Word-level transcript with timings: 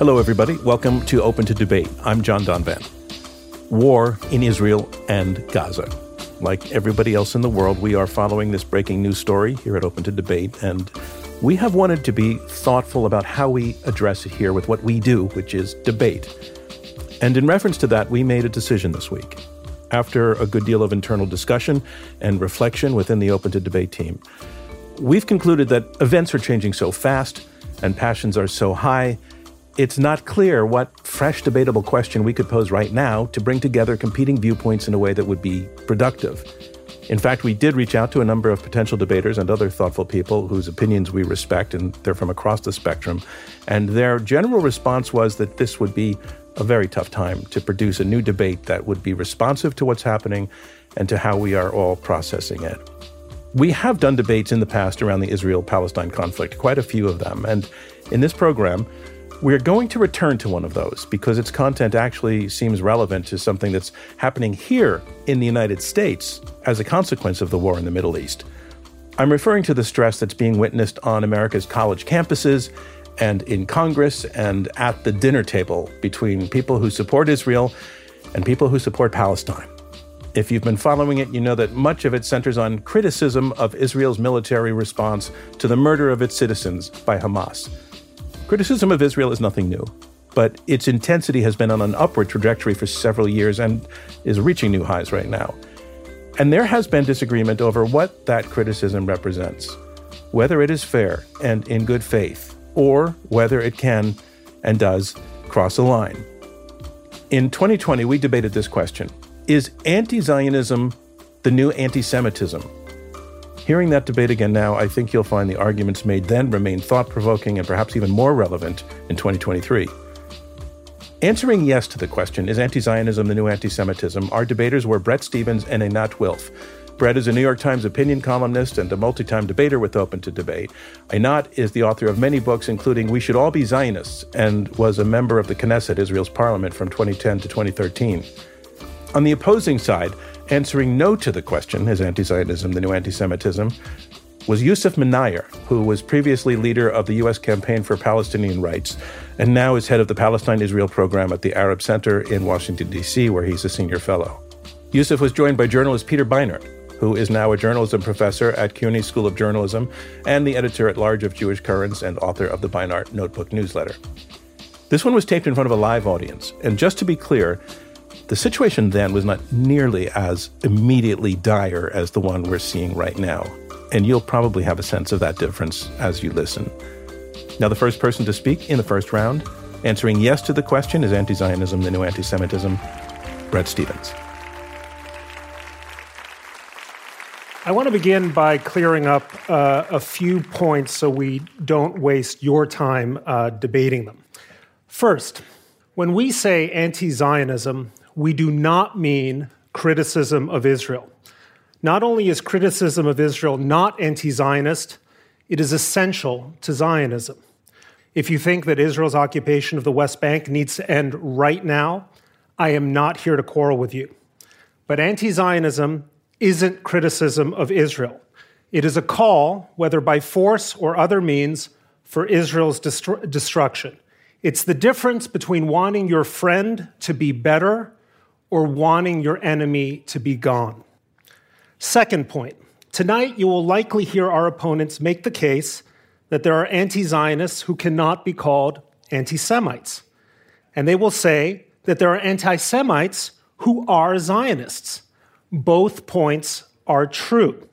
Hello, 0.00 0.16
everybody. 0.16 0.56
Welcome 0.64 1.04
to 1.04 1.22
Open 1.22 1.44
to 1.44 1.52
Debate. 1.52 1.86
I'm 2.02 2.22
John 2.22 2.40
Donvan. 2.40 2.88
War 3.70 4.18
in 4.30 4.42
Israel 4.42 4.90
and 5.10 5.46
Gaza. 5.52 5.90
Like 6.40 6.72
everybody 6.72 7.12
else 7.12 7.34
in 7.34 7.42
the 7.42 7.50
world, 7.50 7.82
we 7.82 7.94
are 7.94 8.06
following 8.06 8.50
this 8.50 8.64
breaking 8.64 9.02
news 9.02 9.18
story 9.18 9.56
here 9.56 9.76
at 9.76 9.84
Open 9.84 10.02
to 10.04 10.10
Debate, 10.10 10.62
and 10.62 10.90
we 11.42 11.54
have 11.56 11.74
wanted 11.74 12.02
to 12.06 12.12
be 12.12 12.36
thoughtful 12.48 13.04
about 13.04 13.26
how 13.26 13.50
we 13.50 13.76
address 13.84 14.24
it 14.24 14.32
here 14.32 14.54
with 14.54 14.68
what 14.68 14.82
we 14.82 15.00
do, 15.00 15.26
which 15.34 15.52
is 15.52 15.74
debate. 15.84 16.34
And 17.20 17.36
in 17.36 17.46
reference 17.46 17.76
to 17.76 17.86
that, 17.88 18.08
we 18.08 18.24
made 18.24 18.46
a 18.46 18.48
decision 18.48 18.92
this 18.92 19.10
week. 19.10 19.36
After 19.90 20.32
a 20.32 20.46
good 20.46 20.64
deal 20.64 20.82
of 20.82 20.94
internal 20.94 21.26
discussion 21.26 21.82
and 22.22 22.40
reflection 22.40 22.94
within 22.94 23.18
the 23.18 23.30
Open 23.30 23.50
to 23.50 23.60
Debate 23.60 23.92
team, 23.92 24.18
we've 24.98 25.26
concluded 25.26 25.68
that 25.68 25.94
events 26.00 26.34
are 26.34 26.38
changing 26.38 26.72
so 26.72 26.90
fast 26.90 27.46
and 27.82 27.94
passions 27.94 28.38
are 28.38 28.46
so 28.48 28.72
high, 28.72 29.18
it's 29.76 29.98
not 29.98 30.24
clear 30.24 30.66
what 30.66 31.06
fresh 31.06 31.42
debatable 31.42 31.82
question 31.82 32.24
we 32.24 32.32
could 32.32 32.48
pose 32.48 32.70
right 32.70 32.92
now 32.92 33.26
to 33.26 33.40
bring 33.40 33.60
together 33.60 33.96
competing 33.96 34.40
viewpoints 34.40 34.88
in 34.88 34.94
a 34.94 34.98
way 34.98 35.12
that 35.12 35.26
would 35.26 35.40
be 35.40 35.68
productive. 35.86 36.44
In 37.08 37.18
fact, 37.18 37.42
we 37.42 37.54
did 37.54 37.74
reach 37.74 37.94
out 37.94 38.12
to 38.12 38.20
a 38.20 38.24
number 38.24 38.50
of 38.50 38.62
potential 38.62 38.96
debaters 38.96 39.36
and 39.36 39.50
other 39.50 39.68
thoughtful 39.68 40.04
people 40.04 40.46
whose 40.46 40.68
opinions 40.68 41.10
we 41.10 41.24
respect, 41.24 41.74
and 41.74 41.92
they're 42.04 42.14
from 42.14 42.30
across 42.30 42.60
the 42.60 42.72
spectrum. 42.72 43.20
And 43.66 43.88
their 43.88 44.20
general 44.20 44.60
response 44.60 45.12
was 45.12 45.36
that 45.36 45.56
this 45.56 45.80
would 45.80 45.94
be 45.94 46.16
a 46.56 46.64
very 46.64 46.86
tough 46.86 47.10
time 47.10 47.42
to 47.46 47.60
produce 47.60 47.98
a 47.98 48.04
new 48.04 48.22
debate 48.22 48.64
that 48.64 48.86
would 48.86 49.02
be 49.02 49.12
responsive 49.12 49.74
to 49.76 49.84
what's 49.84 50.02
happening 50.02 50.48
and 50.96 51.08
to 51.08 51.18
how 51.18 51.36
we 51.36 51.54
are 51.54 51.72
all 51.72 51.96
processing 51.96 52.62
it. 52.62 52.78
We 53.54 53.72
have 53.72 53.98
done 53.98 54.14
debates 54.14 54.52
in 54.52 54.60
the 54.60 54.66
past 54.66 55.02
around 55.02 55.20
the 55.20 55.30
Israel 55.30 55.62
Palestine 55.62 56.10
conflict, 56.10 56.58
quite 56.58 56.78
a 56.78 56.82
few 56.82 57.08
of 57.08 57.18
them. 57.18 57.44
And 57.44 57.68
in 58.12 58.20
this 58.20 58.32
program, 58.32 58.86
we're 59.42 59.58
going 59.58 59.88
to 59.88 59.98
return 59.98 60.36
to 60.38 60.48
one 60.48 60.64
of 60.64 60.74
those 60.74 61.06
because 61.10 61.38
its 61.38 61.50
content 61.50 61.94
actually 61.94 62.48
seems 62.48 62.82
relevant 62.82 63.26
to 63.26 63.38
something 63.38 63.72
that's 63.72 63.92
happening 64.18 64.52
here 64.52 65.00
in 65.26 65.40
the 65.40 65.46
United 65.46 65.82
States 65.82 66.40
as 66.66 66.78
a 66.78 66.84
consequence 66.84 67.40
of 67.40 67.50
the 67.50 67.58
war 67.58 67.78
in 67.78 67.84
the 67.86 67.90
Middle 67.90 68.18
East. 68.18 68.44
I'm 69.18 69.32
referring 69.32 69.62
to 69.64 69.74
the 69.74 69.84
stress 69.84 70.20
that's 70.20 70.34
being 70.34 70.58
witnessed 70.58 70.98
on 71.02 71.24
America's 71.24 71.64
college 71.64 72.04
campuses 72.04 72.70
and 73.18 73.42
in 73.42 73.66
Congress 73.66 74.24
and 74.26 74.68
at 74.76 75.04
the 75.04 75.12
dinner 75.12 75.42
table 75.42 75.90
between 76.02 76.48
people 76.48 76.78
who 76.78 76.90
support 76.90 77.28
Israel 77.28 77.72
and 78.34 78.44
people 78.44 78.68
who 78.68 78.78
support 78.78 79.12
Palestine. 79.12 79.68
If 80.34 80.50
you've 80.50 80.62
been 80.62 80.76
following 80.76 81.18
it, 81.18 81.28
you 81.30 81.40
know 81.40 81.54
that 81.56 81.72
much 81.72 82.04
of 82.04 82.14
it 82.14 82.24
centers 82.24 82.56
on 82.56 82.78
criticism 82.80 83.52
of 83.52 83.74
Israel's 83.74 84.18
military 84.18 84.72
response 84.72 85.32
to 85.58 85.66
the 85.66 85.76
murder 85.76 86.10
of 86.10 86.22
its 86.22 86.36
citizens 86.36 86.90
by 86.90 87.18
Hamas. 87.18 87.68
Criticism 88.50 88.90
of 88.90 89.00
Israel 89.00 89.30
is 89.30 89.40
nothing 89.40 89.68
new, 89.68 89.84
but 90.34 90.60
its 90.66 90.88
intensity 90.88 91.40
has 91.42 91.54
been 91.54 91.70
on 91.70 91.80
an 91.80 91.94
upward 91.94 92.28
trajectory 92.28 92.74
for 92.74 92.84
several 92.84 93.28
years 93.28 93.60
and 93.60 93.86
is 94.24 94.40
reaching 94.40 94.72
new 94.72 94.82
highs 94.82 95.12
right 95.12 95.28
now. 95.28 95.54
And 96.36 96.52
there 96.52 96.64
has 96.64 96.88
been 96.88 97.04
disagreement 97.04 97.60
over 97.60 97.84
what 97.84 98.26
that 98.26 98.46
criticism 98.46 99.06
represents, 99.06 99.72
whether 100.32 100.62
it 100.62 100.68
is 100.68 100.82
fair 100.82 101.24
and 101.40 101.68
in 101.68 101.84
good 101.84 102.02
faith, 102.02 102.56
or 102.74 103.10
whether 103.28 103.60
it 103.60 103.78
can 103.78 104.16
and 104.64 104.80
does 104.80 105.14
cross 105.46 105.78
a 105.78 105.84
line. 105.84 106.16
In 107.30 107.50
2020, 107.50 108.04
we 108.04 108.18
debated 108.18 108.52
this 108.52 108.66
question 108.66 109.10
is 109.46 109.70
anti 109.84 110.18
Zionism 110.18 110.92
the 111.44 111.52
new 111.52 111.70
anti 111.70 112.02
Semitism? 112.02 112.79
Hearing 113.66 113.90
that 113.90 114.06
debate 114.06 114.30
again 114.30 114.52
now, 114.52 114.74
I 114.74 114.88
think 114.88 115.12
you'll 115.12 115.22
find 115.22 115.48
the 115.48 115.56
arguments 115.56 116.04
made 116.04 116.24
then 116.24 116.50
remain 116.50 116.80
thought 116.80 117.08
provoking 117.08 117.58
and 117.58 117.66
perhaps 117.66 117.96
even 117.96 118.10
more 118.10 118.34
relevant 118.34 118.82
in 119.08 119.16
2023. 119.16 119.86
Answering 121.22 121.66
yes 121.66 121.86
to 121.88 121.98
the 121.98 122.08
question, 122.08 122.48
is 122.48 122.58
anti 122.58 122.80
Zionism 122.80 123.26
the 123.26 123.34
new 123.34 123.46
anti 123.46 123.68
Semitism? 123.68 124.30
Our 124.32 124.46
debaters 124.46 124.86
were 124.86 124.98
Bret 124.98 125.22
Stephens 125.22 125.66
and 125.66 125.82
Einat 125.82 126.18
Wilf. 126.18 126.50
Bret 126.96 127.16
is 127.16 127.28
a 127.28 127.32
New 127.32 127.40
York 127.40 127.58
Times 127.58 127.84
opinion 127.84 128.20
columnist 128.20 128.78
and 128.78 128.90
a 128.92 128.96
multi 128.96 129.24
time 129.24 129.46
debater 129.46 129.78
with 129.78 129.96
Open 129.96 130.20
to 130.22 130.30
Debate. 130.30 130.70
Einat 131.08 131.46
is 131.58 131.72
the 131.72 131.82
author 131.82 132.06
of 132.06 132.18
many 132.18 132.40
books, 132.40 132.68
including 132.68 133.08
We 133.08 133.20
Should 133.20 133.36
All 133.36 133.50
Be 133.50 133.64
Zionists, 133.64 134.24
and 134.34 134.68
was 134.76 134.98
a 134.98 135.04
member 135.04 135.38
of 135.38 135.46
the 135.46 135.54
Knesset, 135.54 135.98
Israel's 135.98 136.28
parliament, 136.28 136.74
from 136.74 136.88
2010 136.88 137.40
to 137.40 137.48
2013. 137.48 138.24
On 139.14 139.24
the 139.24 139.32
opposing 139.32 139.78
side, 139.78 140.12
answering 140.50 140.96
no 140.98 141.16
to 141.16 141.32
the 141.32 141.42
question, 141.42 141.88
is 141.88 142.00
anti 142.00 142.22
Zionism 142.22 142.72
the 142.72 142.80
new 142.80 142.92
anti 142.92 143.10
Semitism? 143.10 143.70
was 144.46 144.62
Yousef 144.62 144.94
Munayyer, 144.96 145.44
who 145.66 145.82
was 145.82 146.02
previously 146.02 146.56
leader 146.56 146.88
of 146.88 147.06
the 147.06 147.14
U.S. 147.14 147.38
Campaign 147.38 147.82
for 147.82 147.96
Palestinian 147.96 148.60
Rights 148.60 148.96
and 149.38 149.52
now 149.54 149.76
is 149.76 149.86
head 149.86 150.00
of 150.00 150.08
the 150.08 150.14
Palestine 150.14 150.62
Israel 150.62 150.88
program 150.88 151.32
at 151.32 151.42
the 151.42 151.54
Arab 151.54 151.82
Center 151.82 152.22
in 152.22 152.44
Washington, 152.44 152.90
D.C., 152.90 153.30
where 153.30 153.44
he's 153.44 153.64
a 153.64 153.68
senior 153.68 153.98
fellow. 153.98 154.42
Yousef 154.90 155.20
was 155.20 155.32
joined 155.32 155.56
by 155.56 155.66
journalist 155.66 156.06
Peter 156.06 156.24
Beinart, 156.24 156.64
who 156.98 157.14
is 157.14 157.30
now 157.30 157.52
a 157.52 157.56
journalism 157.56 158.02
professor 158.02 158.50
at 158.52 158.74
CUNY 158.74 159.02
School 159.02 159.26
of 159.26 159.36
Journalism 159.36 159.90
and 160.26 160.46
the 160.46 160.56
editor 160.56 160.88
at 160.88 160.96
large 160.96 161.22
of 161.22 161.34
Jewish 161.34 161.60
Currents 161.60 162.02
and 162.02 162.18
author 162.18 162.46
of 162.46 162.60
the 162.60 162.68
Beinart 162.68 163.12
Notebook 163.12 163.52
newsletter. 163.52 163.94
This 164.88 165.04
one 165.04 165.14
was 165.14 165.24
taped 165.24 165.46
in 165.46 165.54
front 165.54 165.66
of 165.66 165.78
a 165.78 165.80
live 165.80 166.08
audience, 166.08 166.52
and 166.64 166.76
just 166.76 166.98
to 166.98 167.04
be 167.04 167.14
clear, 167.14 167.60
the 168.30 168.36
situation 168.36 168.90
then 168.90 169.12
was 169.12 169.24
not 169.24 169.40
nearly 169.52 170.08
as 170.10 170.50
immediately 170.62 171.34
dire 171.34 171.90
as 171.92 172.12
the 172.12 172.20
one 172.20 172.44
we're 172.44 172.60
seeing 172.60 172.94
right 172.94 173.18
now. 173.18 173.44
And 173.90 174.06
you'll 174.06 174.20
probably 174.20 174.62
have 174.62 174.78
a 174.78 174.84
sense 174.84 175.10
of 175.10 175.18
that 175.18 175.36
difference 175.36 175.90
as 175.98 176.22
you 176.22 176.30
listen. 176.30 176.70
Now, 177.58 177.66
the 177.66 177.74
first 177.74 177.98
person 177.98 178.24
to 178.26 178.32
speak 178.32 178.70
in 178.70 178.76
the 178.76 178.84
first 178.84 179.12
round, 179.12 179.42
answering 179.82 180.20
yes 180.20 180.42
to 180.42 180.52
the 180.52 180.62
question 180.62 181.02
is 181.02 181.12
anti 181.12 181.34
Zionism 181.34 181.82
the 181.82 181.90
new 181.90 182.04
anti 182.04 182.22
Semitism? 182.22 182.78
Bret 183.50 183.66
Stephens. 183.66 184.14
I 187.64 187.72
want 187.72 187.88
to 187.88 187.92
begin 187.92 188.30
by 188.30 188.58
clearing 188.58 189.08
up 189.08 189.28
uh, 189.50 189.86
a 189.90 189.98
few 189.98 190.40
points 190.40 190.96
so 190.96 191.10
we 191.10 191.40
don't 191.64 191.98
waste 191.98 192.44
your 192.44 192.64
time 192.64 193.18
uh, 193.26 193.50
debating 193.50 194.04
them. 194.04 194.22
First, 194.86 195.42
when 195.96 196.14
we 196.14 196.30
say 196.30 196.70
anti 196.70 197.10
Zionism, 197.10 197.90
we 198.20 198.34
do 198.34 198.50
not 198.50 198.98
mean 198.98 199.48
criticism 199.72 200.50
of 200.50 200.66
Israel. 200.66 201.08
Not 201.82 202.02
only 202.02 202.28
is 202.28 202.42
criticism 202.42 203.06
of 203.06 203.18
Israel 203.18 203.56
not 203.56 203.98
anti 203.98 204.30
Zionist, 204.30 204.98
it 205.48 205.58
is 205.58 205.72
essential 205.72 206.52
to 206.60 206.74
Zionism. 206.74 207.38
If 208.14 208.28
you 208.28 208.38
think 208.38 208.66
that 208.66 208.78
Israel's 208.78 209.14
occupation 209.14 209.78
of 209.78 209.84
the 209.84 209.90
West 209.90 210.20
Bank 210.20 210.48
needs 210.48 210.76
to 210.76 210.90
end 210.90 211.14
right 211.14 211.64
now, 211.64 212.10
I 212.58 212.70
am 212.70 212.92
not 212.92 213.16
here 213.16 213.36
to 213.36 213.42
quarrel 213.42 213.78
with 213.78 213.94
you. 213.94 214.14
But 214.86 215.00
anti 215.00 215.30
Zionism 215.30 216.04
isn't 216.40 216.82
criticism 216.82 217.54
of 217.54 217.70
Israel. 217.70 218.20
It 218.70 218.84
is 218.84 218.98
a 218.98 219.02
call, 219.02 219.70
whether 219.76 220.02
by 220.02 220.20
force 220.20 220.76
or 220.76 220.94
other 220.94 221.22
means, 221.22 221.70
for 222.04 222.26
Israel's 222.26 222.80
destru- 222.80 223.30
destruction. 223.30 223.98
It's 224.42 224.62
the 224.62 224.74
difference 224.74 225.26
between 225.26 225.68
wanting 225.68 226.06
your 226.06 226.24
friend 226.24 226.88
to 227.00 227.14
be 227.14 227.32
better 227.32 227.94
or 228.50 228.64
wanting 228.64 229.22
your 229.22 229.42
enemy 229.44 229.98
to 229.98 230.20
be 230.20 230.36
gone. 230.36 230.84
Second 231.78 232.28
point 232.28 232.56
tonight 232.92 233.38
you 233.38 233.46
will 233.46 233.64
likely 233.64 234.04
hear 234.04 234.30
our 234.30 234.46
opponents 234.46 235.00
make 235.00 235.22
the 235.22 235.30
case 235.30 235.82
that 236.28 236.42
there 236.42 236.54
are 236.54 236.66
anti 236.66 237.02
Zionists 237.02 237.62
who 237.62 237.76
cannot 237.76 238.24
be 238.24 238.32
called 238.32 238.82
anti 239.10 239.36
Semites. 239.36 240.02
And 240.74 240.86
they 240.86 240.94
will 240.94 241.10
say 241.10 241.66
that 241.84 241.98
there 241.98 242.12
are 242.12 242.18
anti 242.18 242.56
Semites 242.56 243.32
who 243.58 243.86
are 243.86 244.18
Zionists. 244.18 245.02
Both 245.52 246.06
points 246.06 246.64
are 246.86 247.06
true. 247.06 247.68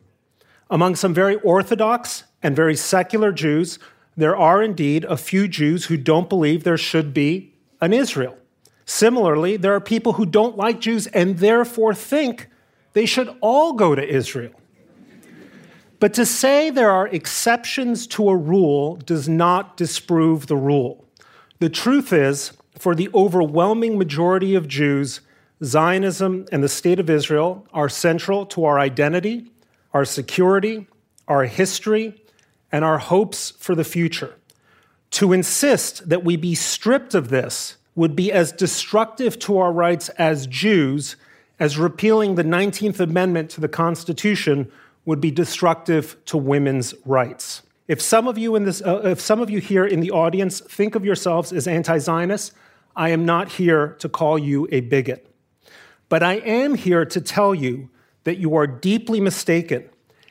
Among 0.70 0.96
some 0.96 1.14
very 1.14 1.36
Orthodox 1.36 2.24
and 2.44 2.56
very 2.56 2.76
secular 2.76 3.32
Jews, 3.32 3.80
there 4.16 4.36
are 4.36 4.62
indeed 4.62 5.06
a 5.06 5.16
few 5.16 5.48
Jews 5.48 5.86
who 5.86 5.98
don't 5.98 6.28
believe 6.28 6.64
there 6.64 6.78
should 6.78 7.14
be 7.14 7.54
an 7.80 7.94
Israel. 7.94 8.38
Similarly, 8.88 9.58
there 9.58 9.76
are 9.76 9.82
people 9.82 10.14
who 10.14 10.26
don't 10.26 10.58
like 10.58 10.80
Jews 10.80 11.08
and 11.08 11.38
therefore 11.38 11.94
think 11.94 12.48
they 12.94 13.06
should 13.06 13.30
all 13.42 13.74
go 13.74 13.94
to 13.94 14.04
Israel. 14.04 14.54
But 16.00 16.14
to 16.14 16.26
say 16.26 16.70
there 16.70 16.90
are 16.90 17.08
exceptions 17.08 18.08
to 18.08 18.30
a 18.30 18.36
rule 18.36 18.96
does 18.96 19.28
not 19.28 19.76
disprove 19.76 20.48
the 20.48 20.56
rule. 20.56 21.06
The 21.60 21.70
truth 21.70 22.14
is, 22.14 22.54
for 22.80 22.96
the 22.96 23.10
overwhelming 23.14 23.98
majority 23.98 24.56
of 24.56 24.70
Jews, 24.70 25.20
Zionism 25.64 26.46
and 26.52 26.64
the 26.64 26.70
State 26.70 27.00
of 27.00 27.10
Israel 27.10 27.68
are 27.74 27.90
central 27.90 28.46
to 28.48 28.64
our 28.64 28.80
identity, 28.80 29.52
our 29.94 30.06
security, 30.06 30.88
our 31.28 31.44
history, 31.44 32.24
and 32.72 32.86
our 32.86 33.00
hopes 33.00 33.52
for 33.52 33.76
the 33.76 33.84
future. 33.84 34.36
To 35.12 35.34
insist 35.34 36.08
that 36.08 36.24
we 36.24 36.38
be 36.38 36.56
stripped 36.56 37.14
of 37.14 37.30
this 37.30 37.77
would 37.98 38.16
be 38.16 38.32
as 38.32 38.52
destructive 38.52 39.40
to 39.40 39.58
our 39.58 39.74
rights 39.74 40.08
as 40.10 40.46
Jews 40.48 41.18
as 41.60 41.80
repealing 41.80 42.36
the 42.36 42.44
19th 42.44 43.00
Amendment 43.00 43.50
to 43.50 43.60
the 43.60 43.68
Constitution 43.68 44.72
would 45.06 45.20
be 45.20 45.32
destructive 45.32 46.16
to 46.26 46.38
women's 46.38 46.94
rights. 47.06 47.64
If 47.88 48.00
some 48.00 48.28
of 48.28 48.38
you 48.38 48.56
in 48.56 48.66
this, 48.66 48.84
uh, 48.84 49.02
if 49.04 49.20
some 49.20 49.42
of 49.42 49.50
you 49.50 49.60
here 49.60 49.84
in 49.84 50.00
the 50.00 50.12
audience 50.12 50.60
think 50.60 50.94
of 50.94 51.04
yourselves 51.04 51.52
as 51.52 51.68
anti-Zionists, 51.68 52.52
I 52.96 53.10
am 53.10 53.26
not 53.26 53.54
here 53.54 53.96
to 54.00 54.08
call 54.08 54.38
you 54.38 54.68
a 54.72 54.82
bigot. 54.82 55.34
But 56.08 56.22
I 56.22 56.34
am 56.34 56.76
here 56.76 57.04
to 57.04 57.20
tell 57.20 57.56
you 57.56 57.90
that 58.26 58.38
you 58.38 58.56
are 58.56 58.68
deeply 58.68 59.20
mistaken 59.20 59.90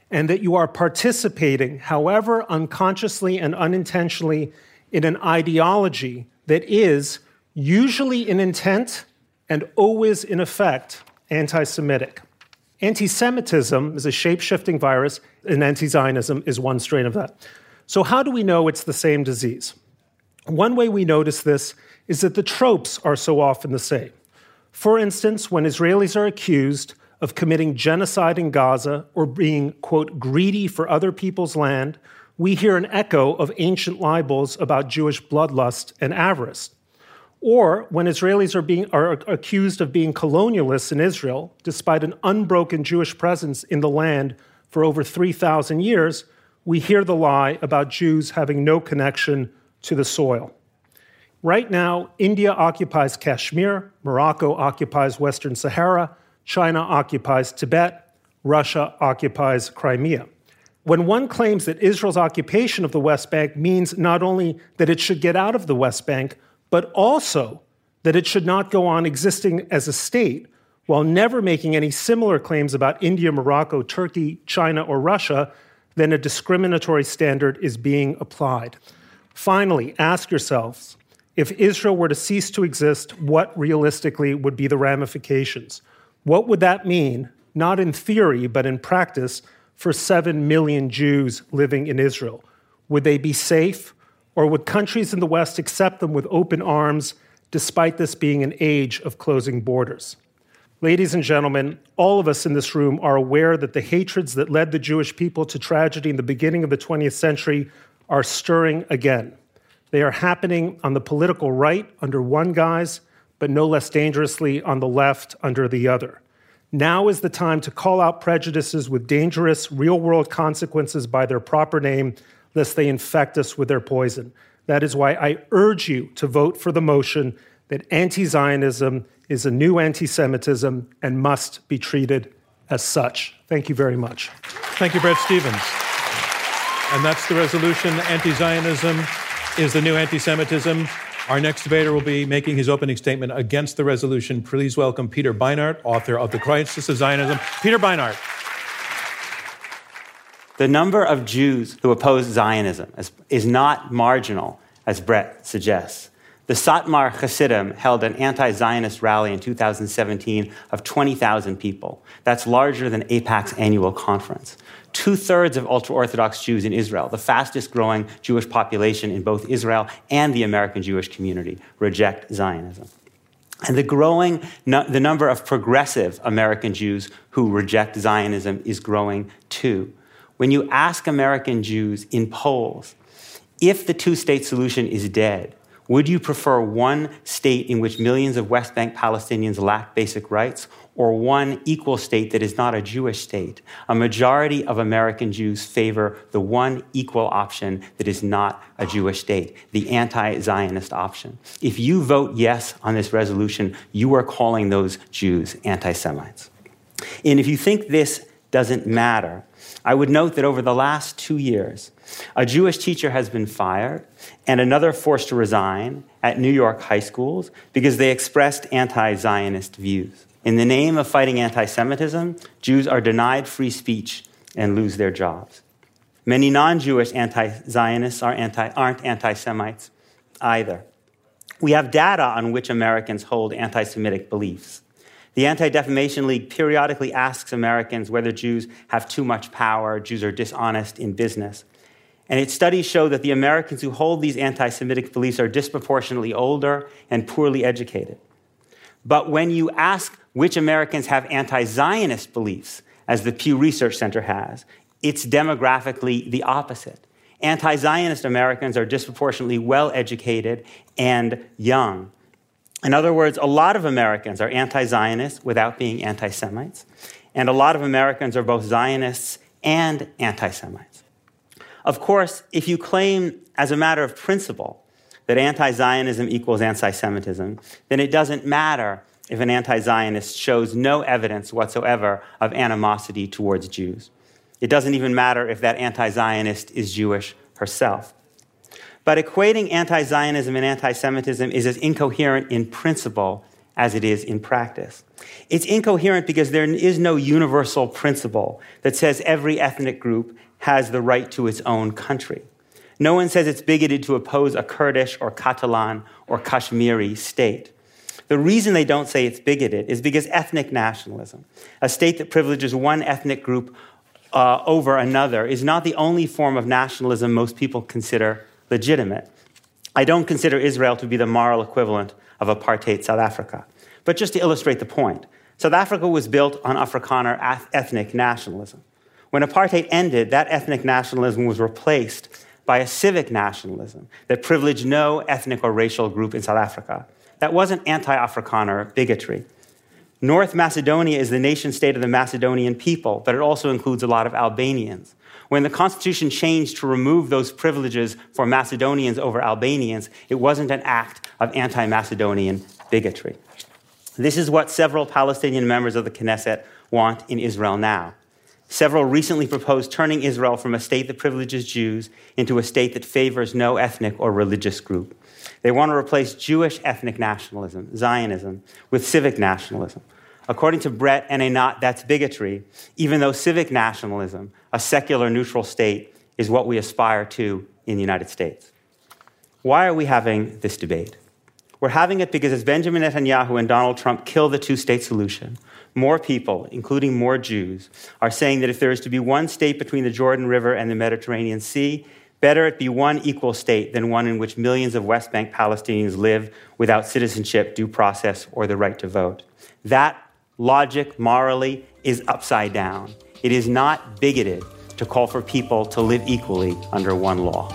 and 0.08 0.30
that 0.30 0.40
you 0.40 0.54
are 0.54 0.68
participating, 0.68 1.80
however 1.80 2.44
unconsciously 2.48 3.40
and 3.40 3.56
unintentionally, 3.56 4.52
in 4.92 5.02
an 5.02 5.16
ideology 5.16 6.28
that 6.46 6.62
is, 6.64 7.18
usually 7.56 8.28
in 8.28 8.38
intent 8.38 9.06
and 9.48 9.64
always 9.76 10.22
in 10.22 10.40
effect, 10.40 11.02
anti 11.30 11.64
Semitic. 11.64 12.20
Anti 12.82 13.06
Semitism 13.06 13.96
is 13.96 14.04
a 14.04 14.12
shape 14.12 14.40
shifting 14.40 14.78
virus, 14.78 15.20
and 15.48 15.64
anti 15.64 15.86
Zionism 15.86 16.44
is 16.46 16.60
one 16.60 16.78
strain 16.78 17.06
of 17.06 17.14
that. 17.14 17.48
So, 17.86 18.04
how 18.04 18.22
do 18.22 18.30
we 18.30 18.44
know 18.44 18.68
it's 18.68 18.84
the 18.84 18.92
same 18.92 19.24
disease? 19.24 19.74
One 20.44 20.76
way 20.76 20.88
we 20.88 21.04
notice 21.04 21.42
this 21.42 21.74
is 22.06 22.20
that 22.20 22.34
the 22.34 22.42
tropes 22.42 23.00
are 23.00 23.16
so 23.16 23.40
often 23.40 23.72
the 23.72 23.78
same. 23.78 24.12
For 24.70 24.98
instance, 24.98 25.50
when 25.50 25.64
Israelis 25.64 26.14
are 26.14 26.26
accused 26.26 26.94
of 27.22 27.34
committing 27.34 27.74
genocide 27.74 28.38
in 28.38 28.50
Gaza 28.50 29.06
or 29.14 29.24
being, 29.24 29.72
quote, 29.80 30.20
greedy 30.20 30.68
for 30.68 30.88
other 30.88 31.10
people's 31.10 31.56
land, 31.56 31.98
we 32.36 32.54
hear 32.54 32.76
an 32.76 32.86
echo 32.86 33.32
of 33.34 33.50
ancient 33.56 33.98
libels 33.98 34.60
about 34.60 34.88
Jewish 34.88 35.22
bloodlust 35.22 35.94
and 36.00 36.12
avarice. 36.12 36.75
Or 37.40 37.86
when 37.90 38.06
Israelis 38.06 38.54
are, 38.54 38.62
being, 38.62 38.86
are 38.92 39.12
accused 39.28 39.80
of 39.80 39.92
being 39.92 40.12
colonialists 40.12 40.90
in 40.90 41.00
Israel, 41.00 41.54
despite 41.62 42.02
an 42.02 42.14
unbroken 42.22 42.82
Jewish 42.82 43.16
presence 43.16 43.62
in 43.64 43.80
the 43.80 43.88
land 43.88 44.36
for 44.68 44.84
over 44.84 45.04
3,000 45.04 45.80
years, 45.80 46.24
we 46.64 46.80
hear 46.80 47.04
the 47.04 47.14
lie 47.14 47.58
about 47.62 47.90
Jews 47.90 48.30
having 48.30 48.64
no 48.64 48.80
connection 48.80 49.52
to 49.82 49.94
the 49.94 50.04
soil. 50.04 50.52
Right 51.42 51.70
now, 51.70 52.10
India 52.18 52.52
occupies 52.52 53.16
Kashmir, 53.16 53.92
Morocco 54.02 54.54
occupies 54.54 55.20
Western 55.20 55.54
Sahara, 55.54 56.16
China 56.44 56.80
occupies 56.80 57.52
Tibet, 57.52 58.16
Russia 58.42 58.94
occupies 59.00 59.70
Crimea. 59.70 60.26
When 60.82 61.06
one 61.06 61.28
claims 61.28 61.64
that 61.64 61.82
Israel's 61.82 62.16
occupation 62.16 62.84
of 62.84 62.92
the 62.92 63.00
West 63.00 63.30
Bank 63.30 63.56
means 63.56 63.98
not 63.98 64.22
only 64.22 64.58
that 64.76 64.88
it 64.88 65.00
should 65.00 65.20
get 65.20 65.36
out 65.36 65.54
of 65.54 65.66
the 65.66 65.74
West 65.74 66.06
Bank, 66.06 66.38
but 66.70 66.90
also 66.92 67.60
that 68.02 68.16
it 68.16 68.26
should 68.26 68.46
not 68.46 68.70
go 68.70 68.86
on 68.86 69.06
existing 69.06 69.66
as 69.70 69.88
a 69.88 69.92
state, 69.92 70.46
while 70.86 71.02
never 71.02 71.42
making 71.42 71.74
any 71.74 71.90
similar 71.90 72.38
claims 72.38 72.74
about 72.74 73.02
India, 73.02 73.32
Morocco, 73.32 73.82
Turkey, 73.82 74.40
China, 74.46 74.82
or 74.82 75.00
Russia, 75.00 75.52
then 75.96 76.12
a 76.12 76.18
discriminatory 76.18 77.02
standard 77.02 77.58
is 77.60 77.76
being 77.76 78.16
applied. 78.20 78.76
Finally, 79.34 79.94
ask 79.98 80.30
yourselves 80.30 80.96
if 81.36 81.52
Israel 81.52 81.96
were 81.96 82.08
to 82.08 82.14
cease 82.14 82.50
to 82.52 82.64
exist, 82.64 83.18
what 83.20 83.56
realistically 83.58 84.34
would 84.34 84.56
be 84.56 84.68
the 84.68 84.78
ramifications? 84.78 85.82
What 86.24 86.48
would 86.48 86.60
that 86.60 86.86
mean, 86.86 87.28
not 87.54 87.78
in 87.78 87.92
theory, 87.92 88.46
but 88.46 88.64
in 88.64 88.78
practice, 88.78 89.42
for 89.74 89.92
7 89.92 90.48
million 90.48 90.88
Jews 90.88 91.42
living 91.52 91.86
in 91.88 91.98
Israel? 91.98 92.42
Would 92.88 93.04
they 93.04 93.18
be 93.18 93.34
safe, 93.34 93.94
or 94.36 94.46
would 94.46 94.64
countries 94.64 95.12
in 95.12 95.18
the 95.18 95.26
West 95.26 95.58
accept 95.58 95.98
them 95.98 96.12
with 96.12 96.26
open 96.30 96.62
arms, 96.62 97.14
despite 97.50 97.96
this 97.96 98.14
being 98.14 98.44
an 98.44 98.54
age 98.60 99.00
of 99.00 99.18
closing 99.18 99.60
borders? 99.60 100.16
Ladies 100.82 101.14
and 101.14 101.24
gentlemen, 101.24 101.78
all 101.96 102.20
of 102.20 102.28
us 102.28 102.46
in 102.46 102.52
this 102.52 102.74
room 102.74 103.00
are 103.02 103.16
aware 103.16 103.56
that 103.56 103.72
the 103.72 103.80
hatreds 103.80 104.34
that 104.34 104.50
led 104.50 104.70
the 104.70 104.78
Jewish 104.78 105.16
people 105.16 105.44
to 105.46 105.58
tragedy 105.58 106.10
in 106.10 106.16
the 106.16 106.22
beginning 106.22 106.62
of 106.62 106.70
the 106.70 106.78
20th 106.78 107.14
century 107.14 107.68
are 108.08 108.22
stirring 108.22 108.84
again. 108.90 109.36
They 109.90 110.02
are 110.02 110.12
happening 110.12 110.78
on 110.84 110.94
the 110.94 111.00
political 111.00 111.50
right 111.50 111.90
under 112.00 112.22
one 112.22 112.52
guise 112.52 113.00
but 113.38 113.50
no 113.50 113.66
less 113.66 113.90
dangerously 113.90 114.62
on 114.62 114.80
the 114.80 114.88
left 114.88 115.34
under 115.42 115.68
the 115.68 115.88
other. 115.88 116.20
Now 116.72 117.08
is 117.08 117.20
the 117.20 117.28
time 117.28 117.60
to 117.62 117.70
call 117.70 118.00
out 118.00 118.20
prejudices 118.20 118.90
with 118.90 119.06
dangerous 119.06 119.70
real 119.70 120.00
world 120.00 120.30
consequences 120.30 121.06
by 121.06 121.26
their 121.26 121.40
proper 121.40 121.80
name, 121.80 122.14
lest 122.56 122.74
they 122.74 122.88
infect 122.88 123.38
us 123.38 123.56
with 123.56 123.68
their 123.68 123.80
poison. 123.80 124.32
That 124.66 124.82
is 124.82 124.96
why 124.96 125.12
I 125.12 125.36
urge 125.52 125.88
you 125.88 126.10
to 126.16 126.26
vote 126.26 126.56
for 126.56 126.72
the 126.72 126.82
motion 126.82 127.38
that 127.68 127.86
anti 127.92 128.24
Zionism 128.24 129.06
is 129.28 129.46
a 129.46 129.50
new 129.50 129.78
anti 129.78 130.06
Semitism 130.06 130.88
and 131.02 131.20
must 131.20 131.68
be 131.68 131.78
treated 131.78 132.32
as 132.70 132.82
such. 132.82 133.36
Thank 133.46 133.68
you 133.68 133.74
very 133.74 133.96
much. 133.96 134.30
Thank 134.78 134.94
you, 134.94 135.00
Bret 135.00 135.16
Stephens. 135.18 135.62
And 136.92 137.04
that's 137.04 137.28
the 137.28 137.34
resolution 137.34 137.92
Anti 138.08 138.32
Zionism 138.32 139.04
is 139.58 139.72
the 139.72 139.82
new 139.82 139.94
anti 139.94 140.18
Semitism. 140.18 140.88
Our 141.28 141.40
next 141.40 141.64
debater 141.64 141.92
will 141.92 142.00
be 142.00 142.24
making 142.24 142.56
his 142.56 142.68
opening 142.68 142.96
statement 142.96 143.32
against 143.36 143.76
the 143.76 143.84
resolution. 143.84 144.42
Please 144.42 144.76
welcome 144.76 145.08
Peter 145.08 145.34
Beinart, 145.34 145.80
author 145.82 146.16
of 146.16 146.30
The 146.30 146.38
Crisis 146.38 146.88
of 146.88 146.96
Zionism. 146.96 147.38
Peter 147.62 147.78
Beinart. 147.78 148.16
The 150.58 150.68
number 150.68 151.04
of 151.04 151.24
Jews 151.24 151.76
who 151.82 151.90
oppose 151.90 152.24
Zionism 152.26 152.92
is 153.28 153.46
not 153.46 153.92
marginal, 153.92 154.58
as 154.86 155.00
Bret 155.00 155.46
suggests. 155.46 156.10
The 156.46 156.54
Satmar 156.54 157.10
Hasidim 157.10 157.72
held 157.74 158.04
an 158.04 158.14
anti 158.14 158.52
Zionist 158.52 159.02
rally 159.02 159.32
in 159.32 159.40
2017 159.40 160.52
of 160.70 160.84
20,000 160.84 161.56
people. 161.56 162.02
That's 162.22 162.46
larger 162.46 162.88
than 162.88 163.02
AIPAC's 163.04 163.52
annual 163.54 163.92
conference 163.92 164.56
two 164.96 165.14
thirds 165.14 165.58
of 165.58 165.66
ultra 165.66 165.94
Orthodox 165.94 166.42
Jews 166.42 166.64
in 166.64 166.72
Israel, 166.72 167.10
the 167.10 167.18
fastest 167.18 167.70
growing 167.70 168.08
Jewish 168.22 168.48
population 168.48 169.10
in 169.10 169.22
both 169.22 169.46
Israel 169.46 169.88
and 170.10 170.32
the 170.32 170.42
American 170.42 170.82
Jewish 170.82 171.08
community, 171.14 171.58
reject 171.78 172.32
Zionism. 172.32 172.88
And 173.68 173.76
the 173.76 173.82
growing 173.82 174.42
the 174.64 175.00
number 175.00 175.28
of 175.28 175.44
progressive 175.44 176.18
American 176.24 176.72
Jews 176.72 177.10
who 177.30 177.50
reject 177.50 177.96
Zionism 177.96 178.62
is 178.64 178.80
growing 178.80 179.30
too. 179.50 179.92
When 180.36 180.50
you 180.50 180.68
ask 180.70 181.06
American 181.06 181.62
Jews 181.62 182.04
in 182.10 182.28
polls 182.30 182.94
if 183.60 183.86
the 183.86 183.94
two 183.94 184.14
state 184.14 184.44
solution 184.44 184.86
is 184.86 185.08
dead, 185.08 185.54
would 185.88 186.08
you 186.08 186.18
prefer 186.18 186.60
one 186.60 187.10
state 187.24 187.68
in 187.68 187.80
which 187.80 187.98
millions 187.98 188.36
of 188.36 188.50
West 188.50 188.74
Bank 188.74 188.94
Palestinians 188.94 189.58
lack 189.58 189.94
basic 189.94 190.30
rights 190.30 190.66
or 190.96 191.18
one 191.18 191.60
equal 191.64 191.96
state 191.96 192.32
that 192.32 192.42
is 192.42 192.56
not 192.56 192.74
a 192.74 192.82
Jewish 192.82 193.20
state? 193.20 193.62
A 193.88 193.94
majority 193.94 194.66
of 194.66 194.78
American 194.78 195.30
Jews 195.30 195.64
favor 195.64 196.18
the 196.32 196.40
one 196.40 196.82
equal 196.92 197.28
option 197.28 197.84
that 197.98 198.08
is 198.08 198.22
not 198.22 198.62
a 198.78 198.86
Jewish 198.86 199.20
state, 199.20 199.56
the 199.70 199.88
anti 199.90 200.40
Zionist 200.40 200.92
option. 200.92 201.38
If 201.62 201.78
you 201.78 202.02
vote 202.02 202.36
yes 202.36 202.74
on 202.82 202.94
this 202.94 203.12
resolution, 203.12 203.76
you 203.92 204.12
are 204.14 204.24
calling 204.24 204.70
those 204.70 204.98
Jews 205.10 205.56
anti 205.64 205.92
Semites. 205.92 206.50
And 207.24 207.38
if 207.38 207.46
you 207.46 207.56
think 207.56 207.88
this 207.88 208.26
doesn't 208.50 208.86
matter, 208.86 209.44
I 209.86 209.94
would 209.94 210.10
note 210.10 210.34
that 210.34 210.44
over 210.44 210.62
the 210.62 210.74
last 210.74 211.16
two 211.16 211.38
years, 211.38 211.92
a 212.34 212.44
Jewish 212.44 212.76
teacher 212.76 213.10
has 213.10 213.30
been 213.30 213.46
fired 213.46 214.04
and 214.44 214.60
another 214.60 214.92
forced 214.92 215.28
to 215.28 215.36
resign 215.36 216.02
at 216.24 216.40
New 216.40 216.50
York 216.50 216.80
high 216.80 216.98
schools 216.98 217.52
because 217.72 217.96
they 217.96 218.10
expressed 218.10 218.66
anti 218.72 219.14
Zionist 219.14 219.76
views. 219.76 220.26
In 220.44 220.56
the 220.56 220.64
name 220.64 220.98
of 220.98 221.06
fighting 221.06 221.38
anti 221.38 221.66
Semitism, 221.66 222.34
Jews 222.60 222.88
are 222.88 223.00
denied 223.00 223.46
free 223.46 223.70
speech 223.70 224.24
and 224.56 224.74
lose 224.74 224.96
their 224.96 225.12
jobs. 225.12 225.62
Many 226.24 226.50
non 226.50 226.80
Jewish 226.80 227.12
anti 227.12 227.52
Zionists 227.70 228.24
are 228.24 228.32
anti, 228.32 228.68
aren't 228.70 229.04
anti 229.04 229.34
Semites 229.34 229.92
either. 230.40 230.84
We 231.60 231.70
have 231.72 231.92
data 231.92 232.24
on 232.24 232.50
which 232.50 232.70
Americans 232.70 233.22
hold 233.22 233.52
anti 233.52 233.84
Semitic 233.84 234.30
beliefs. 234.30 234.82
The 235.36 235.46
Anti 235.46 235.68
Defamation 235.68 236.26
League 236.26 236.48
periodically 236.48 237.12
asks 237.12 237.52
Americans 237.52 238.10
whether 238.10 238.32
Jews 238.32 238.66
have 238.88 239.06
too 239.06 239.22
much 239.24 239.52
power, 239.52 240.00
Jews 240.00 240.24
are 240.24 240.32
dishonest 240.32 240.98
in 240.98 241.12
business. 241.12 241.64
And 242.28 242.40
its 242.40 242.54
studies 242.54 242.86
show 242.86 243.08
that 243.10 243.22
the 243.22 243.30
Americans 243.30 243.82
who 243.82 243.90
hold 243.90 244.22
these 244.22 244.38
anti 244.38 244.70
Semitic 244.70 245.12
beliefs 245.12 245.38
are 245.38 245.46
disproportionately 245.46 246.32
older 246.32 246.88
and 247.10 247.28
poorly 247.28 247.64
educated. 247.64 248.18
But 249.04 249.30
when 249.30 249.50
you 249.50 249.70
ask 249.72 250.18
which 250.32 250.56
Americans 250.56 251.06
have 251.08 251.26
anti 251.26 251.64
Zionist 251.64 252.32
beliefs, 252.32 252.80
as 253.06 253.22
the 253.22 253.30
Pew 253.30 253.58
Research 253.58 253.96
Center 253.96 254.22
has, 254.22 254.64
it's 255.02 255.26
demographically 255.26 256.28
the 256.30 256.42
opposite. 256.44 257.06
Anti 257.42 257.76
Zionist 257.76 258.24
Americans 258.24 258.78
are 258.78 258.86
disproportionately 258.86 259.58
well 259.58 259.92
educated 259.94 260.64
and 260.96 261.44
young. 261.58 262.10
In 262.86 262.94
other 262.94 263.12
words, 263.12 263.36
a 263.36 263.46
lot 263.46 263.74
of 263.74 263.84
Americans 263.84 264.40
are 264.40 264.48
anti 264.48 264.84
Zionists 264.84 265.44
without 265.44 265.76
being 265.76 266.04
anti 266.04 266.30
Semites, 266.30 266.86
and 267.34 267.48
a 267.48 267.52
lot 267.52 267.74
of 267.74 267.82
Americans 267.82 268.36
are 268.36 268.44
both 268.44 268.62
Zionists 268.62 269.40
and 269.64 270.08
anti 270.20 270.50
Semites. 270.50 271.02
Of 271.84 271.98
course, 271.98 272.44
if 272.52 272.68
you 272.68 272.78
claim 272.78 273.40
as 273.56 273.72
a 273.72 273.76
matter 273.76 274.04
of 274.04 274.14
principle 274.14 274.84
that 275.26 275.36
anti 275.36 275.72
Zionism 275.72 276.28
equals 276.28 276.60
anti 276.60 276.92
Semitism, 276.92 277.58
then 277.88 277.98
it 277.98 278.12
doesn't 278.12 278.46
matter 278.46 279.02
if 279.28 279.40
an 279.40 279.50
anti 279.50 279.80
Zionist 279.80 280.36
shows 280.36 280.76
no 280.76 281.00
evidence 281.00 281.52
whatsoever 281.52 282.22
of 282.40 282.52
animosity 282.52 283.26
towards 283.26 283.66
Jews. 283.66 284.10
It 284.60 284.70
doesn't 284.70 284.94
even 284.94 285.12
matter 285.12 285.48
if 285.48 285.60
that 285.60 285.74
anti 285.74 286.08
Zionist 286.10 286.70
is 286.70 286.94
Jewish 286.94 287.34
herself. 287.56 288.14
But 289.06 289.18
equating 289.18 289.72
anti 289.72 290.02
Zionism 290.02 290.56
and 290.56 290.64
anti 290.64 290.90
Semitism 290.90 291.52
is 291.52 291.64
as 291.64 291.76
incoherent 291.76 292.50
in 292.50 292.66
principle 292.66 293.44
as 293.76 293.94
it 293.94 294.02
is 294.02 294.24
in 294.24 294.40
practice. 294.40 295.04
It's 295.48 295.64
incoherent 295.64 296.26
because 296.26 296.50
there 296.50 296.64
is 296.64 296.98
no 296.98 297.14
universal 297.14 297.86
principle 297.86 298.60
that 298.82 298.96
says 298.96 299.22
every 299.24 299.60
ethnic 299.60 300.00
group 300.00 300.36
has 300.58 300.90
the 300.90 301.00
right 301.00 301.30
to 301.30 301.46
its 301.46 301.60
own 301.60 301.92
country. 301.92 302.42
No 302.98 303.14
one 303.14 303.28
says 303.28 303.46
it's 303.46 303.62
bigoted 303.62 304.02
to 304.04 304.16
oppose 304.16 304.56
a 304.56 304.64
Kurdish 304.64 305.16
or 305.20 305.30
Catalan 305.30 306.02
or 306.26 306.40
Kashmiri 306.40 307.14
state. 307.14 307.70
The 308.26 308.38
reason 308.38 308.74
they 308.74 308.84
don't 308.84 309.06
say 309.06 309.24
it's 309.24 309.38
bigoted 309.38 309.88
is 309.88 310.00
because 310.00 310.26
ethnic 310.32 310.72
nationalism, 310.72 311.44
a 311.80 311.88
state 311.88 312.18
that 312.18 312.30
privileges 312.30 312.74
one 312.74 313.04
ethnic 313.04 313.44
group 313.44 313.76
uh, 314.32 314.64
over 314.66 314.96
another, 314.96 315.46
is 315.46 315.62
not 315.62 315.84
the 315.84 315.94
only 315.94 316.26
form 316.26 316.56
of 316.56 316.66
nationalism 316.66 317.32
most 317.32 317.54
people 317.54 317.82
consider 317.82 318.44
legitimate. 318.70 319.30
I 319.94 320.04
don't 320.04 320.26
consider 320.26 320.58
Israel 320.58 320.96
to 320.96 321.06
be 321.06 321.16
the 321.16 321.26
moral 321.26 321.62
equivalent 321.62 322.14
of 322.40 322.48
apartheid 322.48 323.04
South 323.04 323.18
Africa. 323.18 323.64
But 324.04 324.16
just 324.16 324.34
to 324.34 324.38
illustrate 324.38 324.78
the 324.78 324.86
point, 324.86 325.26
South 325.58 325.72
Africa 325.72 326.06
was 326.06 326.28
built 326.28 326.60
on 326.64 326.76
Afrikaner 326.76 327.38
ethnic 327.72 328.14
nationalism. 328.14 328.84
When 329.30 329.42
apartheid 329.42 329.88
ended, 329.90 330.30
that 330.30 330.46
ethnic 330.50 330.84
nationalism 330.84 331.46
was 331.46 331.58
replaced 331.58 332.28
by 332.66 332.78
a 332.78 332.86
civic 332.86 333.30
nationalism 333.30 334.08
that 334.28 334.42
privileged 334.42 334.84
no 334.84 335.20
ethnic 335.20 335.64
or 335.64 335.72
racial 335.72 336.08
group 336.08 336.34
in 336.34 336.42
South 336.42 336.58
Africa. 336.58 337.06
That 337.38 337.52
wasn't 337.52 337.86
anti 337.86 338.14
Afrikaner 338.14 338.94
bigotry. 338.94 339.44
North 340.20 340.54
Macedonia 340.54 341.18
is 341.18 341.30
the 341.30 341.38
nation 341.38 341.72
state 341.72 341.94
of 341.94 342.02
the 342.02 342.08
Macedonian 342.08 342.74
people, 342.74 343.22
but 343.24 343.34
it 343.34 343.40
also 343.40 343.70
includes 343.70 344.02
a 344.02 344.06
lot 344.06 344.26
of 344.26 344.34
Albanians. 344.34 345.14
When 345.48 345.62
the 345.62 345.70
Constitution 345.70 346.30
changed 346.30 346.78
to 346.78 346.86
remove 346.86 347.30
those 347.30 347.52
privileges 347.52 348.16
for 348.32 348.46
Macedonians 348.46 349.18
over 349.18 349.42
Albanians, 349.42 350.10
it 350.28 350.36
wasn't 350.36 350.70
an 350.70 350.82
act 350.82 351.28
of 351.38 351.54
anti 351.54 351.86
Macedonian 351.86 352.64
bigotry. 352.90 353.36
This 354.16 354.36
is 354.36 354.50
what 354.50 354.70
several 354.70 355.06
Palestinian 355.06 355.66
members 355.66 355.94
of 355.94 356.04
the 356.04 356.10
Knesset 356.10 356.64
want 356.90 357.22
in 357.28 357.38
Israel 357.38 357.76
now. 357.76 358.14
Several 358.68 359.04
recently 359.04 359.46
proposed 359.46 359.92
turning 359.92 360.22
Israel 360.22 360.56
from 360.56 360.74
a 360.74 360.80
state 360.80 361.06
that 361.06 361.18
privileges 361.18 361.70
Jews 361.70 362.10
into 362.36 362.58
a 362.58 362.62
state 362.62 362.94
that 362.94 363.04
favors 363.04 363.54
no 363.54 363.76
ethnic 363.76 364.14
or 364.18 364.32
religious 364.32 364.80
group. 364.80 365.16
They 365.62 365.70
want 365.70 365.90
to 365.90 365.94
replace 365.94 366.34
Jewish 366.34 366.80
ethnic 366.82 367.18
nationalism, 367.18 367.96
Zionism, 367.96 368.62
with 368.90 369.06
civic 369.06 369.38
nationalism. 369.38 370.02
According 370.48 370.80
to 370.80 370.90
Bret 370.90 371.26
and 371.28 371.42
Einat, 371.42 371.80
that's 371.80 372.02
bigotry, 372.04 372.64
even 372.96 373.20
though 373.20 373.32
civic 373.32 373.70
nationalism, 373.70 374.52
a 374.72 374.78
secular 374.78 375.28
neutral 375.28 375.64
state, 375.64 376.14
is 376.38 376.50
what 376.50 376.66
we 376.66 376.78
aspire 376.78 377.24
to 377.24 377.66
in 377.86 377.96
the 377.96 378.02
United 378.02 378.28
States. 378.28 378.70
Why 379.62 379.86
are 379.86 379.94
we 379.94 380.04
having 380.04 380.60
this 380.60 380.76
debate? 380.76 381.16
We're 381.80 381.88
having 381.90 382.20
it 382.20 382.32
because 382.32 382.52
as 382.52 382.64
Benjamin 382.64 383.02
Netanyahu 383.02 383.58
and 383.58 383.68
Donald 383.68 383.96
Trump 383.96 384.24
kill 384.24 384.48
the 384.48 384.58
two 384.58 384.76
state 384.76 385.02
solution, 385.02 385.58
more 385.94 386.18
people, 386.18 386.66
including 386.70 387.18
more 387.18 387.38
Jews, 387.38 387.90
are 388.20 388.30
saying 388.30 388.60
that 388.60 388.70
if 388.70 388.78
there 388.78 388.90
is 388.90 389.00
to 389.00 389.08
be 389.08 389.18
one 389.18 389.48
state 389.48 389.78
between 389.78 390.04
the 390.04 390.10
Jordan 390.10 390.46
River 390.46 390.74
and 390.74 390.90
the 390.90 390.94
Mediterranean 390.94 391.60
Sea, 391.60 392.06
better 392.40 392.66
it 392.66 392.78
be 392.78 392.88
one 392.88 393.18
equal 393.18 393.52
state 393.52 393.92
than 393.92 394.10
one 394.10 394.26
in 394.26 394.38
which 394.38 394.56
millions 394.56 394.94
of 394.94 395.04
West 395.04 395.32
Bank 395.32 395.52
Palestinians 395.52 396.16
live 396.16 396.54
without 396.78 397.06
citizenship, 397.06 397.74
due 397.74 397.88
process, 397.88 398.46
or 398.52 398.66
the 398.66 398.76
right 398.76 398.98
to 398.98 399.08
vote. 399.08 399.42
That 399.84 400.16
logic, 400.58 401.18
morally, 401.18 401.84
is 402.04 402.22
upside 402.28 402.72
down. 402.72 403.14
It 403.42 403.52
is 403.52 403.68
not 403.68 404.20
bigoted 404.20 404.62
to 404.96 405.06
call 405.06 405.26
for 405.26 405.42
people 405.42 405.84
to 405.86 406.00
live 406.00 406.22
equally 406.26 406.76
under 406.92 407.14
one 407.14 407.44
law. 407.44 407.72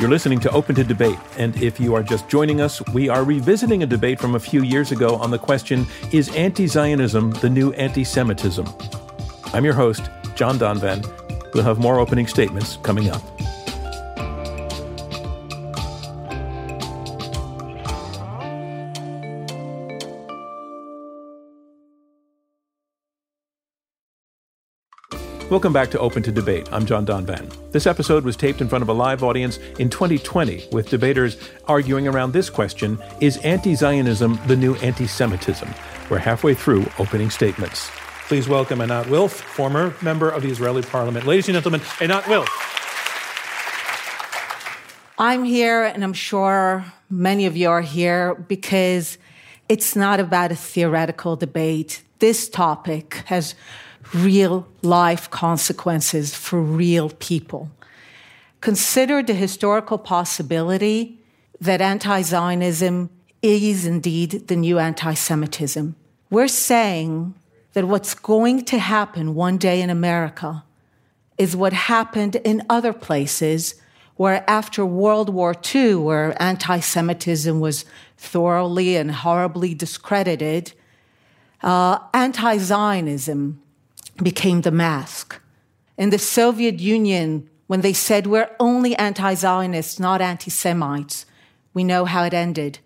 You're 0.00 0.10
listening 0.10 0.40
to 0.40 0.50
Open 0.50 0.74
to 0.74 0.82
Debate, 0.82 1.18
and 1.38 1.56
if 1.62 1.78
you 1.78 1.94
are 1.94 2.02
just 2.02 2.28
joining 2.28 2.60
us, 2.60 2.82
we 2.88 3.08
are 3.08 3.22
revisiting 3.22 3.84
a 3.84 3.86
debate 3.86 4.18
from 4.18 4.34
a 4.34 4.40
few 4.40 4.64
years 4.64 4.90
ago 4.90 5.14
on 5.14 5.30
the 5.30 5.38
question 5.38 5.86
Is 6.10 6.28
anti 6.34 6.66
Zionism 6.66 7.30
the 7.34 7.48
new 7.48 7.72
anti 7.74 8.02
Semitism? 8.02 8.66
I'm 9.54 9.64
your 9.64 9.74
host, 9.74 10.10
John 10.34 10.58
Donvan. 10.58 11.06
We'll 11.54 11.62
have 11.62 11.78
more 11.78 12.00
opening 12.00 12.26
statements 12.26 12.78
coming 12.78 13.10
up. 13.10 13.22
Welcome 25.52 25.74
back 25.74 25.90
to 25.90 25.98
Open 25.98 26.22
to 26.22 26.32
Debate. 26.32 26.66
I'm 26.72 26.86
John 26.86 27.04
Donvan. 27.04 27.52
This 27.72 27.86
episode 27.86 28.24
was 28.24 28.36
taped 28.38 28.62
in 28.62 28.70
front 28.70 28.80
of 28.80 28.88
a 28.88 28.94
live 28.94 29.22
audience 29.22 29.58
in 29.78 29.90
2020 29.90 30.68
with 30.72 30.88
debaters 30.88 31.36
arguing 31.68 32.08
around 32.08 32.32
this 32.32 32.48
question 32.48 32.98
Is 33.20 33.36
anti 33.44 33.74
Zionism 33.74 34.40
the 34.46 34.56
new 34.56 34.76
anti 34.76 35.06
Semitism? 35.06 35.68
We're 36.08 36.20
halfway 36.20 36.54
through 36.54 36.86
opening 36.98 37.28
statements. 37.28 37.90
Please 38.28 38.48
welcome 38.48 38.78
Einat 38.78 39.10
Wilf, 39.10 39.42
former 39.42 39.94
member 40.00 40.30
of 40.30 40.40
the 40.40 40.48
Israeli 40.48 40.80
parliament. 40.80 41.26
Ladies 41.26 41.50
and 41.50 41.54
gentlemen, 41.56 41.82
Einat 41.98 42.26
Wilf. 42.28 42.48
I'm 45.18 45.44
here, 45.44 45.84
and 45.84 46.02
I'm 46.02 46.14
sure 46.14 46.82
many 47.10 47.44
of 47.44 47.58
you 47.58 47.68
are 47.68 47.82
here 47.82 48.36
because 48.36 49.18
it's 49.68 49.94
not 49.94 50.18
about 50.18 50.50
a 50.50 50.56
theoretical 50.56 51.36
debate. 51.36 52.02
This 52.20 52.48
topic 52.48 53.22
has 53.26 53.54
real 54.14 54.66
life 54.82 55.30
consequences 55.30 56.34
for 56.34 56.60
real 56.60 57.10
people. 57.10 57.70
Consider 58.60 59.22
the 59.22 59.34
historical 59.34 59.98
possibility 59.98 61.18
that 61.60 61.80
anti 61.80 62.22
Zionism 62.22 63.10
is 63.40 63.86
indeed 63.86 64.48
the 64.48 64.56
new 64.56 64.78
anti 64.78 65.14
Semitism. 65.14 65.96
We're 66.30 66.48
saying 66.48 67.34
that 67.72 67.86
what's 67.86 68.14
going 68.14 68.64
to 68.66 68.78
happen 68.78 69.34
one 69.34 69.56
day 69.58 69.80
in 69.80 69.90
America 69.90 70.64
is 71.38 71.56
what 71.56 71.72
happened 71.72 72.36
in 72.36 72.64
other 72.68 72.92
places 72.92 73.74
where 74.16 74.48
after 74.48 74.84
World 74.84 75.30
War 75.30 75.54
II, 75.74 75.96
where 75.96 76.40
anti 76.40 76.78
Semitism 76.80 77.58
was 77.58 77.84
thoroughly 78.16 78.96
and 78.96 79.10
horribly 79.10 79.74
discredited, 79.74 80.72
uh, 81.62 81.98
anti 82.14 82.58
Zionism 82.58 83.62
became 84.16 84.62
the 84.62 84.70
mask. 84.70 85.40
In 85.96 86.10
the 86.10 86.18
Soviet 86.18 86.80
Union, 86.80 87.48
when 87.66 87.80
they 87.80 87.92
said 87.92 88.26
we're 88.26 88.50
only 88.58 88.96
anti 88.96 89.34
Zionists, 89.34 89.98
not 89.98 90.20
anti 90.20 90.50
Semites, 90.50 91.26
we 91.74 91.84
know 91.84 92.04
how 92.04 92.24
it 92.24 92.34
ended. 92.34 92.78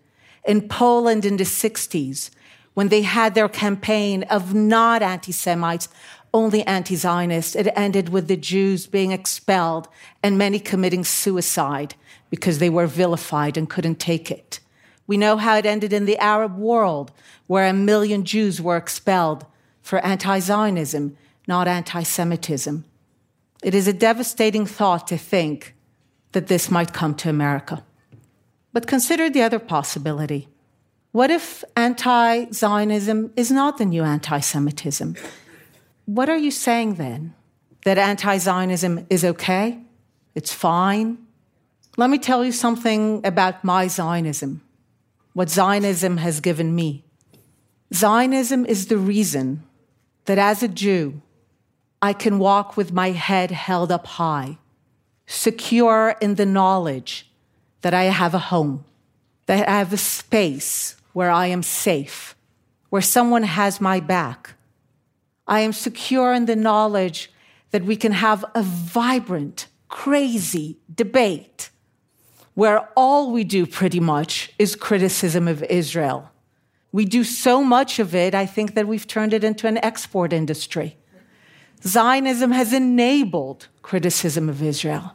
In 0.44 0.68
Poland 0.68 1.24
in 1.24 1.36
the 1.36 1.44
60s, 1.44 2.30
when 2.74 2.88
they 2.88 3.02
had 3.02 3.34
their 3.34 3.48
campaign 3.48 4.22
of 4.24 4.54
not 4.54 5.02
anti 5.02 5.32
Semites, 5.32 5.88
only 6.32 6.62
anti 6.66 6.94
Zionists, 6.94 7.56
it 7.56 7.68
ended 7.74 8.10
with 8.10 8.28
the 8.28 8.36
Jews 8.36 8.86
being 8.86 9.12
expelled 9.12 9.88
and 10.22 10.36
many 10.36 10.58
committing 10.58 11.04
suicide 11.04 11.94
because 12.30 12.58
they 12.58 12.70
were 12.70 12.86
vilified 12.86 13.56
and 13.56 13.70
couldn't 13.70 13.98
take 13.98 14.30
it. 14.30 14.60
We 15.06 15.16
know 15.16 15.36
how 15.36 15.56
it 15.56 15.66
ended 15.66 15.92
in 15.92 16.04
the 16.04 16.18
Arab 16.18 16.56
world, 16.56 17.12
where 17.46 17.66
a 17.66 17.72
million 17.72 18.24
Jews 18.24 18.60
were 18.60 18.76
expelled 18.76 19.46
for 19.86 20.04
anti 20.04 20.40
Zionism, 20.40 21.16
not 21.46 21.68
anti 21.68 22.02
Semitism. 22.02 22.84
It 23.62 23.72
is 23.72 23.86
a 23.86 23.92
devastating 23.92 24.66
thought 24.66 25.06
to 25.06 25.16
think 25.16 25.76
that 26.32 26.48
this 26.48 26.72
might 26.72 26.92
come 26.92 27.14
to 27.14 27.30
America. 27.30 27.84
But 28.72 28.88
consider 28.88 29.30
the 29.30 29.42
other 29.42 29.60
possibility. 29.60 30.48
What 31.12 31.30
if 31.30 31.62
anti 31.76 32.50
Zionism 32.50 33.32
is 33.36 33.52
not 33.52 33.78
the 33.78 33.84
new 33.84 34.02
anti 34.02 34.40
Semitism? 34.40 35.14
What 36.06 36.28
are 36.28 36.36
you 36.36 36.50
saying 36.50 36.96
then? 36.96 37.34
That 37.84 37.96
anti 37.96 38.38
Zionism 38.38 39.06
is 39.08 39.24
okay? 39.24 39.78
It's 40.34 40.52
fine? 40.52 41.18
Let 41.96 42.10
me 42.10 42.18
tell 42.18 42.44
you 42.44 42.50
something 42.50 43.24
about 43.24 43.62
my 43.62 43.86
Zionism, 43.86 44.62
what 45.32 45.48
Zionism 45.48 46.16
has 46.16 46.40
given 46.40 46.74
me. 46.74 47.04
Zionism 47.94 48.66
is 48.66 48.88
the 48.88 48.98
reason 48.98 49.62
that 50.26 50.38
as 50.38 50.62
a 50.62 50.68
Jew, 50.68 51.22
I 52.02 52.12
can 52.12 52.38
walk 52.38 52.76
with 52.76 52.92
my 52.92 53.10
head 53.10 53.50
held 53.50 53.90
up 53.90 54.06
high, 54.06 54.58
secure 55.26 56.14
in 56.20 56.34
the 56.34 56.46
knowledge 56.46 57.30
that 57.80 57.94
I 57.94 58.04
have 58.04 58.34
a 58.34 58.38
home, 58.38 58.84
that 59.46 59.68
I 59.68 59.78
have 59.78 59.92
a 59.92 59.96
space 59.96 60.96
where 61.12 61.30
I 61.30 61.46
am 61.46 61.62
safe, 61.62 62.36
where 62.90 63.02
someone 63.02 63.44
has 63.44 63.80
my 63.80 64.00
back. 64.00 64.54
I 65.46 65.60
am 65.60 65.72
secure 65.72 66.32
in 66.34 66.46
the 66.46 66.56
knowledge 66.56 67.30
that 67.70 67.84
we 67.84 67.96
can 67.96 68.12
have 68.12 68.44
a 68.54 68.62
vibrant, 68.62 69.66
crazy 69.88 70.78
debate 70.92 71.70
where 72.54 72.88
all 72.96 73.30
we 73.30 73.44
do 73.44 73.66
pretty 73.66 74.00
much 74.00 74.50
is 74.58 74.74
criticism 74.74 75.46
of 75.46 75.62
Israel 75.64 76.30
We 76.96 77.04
do 77.04 77.24
so 77.24 77.62
much 77.62 77.98
of 77.98 78.14
it, 78.14 78.34
I 78.34 78.46
think 78.46 78.74
that 78.74 78.88
we've 78.88 79.06
turned 79.06 79.34
it 79.34 79.44
into 79.44 79.66
an 79.66 79.76
export 79.84 80.32
industry. 80.32 80.96
Zionism 81.84 82.52
has 82.52 82.72
enabled 82.72 83.68
criticism 83.82 84.48
of 84.48 84.62
Israel. 84.62 85.12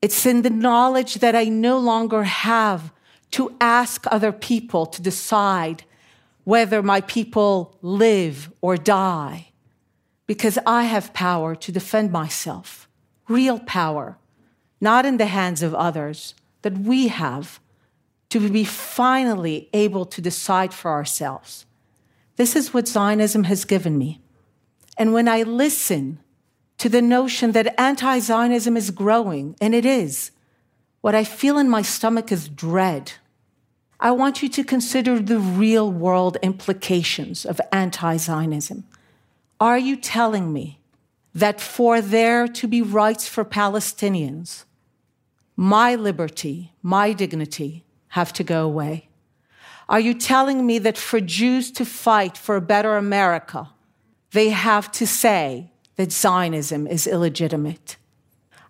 It's 0.00 0.24
in 0.24 0.40
the 0.40 0.48
knowledge 0.48 1.16
that 1.16 1.36
I 1.36 1.44
no 1.44 1.76
longer 1.76 2.22
have 2.22 2.90
to 3.32 3.54
ask 3.60 4.06
other 4.06 4.32
people 4.32 4.86
to 4.86 5.02
decide 5.02 5.84
whether 6.44 6.82
my 6.82 7.02
people 7.02 7.76
live 7.82 8.50
or 8.62 8.78
die, 8.78 9.48
because 10.26 10.58
I 10.64 10.84
have 10.84 11.12
power 11.12 11.54
to 11.54 11.70
defend 11.70 12.12
myself, 12.12 12.88
real 13.28 13.58
power, 13.58 14.16
not 14.80 15.04
in 15.04 15.18
the 15.18 15.26
hands 15.26 15.62
of 15.62 15.74
others, 15.74 16.34
that 16.62 16.78
we 16.78 17.08
have 17.08 17.60
to 18.30 18.48
be 18.48 18.64
finally 18.64 19.68
able 19.72 20.04
to 20.04 20.20
decide 20.20 20.74
for 20.74 20.90
ourselves. 20.90 21.64
This 22.36 22.54
is 22.54 22.74
what 22.74 22.86
Zionism 22.88 23.44
has 23.44 23.64
given 23.64 23.98
me. 23.98 24.20
And 24.96 25.12
when 25.12 25.28
I 25.28 25.42
listen 25.42 26.20
to 26.78 26.88
the 26.88 27.02
notion 27.02 27.52
that 27.52 27.78
anti 27.80 28.18
Zionism 28.20 28.76
is 28.76 28.90
growing, 28.90 29.56
and 29.60 29.74
it 29.74 29.84
is, 29.84 30.30
what 31.00 31.14
I 31.14 31.24
feel 31.24 31.58
in 31.58 31.68
my 31.68 31.82
stomach 31.82 32.30
is 32.30 32.48
dread. 32.48 33.12
I 34.00 34.12
want 34.12 34.42
you 34.42 34.48
to 34.50 34.62
consider 34.62 35.18
the 35.18 35.40
real 35.40 35.90
world 35.90 36.36
implications 36.42 37.44
of 37.44 37.60
anti 37.72 38.16
Zionism. 38.16 38.84
Are 39.58 39.78
you 39.78 39.96
telling 39.96 40.52
me 40.52 40.80
that 41.34 41.60
for 41.60 42.00
there 42.00 42.46
to 42.46 42.68
be 42.68 42.82
rights 42.82 43.26
for 43.26 43.44
Palestinians, 43.44 44.64
my 45.56 45.96
liberty, 45.96 46.72
my 46.82 47.12
dignity 47.12 47.84
have 48.08 48.32
to 48.34 48.44
go 48.44 48.64
away? 48.64 49.08
Are 49.88 50.00
you 50.00 50.14
telling 50.14 50.66
me 50.66 50.78
that 50.80 50.98
for 50.98 51.20
Jews 51.20 51.70
to 51.72 51.84
fight 51.84 52.36
for 52.36 52.56
a 52.56 52.60
better 52.60 52.96
America, 52.96 53.70
they 54.32 54.50
have 54.50 54.92
to 54.92 55.06
say 55.06 55.70
that 55.96 56.12
Zionism 56.12 56.86
is 56.86 57.06
illegitimate? 57.06 57.96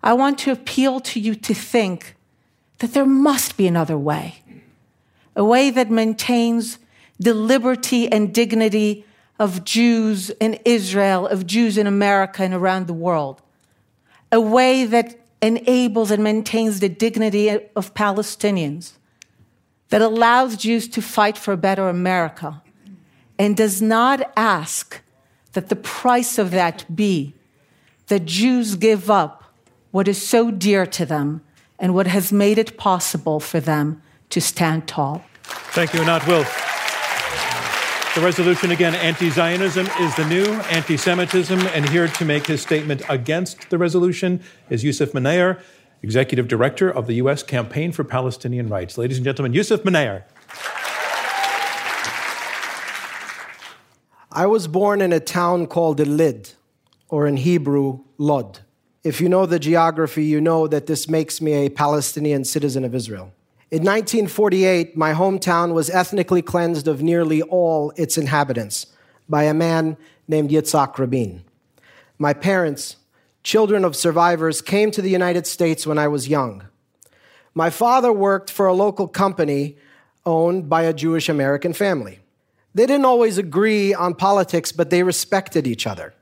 I 0.01 0.13
want 0.13 0.39
to 0.39 0.51
appeal 0.51 1.01
to 1.01 1.19
you 1.19 1.35
to 1.35 1.53
think 1.53 2.15
that 2.77 2.93
there 2.93 3.05
must 3.05 3.57
be 3.57 3.67
another 3.67 3.97
way, 3.97 4.43
a 5.35 5.43
way 5.43 5.69
that 5.69 5.91
maintains 5.91 6.79
the 7.19 7.33
liberty 7.33 8.09
and 8.09 8.33
dignity 8.33 9.05
of 9.37 9.65
Jews 9.65 10.29
in 10.41 10.59
Israel, 10.63 11.27
of 11.27 11.45
Jews 11.45 11.77
in 11.77 11.87
America 11.87 12.43
and 12.43 12.53
around 12.53 12.87
the 12.87 12.93
world, 12.93 13.41
a 14.31 14.39
way 14.39 14.85
that 14.85 15.19
enables 15.41 16.11
and 16.11 16.23
maintains 16.23 16.79
the 16.79 16.89
dignity 16.89 17.49
of 17.49 17.93
Palestinians, 17.93 18.93
that 19.89 20.01
allows 20.01 20.57
Jews 20.57 20.87
to 20.89 21.01
fight 21.01 21.37
for 21.37 21.53
a 21.53 21.57
better 21.57 21.89
America, 21.89 22.61
and 23.37 23.55
does 23.55 23.81
not 23.81 24.31
ask 24.37 25.01
that 25.53 25.69
the 25.69 25.75
price 25.75 26.37
of 26.37 26.51
that 26.51 26.85
be 26.95 27.33
that 28.07 28.25
Jews 28.25 28.75
give 28.75 29.09
up 29.09 29.43
what 29.91 30.07
is 30.07 30.21
so 30.21 30.51
dear 30.51 30.85
to 30.85 31.05
them 31.05 31.41
and 31.79 31.93
what 31.93 32.07
has 32.07 32.31
made 32.31 32.57
it 32.57 32.77
possible 32.77 33.39
for 33.39 33.59
them 33.59 34.01
to 34.29 34.41
stand 34.41 34.87
tall. 34.87 35.23
Thank 35.43 35.93
you, 35.93 36.01
Einat 36.01 36.27
Wilf. 36.27 36.65
The 38.15 38.21
resolution 38.21 38.71
again 38.71 38.95
anti 38.95 39.29
Zionism 39.29 39.87
is 39.99 40.15
the 40.15 40.27
new 40.27 40.45
anti 40.71 40.97
Semitism. 40.97 41.59
And 41.67 41.87
here 41.87 42.07
to 42.07 42.25
make 42.25 42.47
his 42.47 42.61
statement 42.61 43.01
against 43.07 43.69
the 43.69 43.77
resolution 43.77 44.41
is 44.69 44.83
Yousef 44.83 45.11
Munayyer, 45.11 45.61
Executive 46.01 46.47
Director 46.47 46.89
of 46.89 47.07
the 47.07 47.13
U.S. 47.15 47.43
Campaign 47.43 47.91
for 47.91 48.03
Palestinian 48.03 48.69
Rights. 48.69 48.97
Ladies 48.97 49.17
and 49.17 49.25
gentlemen, 49.25 49.53
Yousef 49.53 49.79
Munayyer. 49.79 50.23
I 54.31 54.45
was 54.45 54.67
born 54.67 55.01
in 55.01 55.11
a 55.11 55.19
town 55.19 55.67
called 55.67 55.99
Elid, 55.99 56.53
or 57.09 57.27
in 57.27 57.37
Hebrew, 57.37 58.01
Lod. 58.17 58.59
If 59.03 59.19
you 59.19 59.27
know 59.27 59.45
the 59.45 59.59
geography, 59.59 60.23
you 60.23 60.39
know 60.39 60.67
that 60.67 60.85
this 60.85 61.09
makes 61.09 61.41
me 61.41 61.53
a 61.53 61.69
Palestinian 61.69 62.45
citizen 62.45 62.85
of 62.85 62.93
Israel. 62.93 63.33
In 63.71 63.79
1948, 63.79 64.95
my 64.95 65.13
hometown 65.13 65.73
was 65.73 65.89
ethnically 65.89 66.41
cleansed 66.41 66.87
of 66.87 67.01
nearly 67.01 67.41
all 67.41 67.91
its 67.97 68.17
inhabitants 68.17 68.87
by 69.27 69.43
a 69.43 69.53
man 69.53 69.97
named 70.27 70.49
Yitzhak 70.49 70.97
Rabin. 70.97 71.43
My 72.17 72.33
parents, 72.33 72.97
children 73.49 73.83
of 73.83 73.95
survivors, 73.95 74.61
came 74.61 74.91
to 74.91 75.01
the 75.01 75.09
United 75.09 75.47
States 75.47 75.87
when 75.87 75.97
I 75.97 76.07
was 76.07 76.27
young. 76.27 76.67
My 77.55 77.71
father 77.71 78.13
worked 78.13 78.51
for 78.51 78.67
a 78.67 78.75
local 78.75 79.07
company 79.07 79.75
owned 80.23 80.69
by 80.69 80.83
a 80.83 80.93
Jewish 80.93 81.29
American 81.29 81.73
family. 81.73 82.19
They 82.75 82.85
didn't 82.85 83.05
always 83.05 83.39
agree 83.39 83.91
on 83.91 84.13
politics, 84.13 84.71
but 84.71 84.91
they 84.91 85.01
respected 85.01 85.65
each 85.65 85.87
other. 85.87 86.13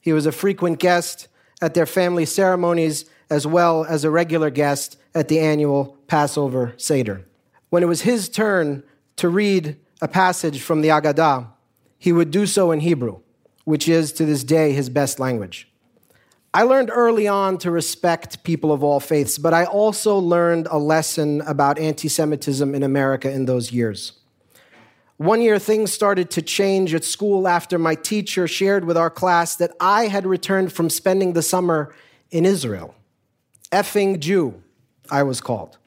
He 0.00 0.12
was 0.12 0.26
a 0.26 0.30
frequent 0.30 0.78
guest 0.78 1.26
at 1.60 1.74
their 1.74 1.86
family 1.86 2.24
ceremonies 2.24 3.04
as 3.28 3.48
well 3.48 3.84
as 3.84 4.04
a 4.04 4.10
regular 4.10 4.50
guest 4.50 4.96
at 5.12 5.26
the 5.26 5.40
annual 5.40 5.96
Passover 6.06 6.74
Seder. 6.76 7.26
When 7.70 7.82
it 7.82 7.86
was 7.86 8.02
his 8.02 8.28
turn 8.28 8.84
to 9.16 9.28
read 9.28 9.76
a 10.00 10.06
passage 10.06 10.62
from 10.62 10.82
the 10.82 10.90
Haggadah, 10.90 11.48
he 11.98 12.12
would 12.12 12.30
do 12.30 12.46
so 12.46 12.70
in 12.70 12.78
Hebrew, 12.78 13.18
which 13.64 13.88
is 13.88 14.12
to 14.12 14.24
this 14.24 14.44
day 14.44 14.70
his 14.70 14.88
best 14.88 15.18
language. 15.18 15.69
I 16.52 16.64
learned 16.64 16.90
early 16.92 17.28
on 17.28 17.58
to 17.58 17.70
respect 17.70 18.42
people 18.42 18.72
of 18.72 18.82
all 18.82 18.98
faiths, 18.98 19.38
but 19.38 19.54
I 19.54 19.64
also 19.64 20.18
learned 20.18 20.66
a 20.70 20.78
lesson 20.78 21.42
about 21.42 21.78
anti 21.78 22.08
Semitism 22.08 22.74
in 22.74 22.82
America 22.82 23.30
in 23.30 23.44
those 23.44 23.70
years. 23.72 24.12
One 25.16 25.42
year, 25.42 25.58
things 25.58 25.92
started 25.92 26.30
to 26.30 26.42
change 26.42 26.94
at 26.94 27.04
school 27.04 27.46
after 27.46 27.78
my 27.78 27.94
teacher 27.94 28.48
shared 28.48 28.84
with 28.84 28.96
our 28.96 29.10
class 29.10 29.54
that 29.56 29.72
I 29.78 30.06
had 30.06 30.26
returned 30.26 30.72
from 30.72 30.90
spending 30.90 31.34
the 31.34 31.42
summer 31.42 31.94
in 32.30 32.46
Israel 32.46 32.94
effing 33.72 34.18
Jew, 34.18 34.62
I 35.10 35.22
was 35.22 35.40
called. 35.40 35.78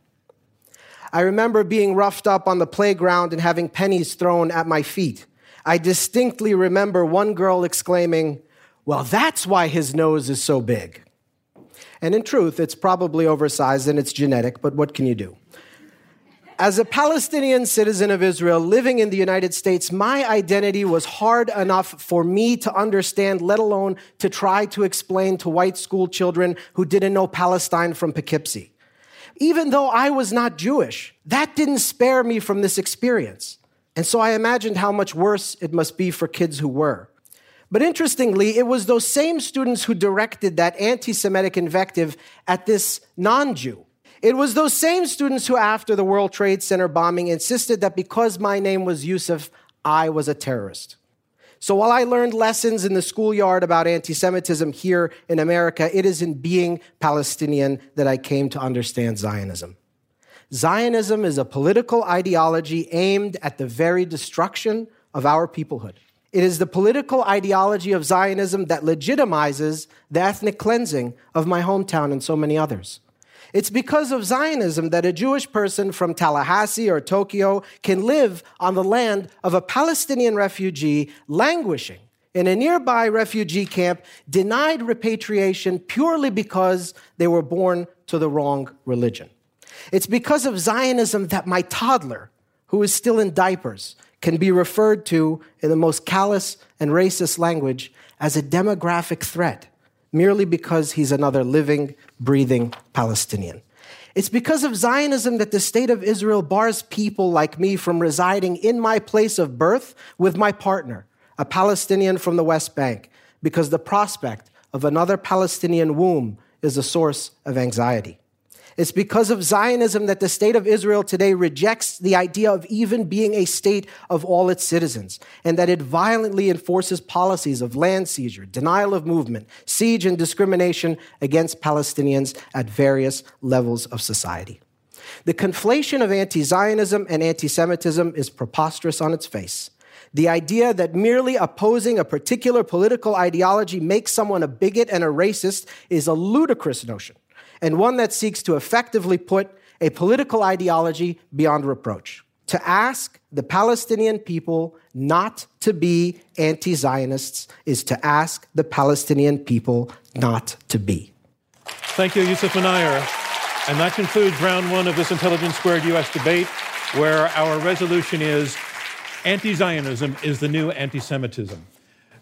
I 1.12 1.22
remember 1.22 1.64
being 1.64 1.96
roughed 1.96 2.28
up 2.28 2.48
on 2.48 2.60
the 2.60 2.68
playground 2.68 3.34
and 3.34 3.42
having 3.42 3.70
pennies 3.70 4.16
thrown 4.16 4.52
at 4.52 4.68
my 4.68 4.82
feet. 4.82 5.26
I 5.66 5.78
distinctly 5.78 6.56
remember 6.56 7.06
one 7.06 7.34
girl 7.34 7.64
exclaiming, 7.64 8.42
Well, 8.86 9.04
that's 9.04 9.48
why 9.48 9.68
his 9.68 9.96
nose 9.96 10.30
is 10.30 10.44
so 10.44 10.60
big. 10.60 11.04
And 12.02 12.14
in 12.14 12.24
truth, 12.24 12.60
it's 12.60 12.76
probably 12.76 13.26
oversized 13.26 13.88
and 13.88 13.98
it's 13.98 14.12
genetic, 14.12 14.62
but 14.62 14.76
what 14.76 14.94
can 14.94 15.06
you 15.06 15.16
do? 15.16 15.38
As 16.60 16.78
a 16.78 16.86
Palestinian 16.86 17.66
citizen 17.66 18.12
of 18.12 18.22
Israel 18.22 18.60
living 18.60 19.00
in 19.00 19.10
the 19.10 19.18
United 19.18 19.54
States, 19.54 19.92
my 19.92 20.30
identity 20.30 20.86
was 20.86 21.06
hard 21.06 21.50
enough 21.50 22.02
for 22.02 22.24
me 22.24 22.58
to 22.58 22.74
understand, 22.76 23.42
let 23.42 23.58
alone 23.58 23.96
to 24.20 24.30
try 24.30 24.66
to 24.68 24.84
explain 24.84 25.38
to 25.38 25.50
white 25.50 25.78
school 25.78 26.08
children 26.08 26.56
who 26.74 26.86
didn't 26.86 27.14
know 27.14 27.26
Palestine 27.26 27.94
from 27.94 28.14
Poughkeepsie. 28.14 28.74
Even 29.38 29.72
though 29.72 29.88
I 29.88 30.10
was 30.10 30.32
not 30.32 30.58
Jewish, 30.58 31.16
that 31.26 31.56
didn't 31.56 31.80
spare 31.80 32.24
me 32.24 32.40
from 32.40 32.62
this 32.62 32.78
experience. 32.78 33.58
And 33.96 34.06
so 34.06 34.20
I 34.20 34.32
imagined 34.32 34.78
how 34.78 34.92
much 34.92 35.16
worse 35.16 35.56
it 35.60 35.74
must 35.74 35.98
be 35.98 36.12
for 36.12 36.28
kids 36.28 36.60
who 36.60 36.68
were. 36.68 37.10
But 37.74 37.82
interestingly, 37.82 38.60
it 38.60 38.68
was 38.68 38.86
those 38.86 39.08
same 39.08 39.40
students 39.40 39.84
who 39.84 39.96
directed 39.96 40.58
that 40.58 40.80
anti 40.80 41.12
Semitic 41.12 41.58
invective 41.58 42.16
at 42.48 42.68
this 42.68 43.02
non 43.18 43.56
Jew. 43.56 43.84
It 44.22 44.38
was 44.38 44.54
those 44.54 44.74
same 44.74 45.08
students 45.08 45.48
who, 45.48 45.58
after 45.58 45.96
the 45.96 46.04
World 46.04 46.32
Trade 46.32 46.62
Center 46.62 46.88
bombing, 46.88 47.30
insisted 47.30 47.82
that 47.82 47.96
because 47.96 48.38
my 48.38 48.60
name 48.60 48.86
was 48.86 49.06
Yousef, 49.06 49.50
I 49.84 50.10
was 50.10 50.28
a 50.28 50.36
terrorist. 50.36 50.98
So 51.60 51.74
while 51.74 51.92
I 51.92 52.04
learned 52.04 52.36
lessons 52.36 52.86
in 52.86 52.94
the 52.94 53.02
schoolyard 53.02 53.64
about 53.64 53.88
anti 53.88 54.14
Semitism 54.14 54.72
here 54.72 55.12
in 55.28 55.40
America, 55.40 55.90
it 55.98 56.06
is 56.06 56.22
in 56.22 56.36
being 56.36 56.80
Palestinian 57.00 57.82
that 57.96 58.06
I 58.06 58.18
came 58.18 58.50
to 58.50 58.60
understand 58.60 59.18
Zionism. 59.18 59.78
Zionism 60.54 61.26
is 61.26 61.40
a 61.40 61.44
political 61.44 62.04
ideology 62.04 62.88
aimed 62.92 63.38
at 63.42 63.58
the 63.58 63.66
very 63.66 64.06
destruction 64.06 64.86
of 65.12 65.26
our 65.26 65.48
peoplehood. 65.48 65.96
It 66.34 66.44
is 66.44 66.58
the 66.58 66.66
political 66.66 67.24
ideology 67.24 67.92
of 67.92 68.06
Zionism 68.06 68.66
that 68.66 68.82
legitimizes 68.82 69.86
the 70.10 70.20
ethnic 70.20 70.58
cleansing 70.58 71.14
of 71.36 71.46
my 71.46 71.62
hometown 71.62 72.12
and 72.12 72.24
so 72.24 72.36
many 72.36 72.58
others. 72.58 73.00
It's 73.54 73.70
because 73.70 74.12
of 74.12 74.26
Zionism 74.26 74.90
that 74.90 75.06
a 75.06 75.14
Jewish 75.14 75.50
person 75.52 75.92
from 75.92 76.16
Tallahassee 76.16 76.90
or 76.90 77.00
Tokyo 77.00 77.62
can 77.84 78.02
live 78.02 78.42
on 78.60 78.74
the 78.74 78.84
land 78.84 79.30
of 79.44 79.54
a 79.54 79.62
Palestinian 79.62 80.36
refugee 80.36 81.12
languishing 81.28 82.00
in 82.34 82.48
a 82.48 82.56
nearby 82.56 83.08
refugee 83.08 83.68
camp, 83.68 84.04
denied 84.28 84.82
repatriation 84.82 85.78
purely 85.78 86.32
because 86.32 86.96
they 87.18 87.28
were 87.28 87.44
born 87.44 87.86
to 88.08 88.18
the 88.18 88.28
wrong 88.28 88.76
religion. 88.86 89.30
It's 89.92 90.08
because 90.08 90.48
of 90.48 90.60
Zionism 90.60 91.28
that 91.28 91.46
my 91.46 91.62
toddler, 91.62 92.32
who 92.68 92.82
is 92.82 92.92
still 92.92 93.20
in 93.20 93.36
diapers, 93.36 93.96
can 94.24 94.38
be 94.38 94.52
referred 94.52 95.06
to 95.06 95.40
in 95.60 95.70
the 95.70 95.76
most 95.76 96.08
callous 96.08 96.58
and 96.80 96.90
racist 96.90 97.38
language 97.38 97.94
as 98.20 98.36
a 98.36 98.42
demographic 98.42 99.20
threat 99.20 99.68
merely 100.14 100.46
because 100.46 100.94
he's 100.94 101.12
another 101.12 101.44
living, 101.44 101.96
breathing 102.20 102.74
Palestinian. 102.94 103.62
It's 104.16 104.30
because 104.30 104.64
of 104.64 104.76
Zionism 104.76 105.40
that 105.40 105.52
the 105.52 105.60
state 105.60 105.90
of 105.90 106.04
Israel 106.04 106.44
bars 106.44 106.84
people 106.84 107.32
like 107.32 107.60
me 107.60 107.76
from 107.76 108.00
residing 108.00 108.58
in 108.58 108.80
my 108.80 109.00
place 109.00 109.40
of 109.40 109.58
birth 109.58 109.96
with 110.20 110.38
my 110.38 110.52
partner, 110.52 111.08
a 111.40 111.46
Palestinian 111.46 112.20
from 112.20 112.36
the 112.36 112.44
West 112.44 112.76
Bank, 112.76 113.10
because 113.42 113.72
the 113.72 113.80
prospect 113.80 114.52
of 114.72 114.86
another 114.86 115.18
Palestinian 115.18 115.96
womb 115.96 116.38
is 116.62 116.78
a 116.78 116.84
source 116.84 117.32
of 117.44 117.58
anxiety. 117.58 118.20
It's 118.78 118.92
because 118.92 119.30
of 119.30 119.44
Zionism 119.44 120.08
that 120.08 120.20
the 120.20 120.30
state 120.30 120.56
of 120.56 120.66
Israel 120.66 121.04
today 121.04 121.34
rejects 121.34 121.98
the 122.00 122.16
idea 122.16 122.52
of 122.52 122.66
even 122.66 123.06
being 123.06 123.36
a 123.36 123.46
state 123.46 123.88
of 124.10 124.26
all 124.26 124.50
its 124.50 124.64
citizens, 124.64 125.20
and 125.44 125.58
that 125.58 125.70
it 125.70 125.82
violently 125.82 126.50
enforces 126.50 127.00
policies 127.00 127.62
of 127.62 127.76
land 127.76 128.08
seizure, 128.08 128.46
denial 128.46 128.94
of 128.94 129.06
movement, 129.06 129.48
siege, 129.66 130.06
and 130.06 130.18
discrimination 130.18 130.98
against 131.22 131.62
Palestinians 131.62 132.38
at 132.54 132.70
various 132.70 133.24
levels 133.42 133.86
of 133.88 134.02
society. 134.02 134.60
The 135.26 135.34
conflation 135.34 136.04
of 136.04 136.12
anti 136.12 136.42
Zionism 136.44 137.06
and 137.10 137.22
anti 137.22 137.48
Semitism 137.48 138.14
is 138.16 138.30
preposterous 138.30 139.02
on 139.02 139.14
its 139.14 139.26
face. 139.26 139.70
The 140.14 140.30
idea 140.30 140.74
that 140.74 140.94
merely 140.94 141.36
opposing 141.36 141.98
a 141.98 142.06
particular 142.06 142.64
political 142.64 143.16
ideology 143.16 143.80
makes 143.80 144.12
someone 144.12 144.44
a 144.44 144.48
bigot 144.48 144.90
and 144.92 145.04
a 145.04 145.08
racist 145.08 145.68
is 145.90 146.08
a 146.08 146.14
ludicrous 146.14 146.86
notion 146.86 147.16
and 147.64 147.80
one 147.80 147.96
that 147.96 148.12
seeks 148.12 148.44
to 148.44 148.56
effectively 148.58 149.18
put 149.18 149.50
a 149.80 149.90
political 149.90 150.44
ideology 150.44 151.20
beyond 151.34 151.66
reproach. 151.66 152.24
To 152.48 152.68
ask 152.68 153.20
the 153.32 153.42
Palestinian 153.42 154.20
people 154.20 154.76
not 154.94 155.48
to 155.62 155.74
be 155.74 156.20
anti 156.38 156.76
Zionists 156.76 157.48
is 157.66 157.84
to 157.86 158.06
ask 158.06 158.48
the 158.54 158.66
Palestinian 158.66 159.40
people 159.40 159.92
not 160.14 160.58
to 160.68 160.78
be. 160.78 161.14
Thank 161.96 162.16
you, 162.18 162.24
Yousef 162.24 162.50
Munayyer. 162.50 163.00
And 163.70 163.80
that 163.80 163.94
concludes 163.94 164.40
round 164.42 164.70
one 164.70 164.90
of 164.90 164.98
this 164.98 165.10
Intelligence 165.10 165.56
Squared 165.56 165.86
U.S. 165.86 166.12
debate, 166.12 166.48
where 166.96 167.30
our 167.30 167.58
resolution 167.60 168.22
is 168.22 168.58
anti 169.24 169.54
Zionism 169.54 170.18
is 170.22 170.42
the 170.42 170.50
new 170.50 170.70
anti 170.72 171.00
Semitism. 171.00 171.66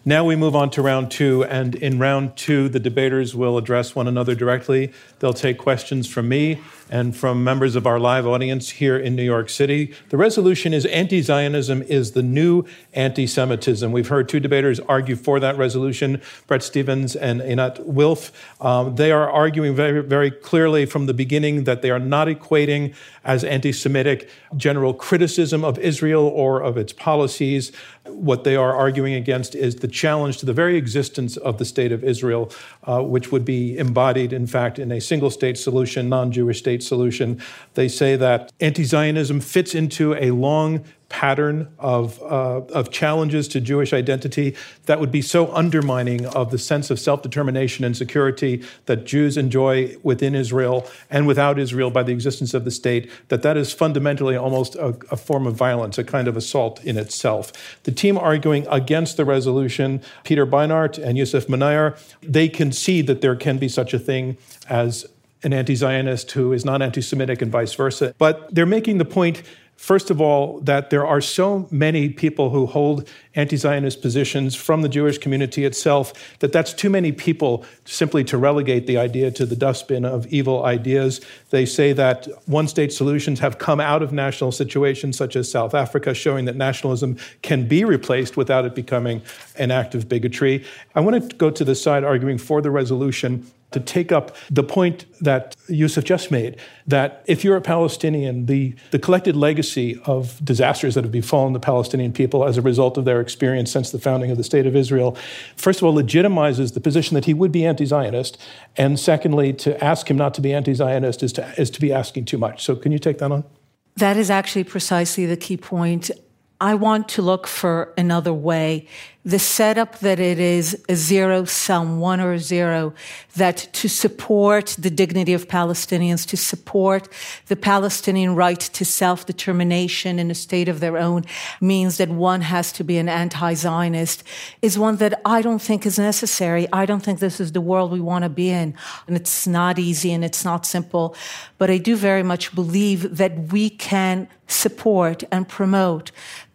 Now 0.03 0.25
we 0.25 0.35
move 0.35 0.55
on 0.55 0.71
to 0.71 0.81
round 0.81 1.11
two, 1.11 1.43
and 1.43 1.75
in 1.75 1.99
round 1.99 2.35
two, 2.35 2.69
the 2.69 2.79
debaters 2.79 3.35
will 3.35 3.55
address 3.55 3.95
one 3.95 4.07
another 4.07 4.33
directly. 4.33 4.91
They'll 5.19 5.31
take 5.31 5.59
questions 5.59 6.07
from 6.07 6.27
me 6.27 6.59
and 6.91 7.15
from 7.15 7.41
members 7.43 7.77
of 7.77 7.87
our 7.87 7.99
live 7.99 8.27
audience 8.27 8.69
here 8.69 8.97
in 8.97 9.15
New 9.15 9.23
York 9.23 9.49
City. 9.49 9.93
The 10.09 10.17
resolution 10.17 10.73
is 10.73 10.85
anti 10.87 11.21
Zionism 11.21 11.81
is 11.83 12.11
the 12.11 12.21
new 12.21 12.65
anti 12.93 13.25
Semitism. 13.25 13.91
We've 13.91 14.09
heard 14.09 14.27
two 14.27 14.41
debaters 14.41 14.79
argue 14.81 15.15
for 15.15 15.39
that 15.39 15.57
resolution, 15.57 16.21
Bret 16.47 16.61
Stephens 16.61 17.15
and 17.15 17.39
Einat 17.39 17.83
Wilf. 17.85 18.31
Um, 18.59 18.95
they 18.95 19.11
are 19.11 19.29
arguing 19.29 19.73
very, 19.73 20.03
very 20.03 20.29
clearly 20.29 20.85
from 20.85 21.05
the 21.05 21.13
beginning 21.13 21.63
that 21.63 21.81
they 21.81 21.89
are 21.89 21.99
not 21.99 22.27
equating 22.27 22.93
as 23.23 23.43
anti 23.45 23.71
Semitic 23.71 24.29
general 24.57 24.93
criticism 24.93 25.63
of 25.63 25.79
Israel 25.79 26.27
or 26.27 26.61
of 26.61 26.75
its 26.77 26.91
policies. 26.91 27.71
What 28.05 28.43
they 28.43 28.55
are 28.55 28.75
arguing 28.75 29.13
against 29.13 29.55
is 29.55 29.77
the 29.77 29.87
challenge 29.87 30.37
to 30.37 30.45
the 30.45 30.53
very 30.53 30.75
existence 30.75 31.37
of 31.37 31.57
the 31.57 31.65
state 31.65 31.91
of 31.91 32.03
Israel, 32.03 32.51
uh, 32.83 33.01
which 33.01 33.31
would 33.31 33.45
be 33.45 33.77
embodied, 33.77 34.33
in 34.33 34.47
fact, 34.47 34.79
in 34.79 34.91
a 34.91 34.99
single 34.99 35.29
state 35.29 35.57
solution, 35.57 36.09
non 36.09 36.31
Jewish 36.31 36.59
state 36.59 36.80
solution. 36.81 37.41
They 37.73 37.87
say 37.87 38.15
that 38.15 38.51
anti 38.59 38.83
Zionism 38.83 39.39
fits 39.39 39.75
into 39.75 40.15
a 40.15 40.31
long 40.31 40.83
pattern 41.11 41.67
of, 41.77 42.21
uh, 42.23 42.61
of 42.73 42.89
challenges 42.89 43.49
to 43.49 43.59
Jewish 43.59 43.91
identity 43.91 44.55
that 44.85 45.01
would 45.01 45.11
be 45.11 45.21
so 45.21 45.53
undermining 45.53 46.25
of 46.27 46.51
the 46.51 46.57
sense 46.57 46.89
of 46.89 47.01
self 47.01 47.21
determination 47.21 47.83
and 47.83 47.95
security 47.95 48.63
that 48.85 49.05
Jews 49.05 49.35
enjoy 49.35 49.97
within 50.03 50.33
Israel 50.33 50.87
and 51.09 51.27
without 51.27 51.59
Israel 51.59 51.91
by 51.91 52.03
the 52.03 52.13
existence 52.13 52.53
of 52.53 52.63
the 52.63 52.71
state, 52.71 53.11
that 53.27 53.41
that 53.41 53.57
is 53.57 53.73
fundamentally 53.73 54.37
almost 54.37 54.75
a, 54.75 54.97
a 55.11 55.17
form 55.17 55.45
of 55.45 55.53
violence, 55.53 55.97
a 55.97 56.03
kind 56.05 56.29
of 56.29 56.37
assault 56.37 56.81
in 56.85 56.97
itself. 56.97 57.51
The 57.83 57.91
team 57.91 58.17
arguing 58.17 58.65
against 58.71 59.17
the 59.17 59.25
resolution, 59.25 60.01
Peter 60.23 60.47
Beinart 60.47 60.97
and 60.97 61.17
Yousef 61.17 61.47
Munayyer, 61.47 61.99
they 62.21 62.47
concede 62.47 63.07
that 63.07 63.19
there 63.19 63.35
can 63.35 63.57
be 63.57 63.67
such 63.67 63.93
a 63.93 63.99
thing 63.99 64.37
as 64.69 65.05
an 65.43 65.53
anti 65.53 65.75
Zionist 65.75 66.31
who 66.31 66.53
is 66.53 66.65
not 66.65 66.81
anti 66.81 67.01
Semitic 67.01 67.41
and 67.41 67.51
vice 67.51 67.73
versa. 67.73 68.13
But 68.17 68.53
they're 68.53 68.65
making 68.65 68.97
the 68.97 69.05
point 69.05 69.43
First 69.81 70.11
of 70.11 70.21
all, 70.21 70.59
that 70.59 70.91
there 70.91 71.07
are 71.07 71.21
so 71.21 71.67
many 71.71 72.07
people 72.09 72.51
who 72.51 72.67
hold 72.67 73.09
anti 73.33 73.55
Zionist 73.55 73.99
positions 73.99 74.53
from 74.53 74.83
the 74.83 74.87
Jewish 74.87 75.17
community 75.17 75.65
itself 75.65 76.37
that 76.37 76.51
that's 76.51 76.71
too 76.71 76.87
many 76.87 77.11
people 77.11 77.65
simply 77.83 78.23
to 78.25 78.37
relegate 78.37 78.85
the 78.85 78.99
idea 78.99 79.31
to 79.31 79.43
the 79.43 79.55
dustbin 79.55 80.05
of 80.05 80.27
evil 80.27 80.65
ideas. 80.65 81.19
They 81.49 81.65
say 81.65 81.93
that 81.93 82.27
one 82.45 82.67
state 82.67 82.93
solutions 82.93 83.39
have 83.39 83.57
come 83.57 83.79
out 83.79 84.03
of 84.03 84.13
national 84.13 84.51
situations 84.51 85.17
such 85.17 85.35
as 85.35 85.49
South 85.49 85.73
Africa, 85.73 86.13
showing 86.13 86.45
that 86.45 86.55
nationalism 86.55 87.17
can 87.41 87.67
be 87.67 87.83
replaced 87.83 88.37
without 88.37 88.65
it 88.65 88.75
becoming 88.75 89.23
an 89.57 89.71
act 89.71 89.95
of 89.95 90.07
bigotry. 90.07 90.63
I 90.93 90.99
want 90.99 91.27
to 91.27 91.35
go 91.37 91.49
to 91.49 91.65
the 91.65 91.73
side 91.73 92.03
arguing 92.03 92.37
for 92.37 92.61
the 92.61 92.69
resolution 92.69 93.47
to 93.71 93.79
take 93.79 94.11
up 94.11 94.35
the 94.49 94.63
point 94.63 95.05
that 95.21 95.55
Yousef 95.67 96.03
just 96.03 96.29
made 96.29 96.57
that 96.87 97.23
if 97.25 97.43
you're 97.43 97.55
a 97.55 97.61
Palestinian, 97.61 98.45
the, 98.45 98.75
the 98.91 98.99
collected 98.99 99.35
legacy 99.35 99.99
of 100.05 100.43
disasters 100.43 100.95
that 100.95 101.03
have 101.03 101.11
befallen 101.11 101.53
the 101.53 101.59
Palestinian 101.59 102.11
people 102.11 102.45
as 102.45 102.57
a 102.57 102.61
result 102.61 102.97
of 102.97 103.05
their 103.05 103.21
experience 103.21 103.71
since 103.71 103.91
the 103.91 103.99
founding 103.99 104.29
of 104.29 104.37
the 104.37 104.43
State 104.43 104.65
of 104.65 104.75
Israel, 104.75 105.17
first 105.55 105.79
of 105.79 105.85
all, 105.85 105.93
legitimizes 105.93 106.73
the 106.73 106.81
position 106.81 107.15
that 107.15 107.25
he 107.25 107.33
would 107.33 107.51
be 107.51 107.65
anti 107.65 107.85
Zionist. 107.85 108.37
And 108.77 108.99
secondly, 108.99 109.53
to 109.53 109.81
ask 109.83 110.09
him 110.09 110.17
not 110.17 110.33
to 110.35 110.41
be 110.41 110.53
anti 110.53 110.73
Zionist 110.73 111.23
is 111.23 111.33
to, 111.33 111.53
is 111.59 111.69
to 111.71 111.81
be 111.81 111.93
asking 111.93 112.25
too 112.25 112.37
much. 112.37 112.63
So, 112.63 112.75
can 112.75 112.91
you 112.91 112.99
take 112.99 113.19
that 113.19 113.31
on? 113.31 113.43
That 113.97 114.17
is 114.17 114.29
actually 114.29 114.63
precisely 114.63 115.25
the 115.25 115.37
key 115.37 115.57
point. 115.57 116.11
I 116.59 116.75
want 116.75 117.09
to 117.09 117.23
look 117.23 117.47
for 117.47 117.91
another 117.97 118.31
way 118.31 118.87
the 119.23 119.37
setup 119.37 119.99
that 119.99 120.19
it 120.19 120.39
is 120.39 120.81
a 120.89 120.95
zero 120.95 121.45
sum, 121.45 121.99
one 121.99 122.19
or 122.19 122.39
zero, 122.39 122.93
that 123.35 123.57
to 123.73 123.87
support 123.87 124.75
the 124.79 124.89
dignity 124.89 125.33
of 125.33 125.47
Palestinians, 125.47 126.25
to 126.27 126.37
support 126.37 127.07
the 127.45 127.55
Palestinian 127.55 128.35
right 128.35 128.59
to 128.59 128.83
self 128.83 129.27
determination 129.27 130.17
in 130.17 130.31
a 130.31 130.35
state 130.35 130.67
of 130.67 130.79
their 130.79 130.97
own, 130.97 131.23
means 131.59 131.97
that 131.97 132.09
one 132.09 132.41
has 132.41 132.71
to 132.71 132.83
be 132.83 132.97
an 132.97 133.07
anti 133.07 133.53
Zionist, 133.53 134.23
is 134.63 134.79
one 134.79 134.95
that 134.95 135.21
I 135.23 135.43
don't 135.43 135.61
think 135.61 135.85
is 135.85 135.99
necessary. 135.99 136.67
I 136.73 136.87
don't 136.87 137.01
think 137.01 137.19
this 137.19 137.39
is 137.39 137.51
the 137.51 137.61
world 137.61 137.91
we 137.91 138.01
want 138.01 138.23
to 138.23 138.29
be 138.29 138.49
in. 138.49 138.73
And 139.05 139.15
it's 139.15 139.45
not 139.45 139.77
easy 139.77 140.11
and 140.11 140.25
it's 140.25 140.43
not 140.43 140.65
simple. 140.65 141.15
But 141.59 141.69
I 141.69 141.77
do 141.77 141.95
very 141.95 142.23
much 142.23 142.55
believe 142.55 143.17
that 143.17 143.51
we 143.51 143.69
can 143.69 144.27
support 144.47 145.23
and 145.31 145.47
promote 145.47 146.11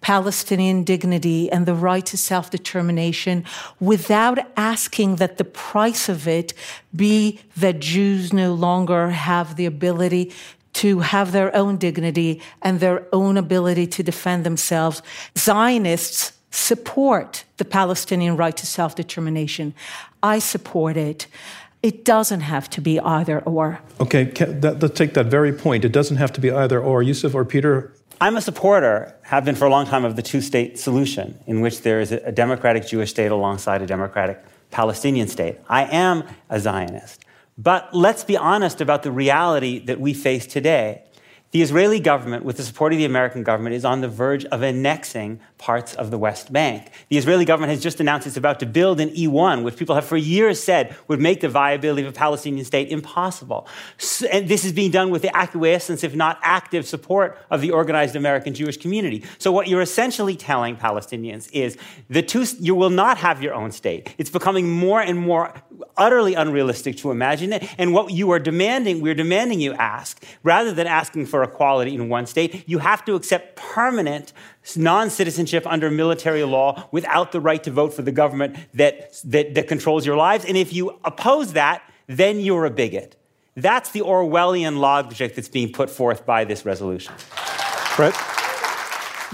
Palestinian 0.06 0.84
dignity 0.84 1.50
and 1.50 1.66
the 1.66 1.74
right 1.74 2.06
to 2.06 2.16
self 2.16 2.48
determination 2.48 3.44
without 3.80 4.38
asking 4.56 5.16
that 5.16 5.36
the 5.36 5.42
price 5.42 6.08
of 6.08 6.28
it 6.28 6.54
be 6.94 7.40
that 7.56 7.80
Jews 7.80 8.32
no 8.32 8.54
longer 8.54 9.10
have 9.10 9.56
the 9.56 9.66
ability 9.66 10.32
to 10.74 11.00
have 11.00 11.32
their 11.32 11.50
own 11.56 11.76
dignity 11.76 12.40
and 12.62 12.78
their 12.78 13.04
own 13.12 13.36
ability 13.36 13.88
to 13.88 14.04
defend 14.04 14.44
themselves. 14.44 15.02
Zionists 15.36 16.34
support 16.52 17.42
the 17.56 17.64
Palestinian 17.64 18.36
right 18.36 18.56
to 18.56 18.64
self 18.64 18.94
determination. 18.94 19.74
I 20.22 20.38
support 20.38 20.96
it. 20.96 21.26
It 21.82 22.04
doesn't 22.04 22.42
have 22.42 22.70
to 22.70 22.80
be 22.80 23.00
either 23.00 23.40
or. 23.40 23.80
Okay, 23.98 24.32
let's 24.62 24.96
take 24.96 25.14
that 25.14 25.26
very 25.26 25.52
point. 25.52 25.84
It 25.84 25.90
doesn't 25.90 26.18
have 26.18 26.32
to 26.34 26.40
be 26.40 26.52
either 26.52 26.80
or. 26.80 27.02
Yousef 27.02 27.34
or 27.34 27.44
Peter, 27.44 27.92
I'm 28.18 28.36
a 28.38 28.40
supporter, 28.40 29.14
have 29.22 29.44
been 29.44 29.56
for 29.56 29.66
a 29.66 29.70
long 29.70 29.86
time, 29.86 30.04
of 30.06 30.16
the 30.16 30.22
two 30.22 30.40
state 30.40 30.78
solution, 30.78 31.38
in 31.46 31.60
which 31.60 31.82
there 31.82 32.00
is 32.00 32.12
a 32.12 32.32
democratic 32.32 32.86
Jewish 32.86 33.10
state 33.10 33.30
alongside 33.30 33.82
a 33.82 33.86
democratic 33.86 34.42
Palestinian 34.70 35.28
state. 35.28 35.58
I 35.68 35.84
am 35.84 36.24
a 36.48 36.58
Zionist. 36.58 37.24
But 37.58 37.94
let's 37.94 38.24
be 38.24 38.36
honest 38.36 38.80
about 38.80 39.02
the 39.02 39.10
reality 39.10 39.80
that 39.80 40.00
we 40.00 40.14
face 40.14 40.46
today. 40.46 41.02
The 41.56 41.62
Israeli 41.62 42.00
government, 42.00 42.44
with 42.44 42.58
the 42.58 42.62
support 42.62 42.92
of 42.92 42.98
the 42.98 43.06
American 43.06 43.42
government, 43.42 43.76
is 43.76 43.86
on 43.86 44.02
the 44.02 44.08
verge 44.08 44.44
of 44.44 44.62
annexing 44.62 45.40
parts 45.56 45.94
of 45.94 46.10
the 46.10 46.18
West 46.18 46.52
Bank. 46.52 46.90
The 47.08 47.16
Israeli 47.16 47.46
government 47.46 47.70
has 47.70 47.82
just 47.82 47.98
announced 47.98 48.26
it's 48.26 48.36
about 48.36 48.60
to 48.60 48.66
build 48.66 49.00
an 49.00 49.08
E1, 49.08 49.62
which 49.62 49.76
people 49.76 49.94
have 49.94 50.04
for 50.04 50.18
years 50.18 50.62
said 50.62 50.94
would 51.08 51.18
make 51.18 51.40
the 51.40 51.48
viability 51.48 52.06
of 52.06 52.12
a 52.12 52.14
Palestinian 52.14 52.66
state 52.66 52.90
impossible. 52.90 53.66
And 54.30 54.48
this 54.48 54.66
is 54.66 54.74
being 54.74 54.90
done 54.90 55.08
with 55.08 55.22
the 55.22 55.34
acquiescence, 55.34 56.04
if 56.04 56.14
not 56.14 56.38
active 56.42 56.86
support, 56.86 57.38
of 57.50 57.62
the 57.62 57.70
organized 57.70 58.16
American 58.16 58.52
Jewish 58.52 58.76
community. 58.76 59.24
So 59.38 59.50
what 59.50 59.66
you're 59.66 59.80
essentially 59.80 60.36
telling 60.36 60.76
Palestinians 60.76 61.50
is 61.52 61.78
the 62.10 62.20
two, 62.20 62.44
you 62.60 62.74
will 62.74 62.90
not 62.90 63.16
have 63.16 63.42
your 63.42 63.54
own 63.54 63.72
state. 63.72 64.14
It's 64.18 64.28
becoming 64.28 64.70
more 64.70 65.00
and 65.00 65.18
more 65.18 65.54
utterly 65.96 66.34
unrealistic 66.34 66.98
to 66.98 67.10
imagine 67.10 67.54
it. 67.54 67.66
And 67.78 67.94
what 67.94 68.12
you 68.12 68.30
are 68.32 68.38
demanding, 68.38 69.00
we're 69.00 69.14
demanding 69.14 69.58
you 69.62 69.72
ask, 69.72 70.22
rather 70.42 70.70
than 70.70 70.86
asking 70.86 71.24
for 71.24 71.45
equality 71.46 71.94
in 71.94 72.08
one 72.08 72.26
state, 72.26 72.68
you 72.68 72.78
have 72.78 73.04
to 73.06 73.14
accept 73.14 73.56
permanent 73.56 74.32
non 74.76 75.10
citizenship 75.10 75.66
under 75.66 75.90
military 75.90 76.44
law 76.44 76.88
without 76.92 77.32
the 77.32 77.40
right 77.40 77.62
to 77.64 77.70
vote 77.70 77.94
for 77.94 78.02
the 78.02 78.12
government 78.12 78.56
that, 78.74 79.14
that, 79.24 79.54
that 79.54 79.68
controls 79.68 80.04
your 80.04 80.16
lives. 80.16 80.44
And 80.44 80.56
if 80.56 80.72
you 80.72 80.98
oppose 81.04 81.54
that, 81.54 81.82
then 82.06 82.40
you're 82.40 82.64
a 82.64 82.70
bigot. 82.70 83.16
That's 83.56 83.90
the 83.90 84.00
Orwellian 84.00 84.78
logic 84.78 85.34
that's 85.34 85.48
being 85.48 85.72
put 85.72 85.88
forth 85.88 86.26
by 86.26 86.44
this 86.44 86.66
resolution. 86.66 87.14
Bret? 87.96 88.14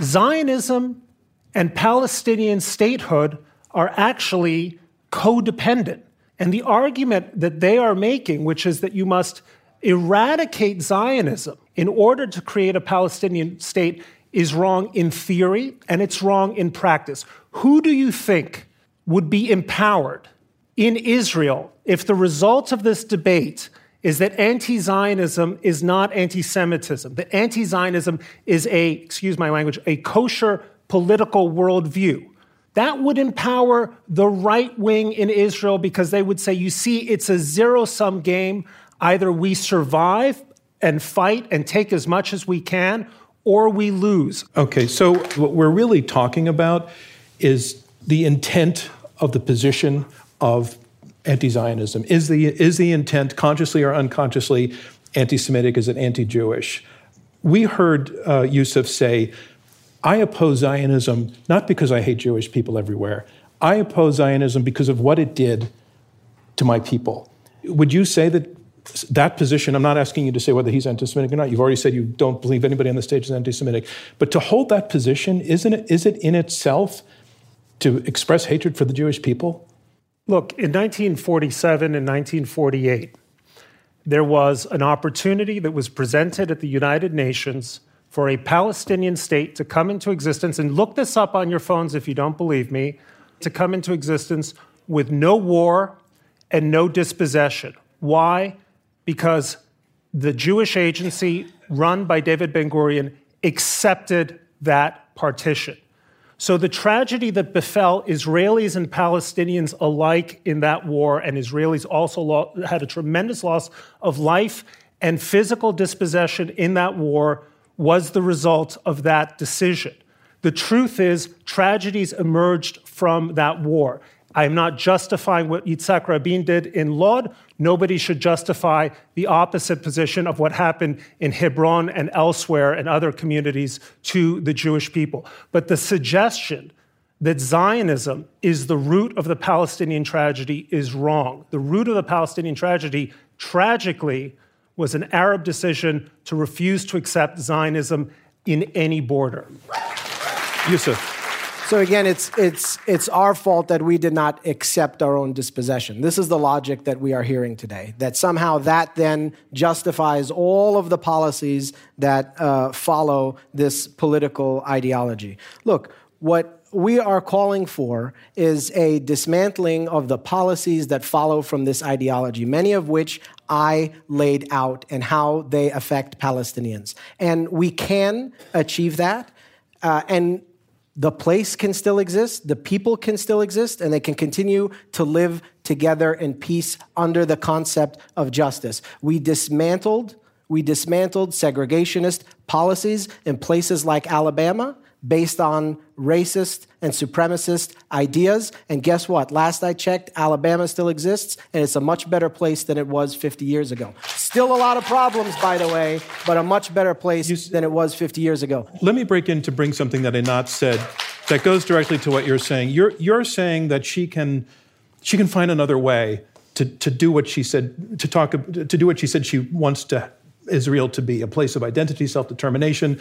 Zionism 0.01 1.03
and 1.55 1.75
Palestinian 1.75 2.61
statehood 2.61 3.39
are 3.73 3.93
actually 3.97 4.79
codependent. 5.11 6.03
And 6.39 6.53
the 6.53 6.63
argument 6.63 7.39
that 7.39 7.61
they 7.61 7.79
are 7.79 7.95
making, 7.95 8.45
which 8.45 8.65
is 8.65 8.81
that 8.81 8.93
you 8.93 9.05
must 9.05 9.43
eradicate 9.83 10.83
Zionism 10.83 11.59
in 11.77 11.89
order 11.89 12.27
to 12.27 12.41
create 12.41 12.77
a 12.77 12.81
Palestinian 12.81 13.59
state, 13.61 14.05
is 14.33 14.55
wrong 14.55 14.95
in 14.95 15.11
theory 15.11 15.75
and 15.89 16.01
it's 16.01 16.23
wrong 16.23 16.57
in 16.57 16.71
practice. 16.71 17.25
Who 17.53 17.83
do 17.83 17.93
you 17.93 18.11
think 18.11 18.67
would 19.07 19.29
be 19.29 19.51
empowered 19.51 20.29
in 20.77 20.97
Israel 20.97 21.73
if 21.85 22.07
the 22.07 22.15
result 22.15 22.73
of 22.73 22.83
this 22.83 23.05
debate 23.05 23.69
is 24.03 24.19
that 24.19 24.39
anti 24.39 24.79
Zionism 24.79 25.59
is 25.63 25.83
not 25.83 26.13
anti 26.13 26.43
Semitism, 26.43 27.15
that 27.15 27.33
anti 27.35 27.65
Zionism 27.65 28.19
is 28.47 28.67
a, 28.69 28.93
excuse 28.93 29.39
my 29.39 29.51
language, 29.51 29.79
a 29.87 29.97
kosher 29.99 30.65
political 30.89 31.51
worldview? 31.51 32.27
That 32.75 33.01
would 33.01 33.19
empower 33.19 33.95
the 34.09 34.27
right 34.27 34.77
wing 34.79 35.13
in 35.13 35.29
Israel 35.29 35.77
because 35.77 36.11
they 36.11 36.23
would 36.23 36.41
say, 36.41 36.55
you 36.55 36.71
see, 36.71 37.01
it's 37.01 37.29
a 37.29 37.39
zero 37.39 37.85
sum 37.85 38.23
game. 38.23 38.65
Either 39.01 39.31
we 39.31 39.53
survive 39.55 40.43
and 40.83 41.03
fight 41.03 41.47
and 41.51 41.67
take 41.67 41.93
as 41.93 42.07
much 42.07 42.33
as 42.33 42.47
we 42.47 42.61
can, 42.61 43.07
or 43.45 43.69
we 43.69 43.91
lose. 43.91 44.45
Okay, 44.57 44.87
so 44.87 45.15
what 45.15 45.53
we're 45.53 45.71
really 45.71 46.03
talking 46.03 46.49
about 46.49 46.91
is 47.39 47.83
the 48.07 48.25
intent 48.25 48.91
of 49.19 49.33
the 49.33 49.41
position 49.41 50.05
of 50.41 50.77
anti 51.25 51.49
Zionism. 51.49 52.05
Is 52.05 52.29
the, 52.29 52.47
is 52.47 52.77
the 52.77 52.93
intent, 52.93 53.37
consciously 53.37 53.83
or 53.83 53.95
unconsciously, 53.95 54.75
anti 55.15 55.39
Semitic? 55.39 55.77
Is 55.77 55.89
it 55.89 55.97
anti 55.97 56.25
Jewish? 56.25 56.85
We 57.43 57.63
heard 57.65 58.11
uh, 58.25 58.43
Yousef 58.43 58.87
say, 58.87 59.33
I 60.05 60.17
oppose 60.17 60.59
Zionism 60.59 61.33
not 61.49 61.69
because 61.69 61.93
I 61.93 62.01
hate 62.01 62.19
Jewish 62.19 62.51
people 62.51 62.77
everywhere. 62.77 63.25
I 63.61 63.77
oppose 63.77 64.17
Zionism 64.17 64.63
because 64.63 64.89
of 64.89 65.01
what 65.01 65.19
it 65.19 65.35
did 65.35 65.69
to 66.57 66.65
my 66.65 66.81
people. 66.81 67.31
Would 67.65 67.93
you 67.93 68.05
say 68.05 68.29
that 68.29 68.52
that 69.11 69.37
position, 69.37 69.75
I'm 69.75 69.83
not 69.83 69.97
asking 69.97 70.27
you 70.27 70.33
to 70.33 70.41
say 70.41 70.53
whether 70.53 70.71
he's 70.71 70.87
anti 70.87 71.07
Semitic 71.07 71.33
or 71.33 71.37
not. 71.37 71.51
You've 71.51 71.61
already 71.61 71.77
said 71.77 71.95
you 71.95 72.05
don't 72.05 72.43
believe 72.43 72.65
anybody 72.65 72.91
on 72.91 72.97
the 72.97 73.03
stage 73.03 73.27
is 73.27 73.31
anti 73.31 73.53
Semitic. 73.53 73.87
But 74.19 74.31
to 74.33 74.41
hold 74.41 74.69
that 74.71 74.89
position, 74.89 75.41
isn't 75.41 75.73
it, 75.73 75.91
is 75.91 76.05
it 76.07 76.17
in 76.19 76.35
itself 76.35 77.03
to 77.81 77.99
express 77.99 78.47
hatred 78.47 78.77
for 78.77 78.85
the 78.85 78.93
Jewish 78.93 79.23
people? 79.23 79.69
Look, 80.27 80.53
in 80.53 80.73
1947 80.73 81.95
and 81.95 82.07
1948, 82.07 83.17
there 84.05 84.25
was 84.25 84.67
an 84.67 84.83
opportunity 84.83 85.59
that 85.59 85.73
was 85.73 85.89
presented 85.89 86.51
at 86.51 86.61
the 86.61 86.69
United 86.69 87.15
Nations 87.15 87.81
for 88.09 88.29
a 88.29 88.37
Palestinian 88.37 89.17
state 89.17 89.57
to 89.57 89.65
come 89.65 89.89
into 89.91 90.11
existence, 90.11 90.59
and 90.59 90.75
look 90.75 90.97
this 90.97 91.17
up 91.17 91.35
on 91.35 91.51
your 91.51 91.59
phones 91.59 91.95
if 91.95 92.07
you 92.07 92.15
don't 92.15 92.37
believe 92.37 92.71
me, 92.71 92.99
to 93.41 93.49
come 93.49 93.73
into 93.75 93.93
existence 93.93 94.55
with 94.87 95.11
no 95.11 95.35
war 95.35 95.99
and 96.51 96.71
no 96.71 96.89
dispossession. 96.89 97.75
Why? 98.01 98.57
Because 99.05 99.57
the 100.15 100.33
Jewish 100.33 100.77
agency 100.77 101.47
run 101.69 102.05
by 102.05 102.21
David 102.21 102.53
Ben 102.53 102.71
Gurion 102.71 103.15
accepted 103.43 104.39
that 104.61 105.15
partition. 105.15 105.77
So 106.39 106.57
the 106.57 106.69
tragedy 106.69 107.31
that 107.31 107.53
befell 107.53 108.03
Israelis 108.03 108.75
and 108.75 108.91
Palestinians 108.91 109.75
alike 109.81 110.41
in 110.45 110.61
that 110.61 110.87
war, 110.87 111.21
and 111.21 111.39
Israelis 111.39 111.87
also 111.89 112.53
had 112.67 112.83
a 112.83 112.87
tremendous 112.87 113.45
loss 113.45 113.71
of 114.01 114.19
life 114.19 114.65
and 115.01 115.23
physical 115.23 115.73
dispossession 115.73 116.49
in 116.51 116.75
that 116.75 116.97
war, 116.97 117.47
was 117.77 118.11
the 118.11 118.23
result 118.23 118.77
of 118.85 119.05
that 119.05 119.39
decision. 119.39 119.95
The 120.43 120.51
truth 120.51 120.99
is, 120.99 121.33
tragedies 121.45 122.13
emerged 122.13 122.87
from 122.89 123.35
that 123.35 123.61
war. 123.63 124.01
I 124.35 124.45
am 124.45 124.55
not 124.55 124.79
justifying 124.79 125.49
what 125.49 125.67
Yitzhak 125.67 126.09
Rabin 126.09 126.45
did 126.45 126.67
in 126.67 126.93
Lod. 126.93 127.35
Nobody 127.59 127.99
should 127.99 128.21
justify 128.21 128.89
the 129.15 129.27
opposite 129.27 129.83
position 129.83 130.27
of 130.27 130.39
what 130.39 130.53
happened 130.53 131.01
in 131.21 131.33
Hebron 131.33 131.89
and 131.89 132.11
elsewhere 132.13 132.73
and 132.73 132.89
other 132.89 133.13
communities 133.13 133.81
to 134.05 134.41
the 134.41 134.55
Jewish 134.55 134.93
people. 134.93 135.27
But 135.51 135.69
the 135.69 135.77
suggestion 135.77 136.73
that 137.21 137.41
Zionism 137.41 138.29
is 138.43 138.67
the 138.67 138.77
root 138.77 139.17
of 139.17 139.27
the 139.27 139.37
Palestinian 139.37 140.03
tragedy 140.03 140.67
is 140.71 140.93
wrong. 140.93 141.45
The 141.51 141.59
root 141.59 141.87
of 141.87 141.95
the 141.95 142.03
Palestinian 142.03 142.57
tragedy, 142.57 143.13
tragically, 143.39 144.37
was 144.77 144.95
an 144.95 145.05
Arab 145.13 145.45
decision 145.45 146.11
to 146.25 146.35
refuse 146.35 146.85
to 146.87 146.97
accept 146.97 147.39
Zionism 147.39 148.11
in 148.45 148.65
any 148.75 149.01
border. 149.01 149.47
Yousef. 150.65 151.12
So 151.69 151.79
again, 151.79 152.07
it's, 152.07 152.31
it's, 152.37 152.79
it's 152.87 153.09
our 153.09 153.35
fault 153.35 153.69
that 153.69 153.81
we 153.81 153.97
did 153.97 154.13
not 154.13 154.47
accept 154.47 155.03
our 155.03 155.17
own 155.17 155.33
dispossession. 155.33 156.03
This 156.03 156.19
is 156.19 156.29
the 156.29 156.39
logic 156.39 156.85
that 156.85 157.01
we 157.01 157.15
are 157.15 157.23
hearing 157.23 157.57
today, 157.57 157.95
that 157.97 158.15
somehow 158.17 158.59
that 158.59 158.95
then 158.95 159.33
justifies 159.55 160.31
all 160.31 160.77
of 160.77 160.91
the 160.91 160.99
policies 160.99 161.73
that 161.97 162.39
uh, 162.39 162.73
follow 162.73 163.37
this 163.55 163.89
political 163.89 164.63
ideology. 164.69 165.39
Look, 165.65 165.95
what 166.19 166.63
we 166.73 166.99
are 166.99 167.21
calling 167.21 167.67
for 167.67 168.13
is 168.37 168.71
a 168.73 168.99
dismantling 169.01 169.89
of 169.89 170.09
the 170.09 170.19
policies 170.19 170.89
that 170.89 171.05
follow 171.05 171.43
from 171.43 171.65
this 171.65 171.83
ideology, 171.83 172.45
many 172.45 172.73
of 172.73 172.89
which 172.89 173.21
I 173.49 173.93
laid 174.09 174.49
out 174.51 174.85
and 174.91 175.05
how 175.05 175.43
they 175.49 175.71
affect 175.71 176.19
Palestinians. 176.19 176.95
And 177.19 177.49
we 177.49 177.71
can 177.71 178.33
achieve 178.53 178.97
that. 178.99 179.31
Uh, 179.83 180.03
and 180.09 180.43
the 180.95 181.13
place 181.13 181.57
can 181.57 181.73
still 181.73 181.99
exist, 181.99 182.47
the 182.47 182.57
people 182.57 182.97
can 182.97 183.17
still 183.17 183.41
exist, 183.41 183.81
and 183.81 183.93
they 183.93 184.01
can 184.01 184.15
continue 184.15 184.71
to 184.93 185.05
live 185.05 185.41
together 185.65 186.13
in 186.13 186.35
peace 186.35 186.77
under 186.97 187.25
the 187.25 187.37
concept 187.37 187.99
of 188.17 188.31
justice. 188.31 188.83
We 189.01 189.19
dismantled, 189.19 190.17
we 190.49 190.61
dismantled 190.61 191.31
segregationist 191.31 192.25
policies 192.47 193.09
in 193.25 193.39
places 193.39 193.87
like 193.87 194.11
Alabama 194.11 194.77
based 195.07 195.41
on 195.41 195.79
racist 195.99 196.67
and 196.81 196.93
supremacist 196.93 197.75
ideas. 197.91 198.53
And 198.69 198.83
guess 198.83 199.09
what? 199.09 199.31
Last 199.31 199.63
I 199.63 199.73
checked, 199.73 200.11
Alabama 200.17 200.69
still 200.69 200.89
exists, 200.89 201.37
and 201.53 201.63
it's 201.63 201.77
a 201.77 201.81
much 201.81 202.09
better 202.09 202.29
place 202.29 202.65
than 202.65 202.79
it 202.79 202.87
was 202.87 203.15
50 203.15 203.45
years 203.45 203.73
ago. 203.73 203.95
Still 204.07 204.55
a 204.55 204.57
lot 204.57 204.77
of 204.77 204.85
problems, 204.85 205.35
by 205.37 205.59
the 205.59 205.69
way, 205.69 206.01
but 206.27 206.37
a 206.37 206.43
much 206.43 206.73
better 206.73 206.95
place 206.95 207.49
than 207.49 207.65
it 207.65 207.71
was 207.71 207.95
50 207.95 208.21
years 208.21 208.43
ago. 208.43 208.69
Let 208.81 208.95
me 208.95 209.05
break 209.05 209.29
in 209.29 209.43
to 209.43 209.53
bring 209.53 209.73
something 209.73 210.03
that 210.03 210.15
Einat 210.15 210.49
said 210.49 210.81
that 211.29 211.43
goes 211.43 211.65
directly 211.65 211.99
to 211.99 212.11
what 212.11 212.27
you're 212.27 212.39
saying. 212.39 212.71
You're, 212.71 212.93
you're 212.99 213.25
saying 213.25 213.69
that 213.69 213.85
she 213.85 214.07
can, 214.07 214.47
she 215.01 215.17
can 215.17 215.27
find 215.27 215.51
another 215.51 215.79
way 215.79 216.23
to, 216.55 216.65
to 216.65 216.91
do 216.91 217.11
what 217.11 217.27
she 217.27 217.43
said, 217.43 217.99
to 217.99 218.09
talk, 218.09 218.33
to 218.33 218.65
do 218.65 218.87
what 218.87 218.99
she 218.99 219.07
said 219.07 219.25
she 219.25 219.39
wants 219.39 219.85
to 219.85 220.11
Israel 220.49 220.89
to 220.91 221.03
be 221.03 221.23
a 221.23 221.27
place 221.27 221.57
of 221.57 221.63
identity, 221.63 222.07
self 222.07 222.29
determination, 222.29 223.01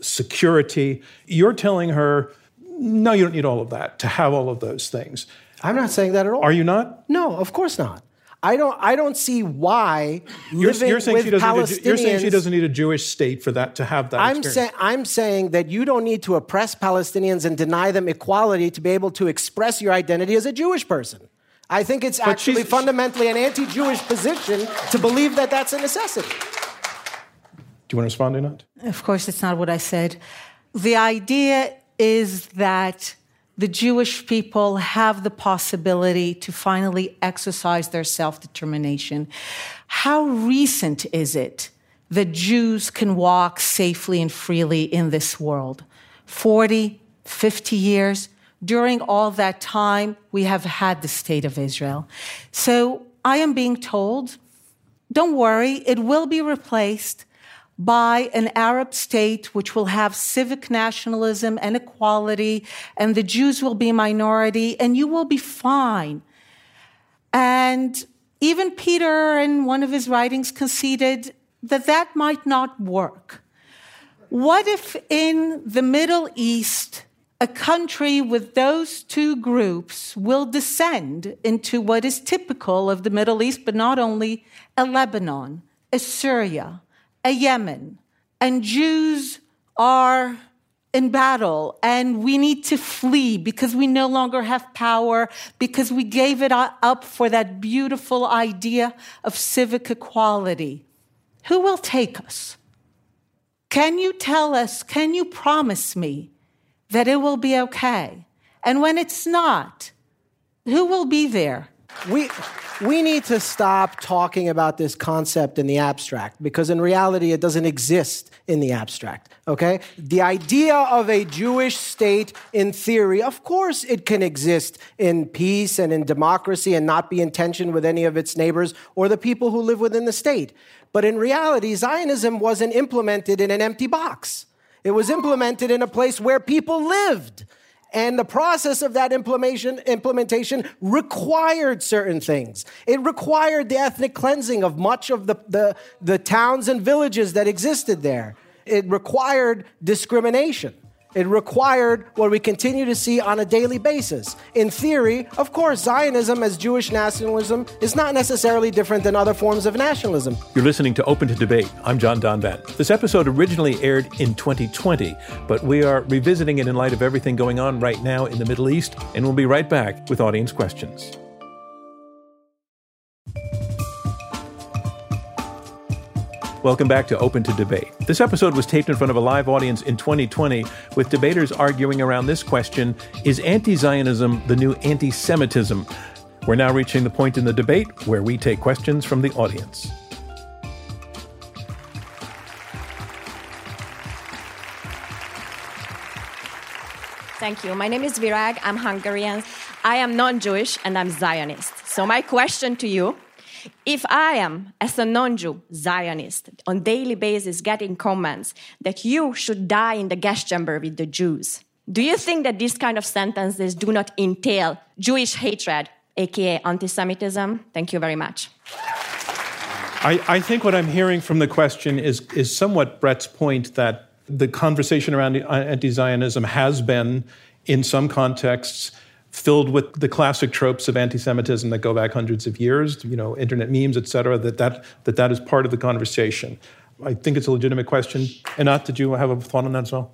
security. 0.00 1.02
You're 1.26 1.52
telling 1.52 1.90
her, 1.90 2.32
no, 2.78 3.12
you 3.12 3.24
don't 3.24 3.34
need 3.34 3.44
all 3.44 3.60
of 3.60 3.70
that 3.70 3.98
to 4.00 4.08
have 4.08 4.32
all 4.32 4.48
of 4.50 4.60
those 4.60 4.88
things. 4.88 5.26
I'm 5.62 5.76
not 5.76 5.90
saying 5.90 6.12
that 6.12 6.26
at 6.26 6.32
all. 6.32 6.42
Are 6.42 6.52
you 6.52 6.64
not? 6.64 7.08
No, 7.08 7.36
of 7.36 7.52
course 7.52 7.78
not. 7.78 8.02
I 8.42 8.56
don't. 8.56 8.76
I 8.80 8.94
don't 8.94 9.16
see 9.16 9.42
why 9.42 10.22
you're, 10.52 10.72
you're 10.72 11.00
saying 11.00 11.24
she 11.24 11.30
doesn't 11.30 11.48
Palestinians. 11.48 11.70
Need 11.70 11.80
a, 11.80 11.88
you're 11.88 11.96
saying 11.96 12.20
she 12.20 12.30
doesn't 12.30 12.52
need 12.52 12.64
a 12.64 12.68
Jewish 12.68 13.06
state 13.08 13.42
for 13.42 13.50
that 13.52 13.74
to 13.76 13.84
have 13.84 14.10
that. 14.10 14.20
I'm 14.20 14.42
saying. 14.42 14.70
I'm 14.78 15.04
saying 15.04 15.50
that 15.50 15.68
you 15.68 15.84
don't 15.84 16.04
need 16.04 16.22
to 16.24 16.36
oppress 16.36 16.74
Palestinians 16.74 17.44
and 17.44 17.56
deny 17.56 17.90
them 17.90 18.08
equality 18.08 18.70
to 18.70 18.80
be 18.80 18.90
able 18.90 19.10
to 19.12 19.26
express 19.26 19.80
your 19.80 19.92
identity 19.92 20.34
as 20.34 20.46
a 20.46 20.52
Jewish 20.52 20.86
person. 20.86 21.28
I 21.68 21.82
think 21.82 22.04
it's 22.04 22.18
but 22.18 22.28
actually 22.28 22.62
fundamentally 22.62 23.28
an 23.28 23.36
anti-Jewish 23.36 24.00
position 24.02 24.68
to 24.92 24.98
believe 24.98 25.34
that 25.34 25.50
that's 25.50 25.72
a 25.72 25.80
necessity. 25.80 26.28
Do 27.88 27.94
you 27.94 27.98
want 27.98 28.10
to 28.10 28.14
respond 28.14 28.42
not? 28.42 28.64
Of 28.82 29.02
course, 29.04 29.28
it's 29.28 29.42
not 29.42 29.58
what 29.58 29.70
I 29.70 29.76
said. 29.76 30.16
The 30.74 30.96
idea 30.96 31.74
is 31.98 32.46
that 32.48 33.14
the 33.58 33.68
Jewish 33.68 34.26
people 34.26 34.76
have 34.76 35.22
the 35.22 35.30
possibility 35.30 36.34
to 36.34 36.52
finally 36.52 37.16
exercise 37.22 37.88
their 37.88 38.04
self 38.04 38.40
determination. 38.40 39.28
How 39.86 40.24
recent 40.24 41.06
is 41.12 41.34
it 41.36 41.70
that 42.10 42.32
Jews 42.32 42.90
can 42.90 43.16
walk 43.16 43.60
safely 43.60 44.20
and 44.20 44.30
freely 44.30 44.82
in 44.82 45.10
this 45.10 45.40
world? 45.40 45.84
40, 46.26 47.00
50 47.24 47.76
years? 47.76 48.28
During 48.64 49.00
all 49.02 49.30
that 49.32 49.60
time, 49.60 50.16
we 50.32 50.44
have 50.44 50.64
had 50.64 51.02
the 51.02 51.08
state 51.08 51.44
of 51.44 51.58
Israel. 51.58 52.08
So 52.52 53.06
I 53.24 53.36
am 53.38 53.52
being 53.54 53.76
told, 53.76 54.38
don't 55.12 55.36
worry, 55.36 55.74
it 55.86 55.98
will 55.98 56.26
be 56.26 56.42
replaced 56.42 57.24
by 57.78 58.30
an 58.32 58.50
Arab 58.54 58.94
state 58.94 59.54
which 59.54 59.74
will 59.74 59.86
have 59.86 60.14
civic 60.14 60.70
nationalism 60.70 61.58
and 61.60 61.76
equality, 61.76 62.64
and 62.96 63.14
the 63.14 63.22
Jews 63.22 63.62
will 63.62 63.74
be 63.74 63.92
minority, 63.92 64.78
and 64.80 64.96
you 64.96 65.06
will 65.06 65.26
be 65.26 65.36
fine. 65.36 66.22
And 67.32 68.06
even 68.40 68.70
Peter, 68.70 69.38
in 69.38 69.66
one 69.66 69.82
of 69.82 69.90
his 69.90 70.08
writings, 70.08 70.50
conceded 70.50 71.34
that 71.62 71.86
that 71.86 72.14
might 72.14 72.46
not 72.46 72.80
work. 72.80 73.42
What 74.28 74.66
if 74.66 74.96
in 75.10 75.62
the 75.64 75.82
Middle 75.82 76.28
East, 76.34 77.04
a 77.40 77.46
country 77.46 78.20
with 78.22 78.54
those 78.54 79.02
two 79.02 79.36
groups 79.36 80.16
will 80.16 80.46
descend 80.46 81.36
into 81.44 81.80
what 81.80 82.04
is 82.04 82.20
typical 82.20 82.90
of 82.90 83.02
the 83.02 83.10
Middle 83.10 83.42
East, 83.42 83.64
but 83.64 83.74
not 83.74 83.98
only 83.98 84.44
a 84.76 84.84
Lebanon, 84.84 85.62
a 85.92 85.98
Syria, 85.98 86.80
a 87.26 87.30
Yemen, 87.30 87.98
and 88.40 88.62
Jews 88.62 89.40
are 89.76 90.38
in 90.92 91.10
battle 91.10 91.76
and 91.82 92.22
we 92.22 92.38
need 92.38 92.64
to 92.64 92.78
flee 92.78 93.36
because 93.36 93.74
we 93.74 93.86
no 93.86 94.06
longer 94.06 94.42
have 94.42 94.72
power, 94.74 95.28
because 95.58 95.90
we 95.92 96.04
gave 96.04 96.40
it 96.40 96.52
up 96.52 97.04
for 97.04 97.28
that 97.28 97.60
beautiful 97.60 98.26
idea 98.26 98.94
of 99.24 99.36
civic 99.36 99.90
equality. 99.90 100.86
Who 101.48 101.60
will 101.60 101.78
take 101.78 102.20
us? 102.20 102.56
Can 103.70 103.98
you 103.98 104.12
tell 104.12 104.54
us, 104.54 104.84
can 104.84 105.12
you 105.12 105.24
promise 105.24 105.96
me 105.96 106.30
that 106.90 107.08
it 107.08 107.16
will 107.16 107.36
be 107.36 107.58
okay? 107.58 108.24
And 108.62 108.80
when 108.80 108.96
it's 108.96 109.26
not, 109.26 109.90
who 110.64 110.86
will 110.86 111.06
be 111.06 111.26
there? 111.26 111.68
We, 112.08 112.30
we 112.80 113.02
need 113.02 113.24
to 113.24 113.40
stop 113.40 114.00
talking 114.00 114.48
about 114.48 114.76
this 114.76 114.94
concept 114.94 115.58
in 115.58 115.66
the 115.66 115.78
abstract 115.78 116.42
because 116.42 116.68
in 116.68 116.80
reality 116.80 117.32
it 117.32 117.40
doesn't 117.40 117.64
exist 117.64 118.30
in 118.46 118.60
the 118.60 118.72
abstract, 118.72 119.32
okay? 119.48 119.80
The 119.96 120.20
idea 120.20 120.74
of 120.74 121.08
a 121.08 121.24
Jewish 121.24 121.76
state 121.76 122.32
in 122.52 122.72
theory, 122.72 123.22
of 123.22 123.42
course 123.44 123.84
it 123.84 124.04
can 124.04 124.22
exist 124.22 124.78
in 124.98 125.26
peace 125.26 125.78
and 125.78 125.92
in 125.92 126.04
democracy 126.04 126.74
and 126.74 126.84
not 126.84 127.08
be 127.08 127.20
in 127.20 127.30
tension 127.30 127.72
with 127.72 127.84
any 127.84 128.04
of 128.04 128.16
its 128.16 128.36
neighbors 128.36 128.74
or 128.94 129.08
the 129.08 129.18
people 129.18 129.50
who 129.50 129.60
live 129.60 129.80
within 129.80 130.04
the 130.04 130.12
state. 130.12 130.52
But 130.92 131.04
in 131.04 131.16
reality, 131.16 131.74
Zionism 131.74 132.38
wasn't 132.38 132.74
implemented 132.74 133.40
in 133.40 133.50
an 133.50 133.62
empty 133.62 133.86
box. 133.86 134.46
It 134.84 134.92
was 134.92 135.10
implemented 135.10 135.70
in 135.70 135.82
a 135.82 135.88
place 135.88 136.20
where 136.20 136.40
people 136.40 136.86
lived. 136.86 137.44
And 137.92 138.18
the 138.18 138.24
process 138.24 138.82
of 138.82 138.94
that 138.94 139.12
implementation, 139.12 140.68
required 140.80 141.82
certain 141.82 142.20
things. 142.20 142.64
It 142.86 143.00
required 143.00 143.68
the 143.68 143.78
ethnic 143.78 144.14
cleansing 144.14 144.64
of 144.64 144.76
much 144.76 145.10
of 145.10 145.26
the, 145.26 145.36
the, 145.48 145.76
the 146.00 146.18
towns 146.18 146.68
and 146.68 146.82
villages 146.82 147.32
that 147.34 147.46
existed 147.46 148.02
there. 148.02 148.34
It 148.66 148.84
required 148.88 149.64
discrimination. 149.82 150.74
It 151.16 151.26
required 151.26 152.04
what 152.16 152.30
we 152.30 152.38
continue 152.38 152.84
to 152.84 152.94
see 152.94 153.20
on 153.20 153.40
a 153.40 153.44
daily 153.46 153.78
basis. 153.78 154.36
In 154.54 154.70
theory, 154.70 155.26
of 155.38 155.50
course, 155.50 155.82
Zionism 155.82 156.42
as 156.42 156.58
Jewish 156.58 156.92
nationalism 156.92 157.64
is 157.80 157.96
not 157.96 158.12
necessarily 158.12 158.70
different 158.70 159.02
than 159.02 159.16
other 159.16 159.32
forms 159.32 159.64
of 159.64 159.76
nationalism. 159.76 160.36
You're 160.54 160.66
listening 160.66 160.92
to 160.92 161.04
Open 161.04 161.26
to 161.28 161.34
Debate. 161.34 161.72
I'm 161.84 161.98
John 161.98 162.20
Donvan. 162.20 162.76
This 162.76 162.90
episode 162.90 163.28
originally 163.28 163.82
aired 163.82 164.04
in 164.20 164.34
2020, 164.34 165.16
but 165.48 165.64
we 165.64 165.82
are 165.82 166.02
revisiting 166.02 166.58
it 166.58 166.68
in 166.68 166.76
light 166.76 166.92
of 166.92 167.00
everything 167.00 167.34
going 167.34 167.58
on 167.58 167.80
right 167.80 168.02
now 168.02 168.26
in 168.26 168.36
the 168.36 168.44
Middle 168.44 168.68
East, 168.68 168.94
and 169.14 169.24
we'll 169.24 169.32
be 169.32 169.46
right 169.46 169.70
back 169.70 170.10
with 170.10 170.20
audience 170.20 170.52
questions. 170.52 171.16
Welcome 176.66 176.88
back 176.88 177.06
to 177.06 177.18
Open 177.20 177.44
to 177.44 177.52
Debate. 177.52 177.92
This 178.08 178.20
episode 178.20 178.56
was 178.56 178.66
taped 178.66 178.88
in 178.88 178.96
front 178.96 179.12
of 179.12 179.16
a 179.16 179.20
live 179.20 179.48
audience 179.48 179.82
in 179.82 179.96
2020 179.96 180.64
with 180.96 181.08
debaters 181.08 181.52
arguing 181.52 182.02
around 182.02 182.26
this 182.26 182.42
question 182.42 182.96
Is 183.22 183.38
anti 183.38 183.76
Zionism 183.76 184.42
the 184.48 184.56
new 184.56 184.72
anti 184.82 185.12
Semitism? 185.12 185.86
We're 186.48 186.56
now 186.56 186.72
reaching 186.72 187.04
the 187.04 187.10
point 187.10 187.38
in 187.38 187.44
the 187.44 187.52
debate 187.52 188.08
where 188.08 188.20
we 188.20 188.36
take 188.36 188.58
questions 188.58 189.04
from 189.04 189.22
the 189.22 189.30
audience. 189.34 189.92
Thank 197.38 197.62
you. 197.62 197.76
My 197.76 197.86
name 197.86 198.02
is 198.02 198.18
Virag. 198.18 198.58
I'm 198.64 198.76
Hungarian. 198.76 199.44
I 199.84 199.98
am 199.98 200.16
non 200.16 200.40
Jewish 200.40 200.78
and 200.84 200.98
I'm 200.98 201.10
Zionist. 201.10 201.86
So, 201.86 202.04
my 202.04 202.22
question 202.22 202.74
to 202.78 202.88
you 202.88 203.16
if 203.84 204.04
I 204.08 204.32
am, 204.36 204.72
as 204.80 204.98
a 204.98 205.04
non 205.04 205.36
Jew 205.36 205.62
Zionist, 205.72 206.50
on 206.66 206.82
daily 206.82 207.14
basis 207.14 207.60
getting 207.60 207.96
comments 207.96 208.54
that 208.80 209.04
you 209.04 209.34
should 209.34 209.68
die 209.68 209.94
in 209.94 210.08
the 210.08 210.16
gas 210.16 210.44
chamber 210.44 210.78
with 210.78 210.96
the 210.96 211.06
Jews, 211.06 211.64
do 211.90 212.02
you 212.02 212.16
think 212.16 212.44
that 212.44 212.58
these 212.58 212.76
kind 212.76 212.98
of 212.98 213.04
sentences 213.04 213.74
do 213.74 213.92
not 213.92 214.10
entail 214.18 214.78
Jewish 214.98 215.34
hatred, 215.34 215.88
aka 216.16 216.60
anti 216.64 216.86
Semitism? 216.86 217.64
Thank 217.72 217.92
you 217.92 217.98
very 217.98 218.16
much. 218.16 218.50
I, 220.02 220.20
I, 220.28 220.40
think 220.40 220.62
what 220.62 220.74
I'm 220.74 220.86
hearing 220.86 221.20
from 221.20 221.38
the 221.38 221.48
question 221.48 221.98
is, 221.98 222.20
is 222.34 222.54
somewhat 222.54 223.00
Bret's 223.00 223.26
point 223.26 223.74
that 223.74 224.10
the 224.28 224.46
conversation 224.46 225.14
around 225.14 225.36
anti 225.36 225.90
Zionism 225.90 226.44
has 226.44 226.82
been, 226.82 227.24
in 227.66 227.82
some 227.82 228.08
contexts, 228.08 228.92
filled 229.36 229.68
with 229.68 230.00
the 230.00 230.08
classic 230.08 230.50
tropes 230.50 230.88
of 230.88 230.96
anti-Semitism 230.96 231.68
that 231.68 231.78
go 231.78 231.92
back 231.92 232.12
hundreds 232.12 232.46
of 232.46 232.58
years, 232.58 233.04
you 233.04 233.16
know, 233.16 233.36
internet 233.36 233.70
memes, 233.70 233.94
et 233.94 234.08
cetera, 234.08 234.38
that 234.38 234.56
that, 234.56 234.82
that, 235.04 235.16
that 235.16 235.30
is 235.30 235.38
part 235.40 235.66
of 235.66 235.70
the 235.70 235.76
conversation. 235.76 236.58
I 237.04 237.12
think 237.12 237.36
it's 237.36 237.46
a 237.46 237.52
legitimate 237.52 237.86
question. 237.86 238.22
Einat, 238.56 238.86
did 238.86 238.98
you 238.98 239.12
have 239.12 239.28
a 239.28 239.36
thought 239.36 239.66
on 239.66 239.72
that 239.72 239.82
as 239.82 239.92
well? 239.92 240.10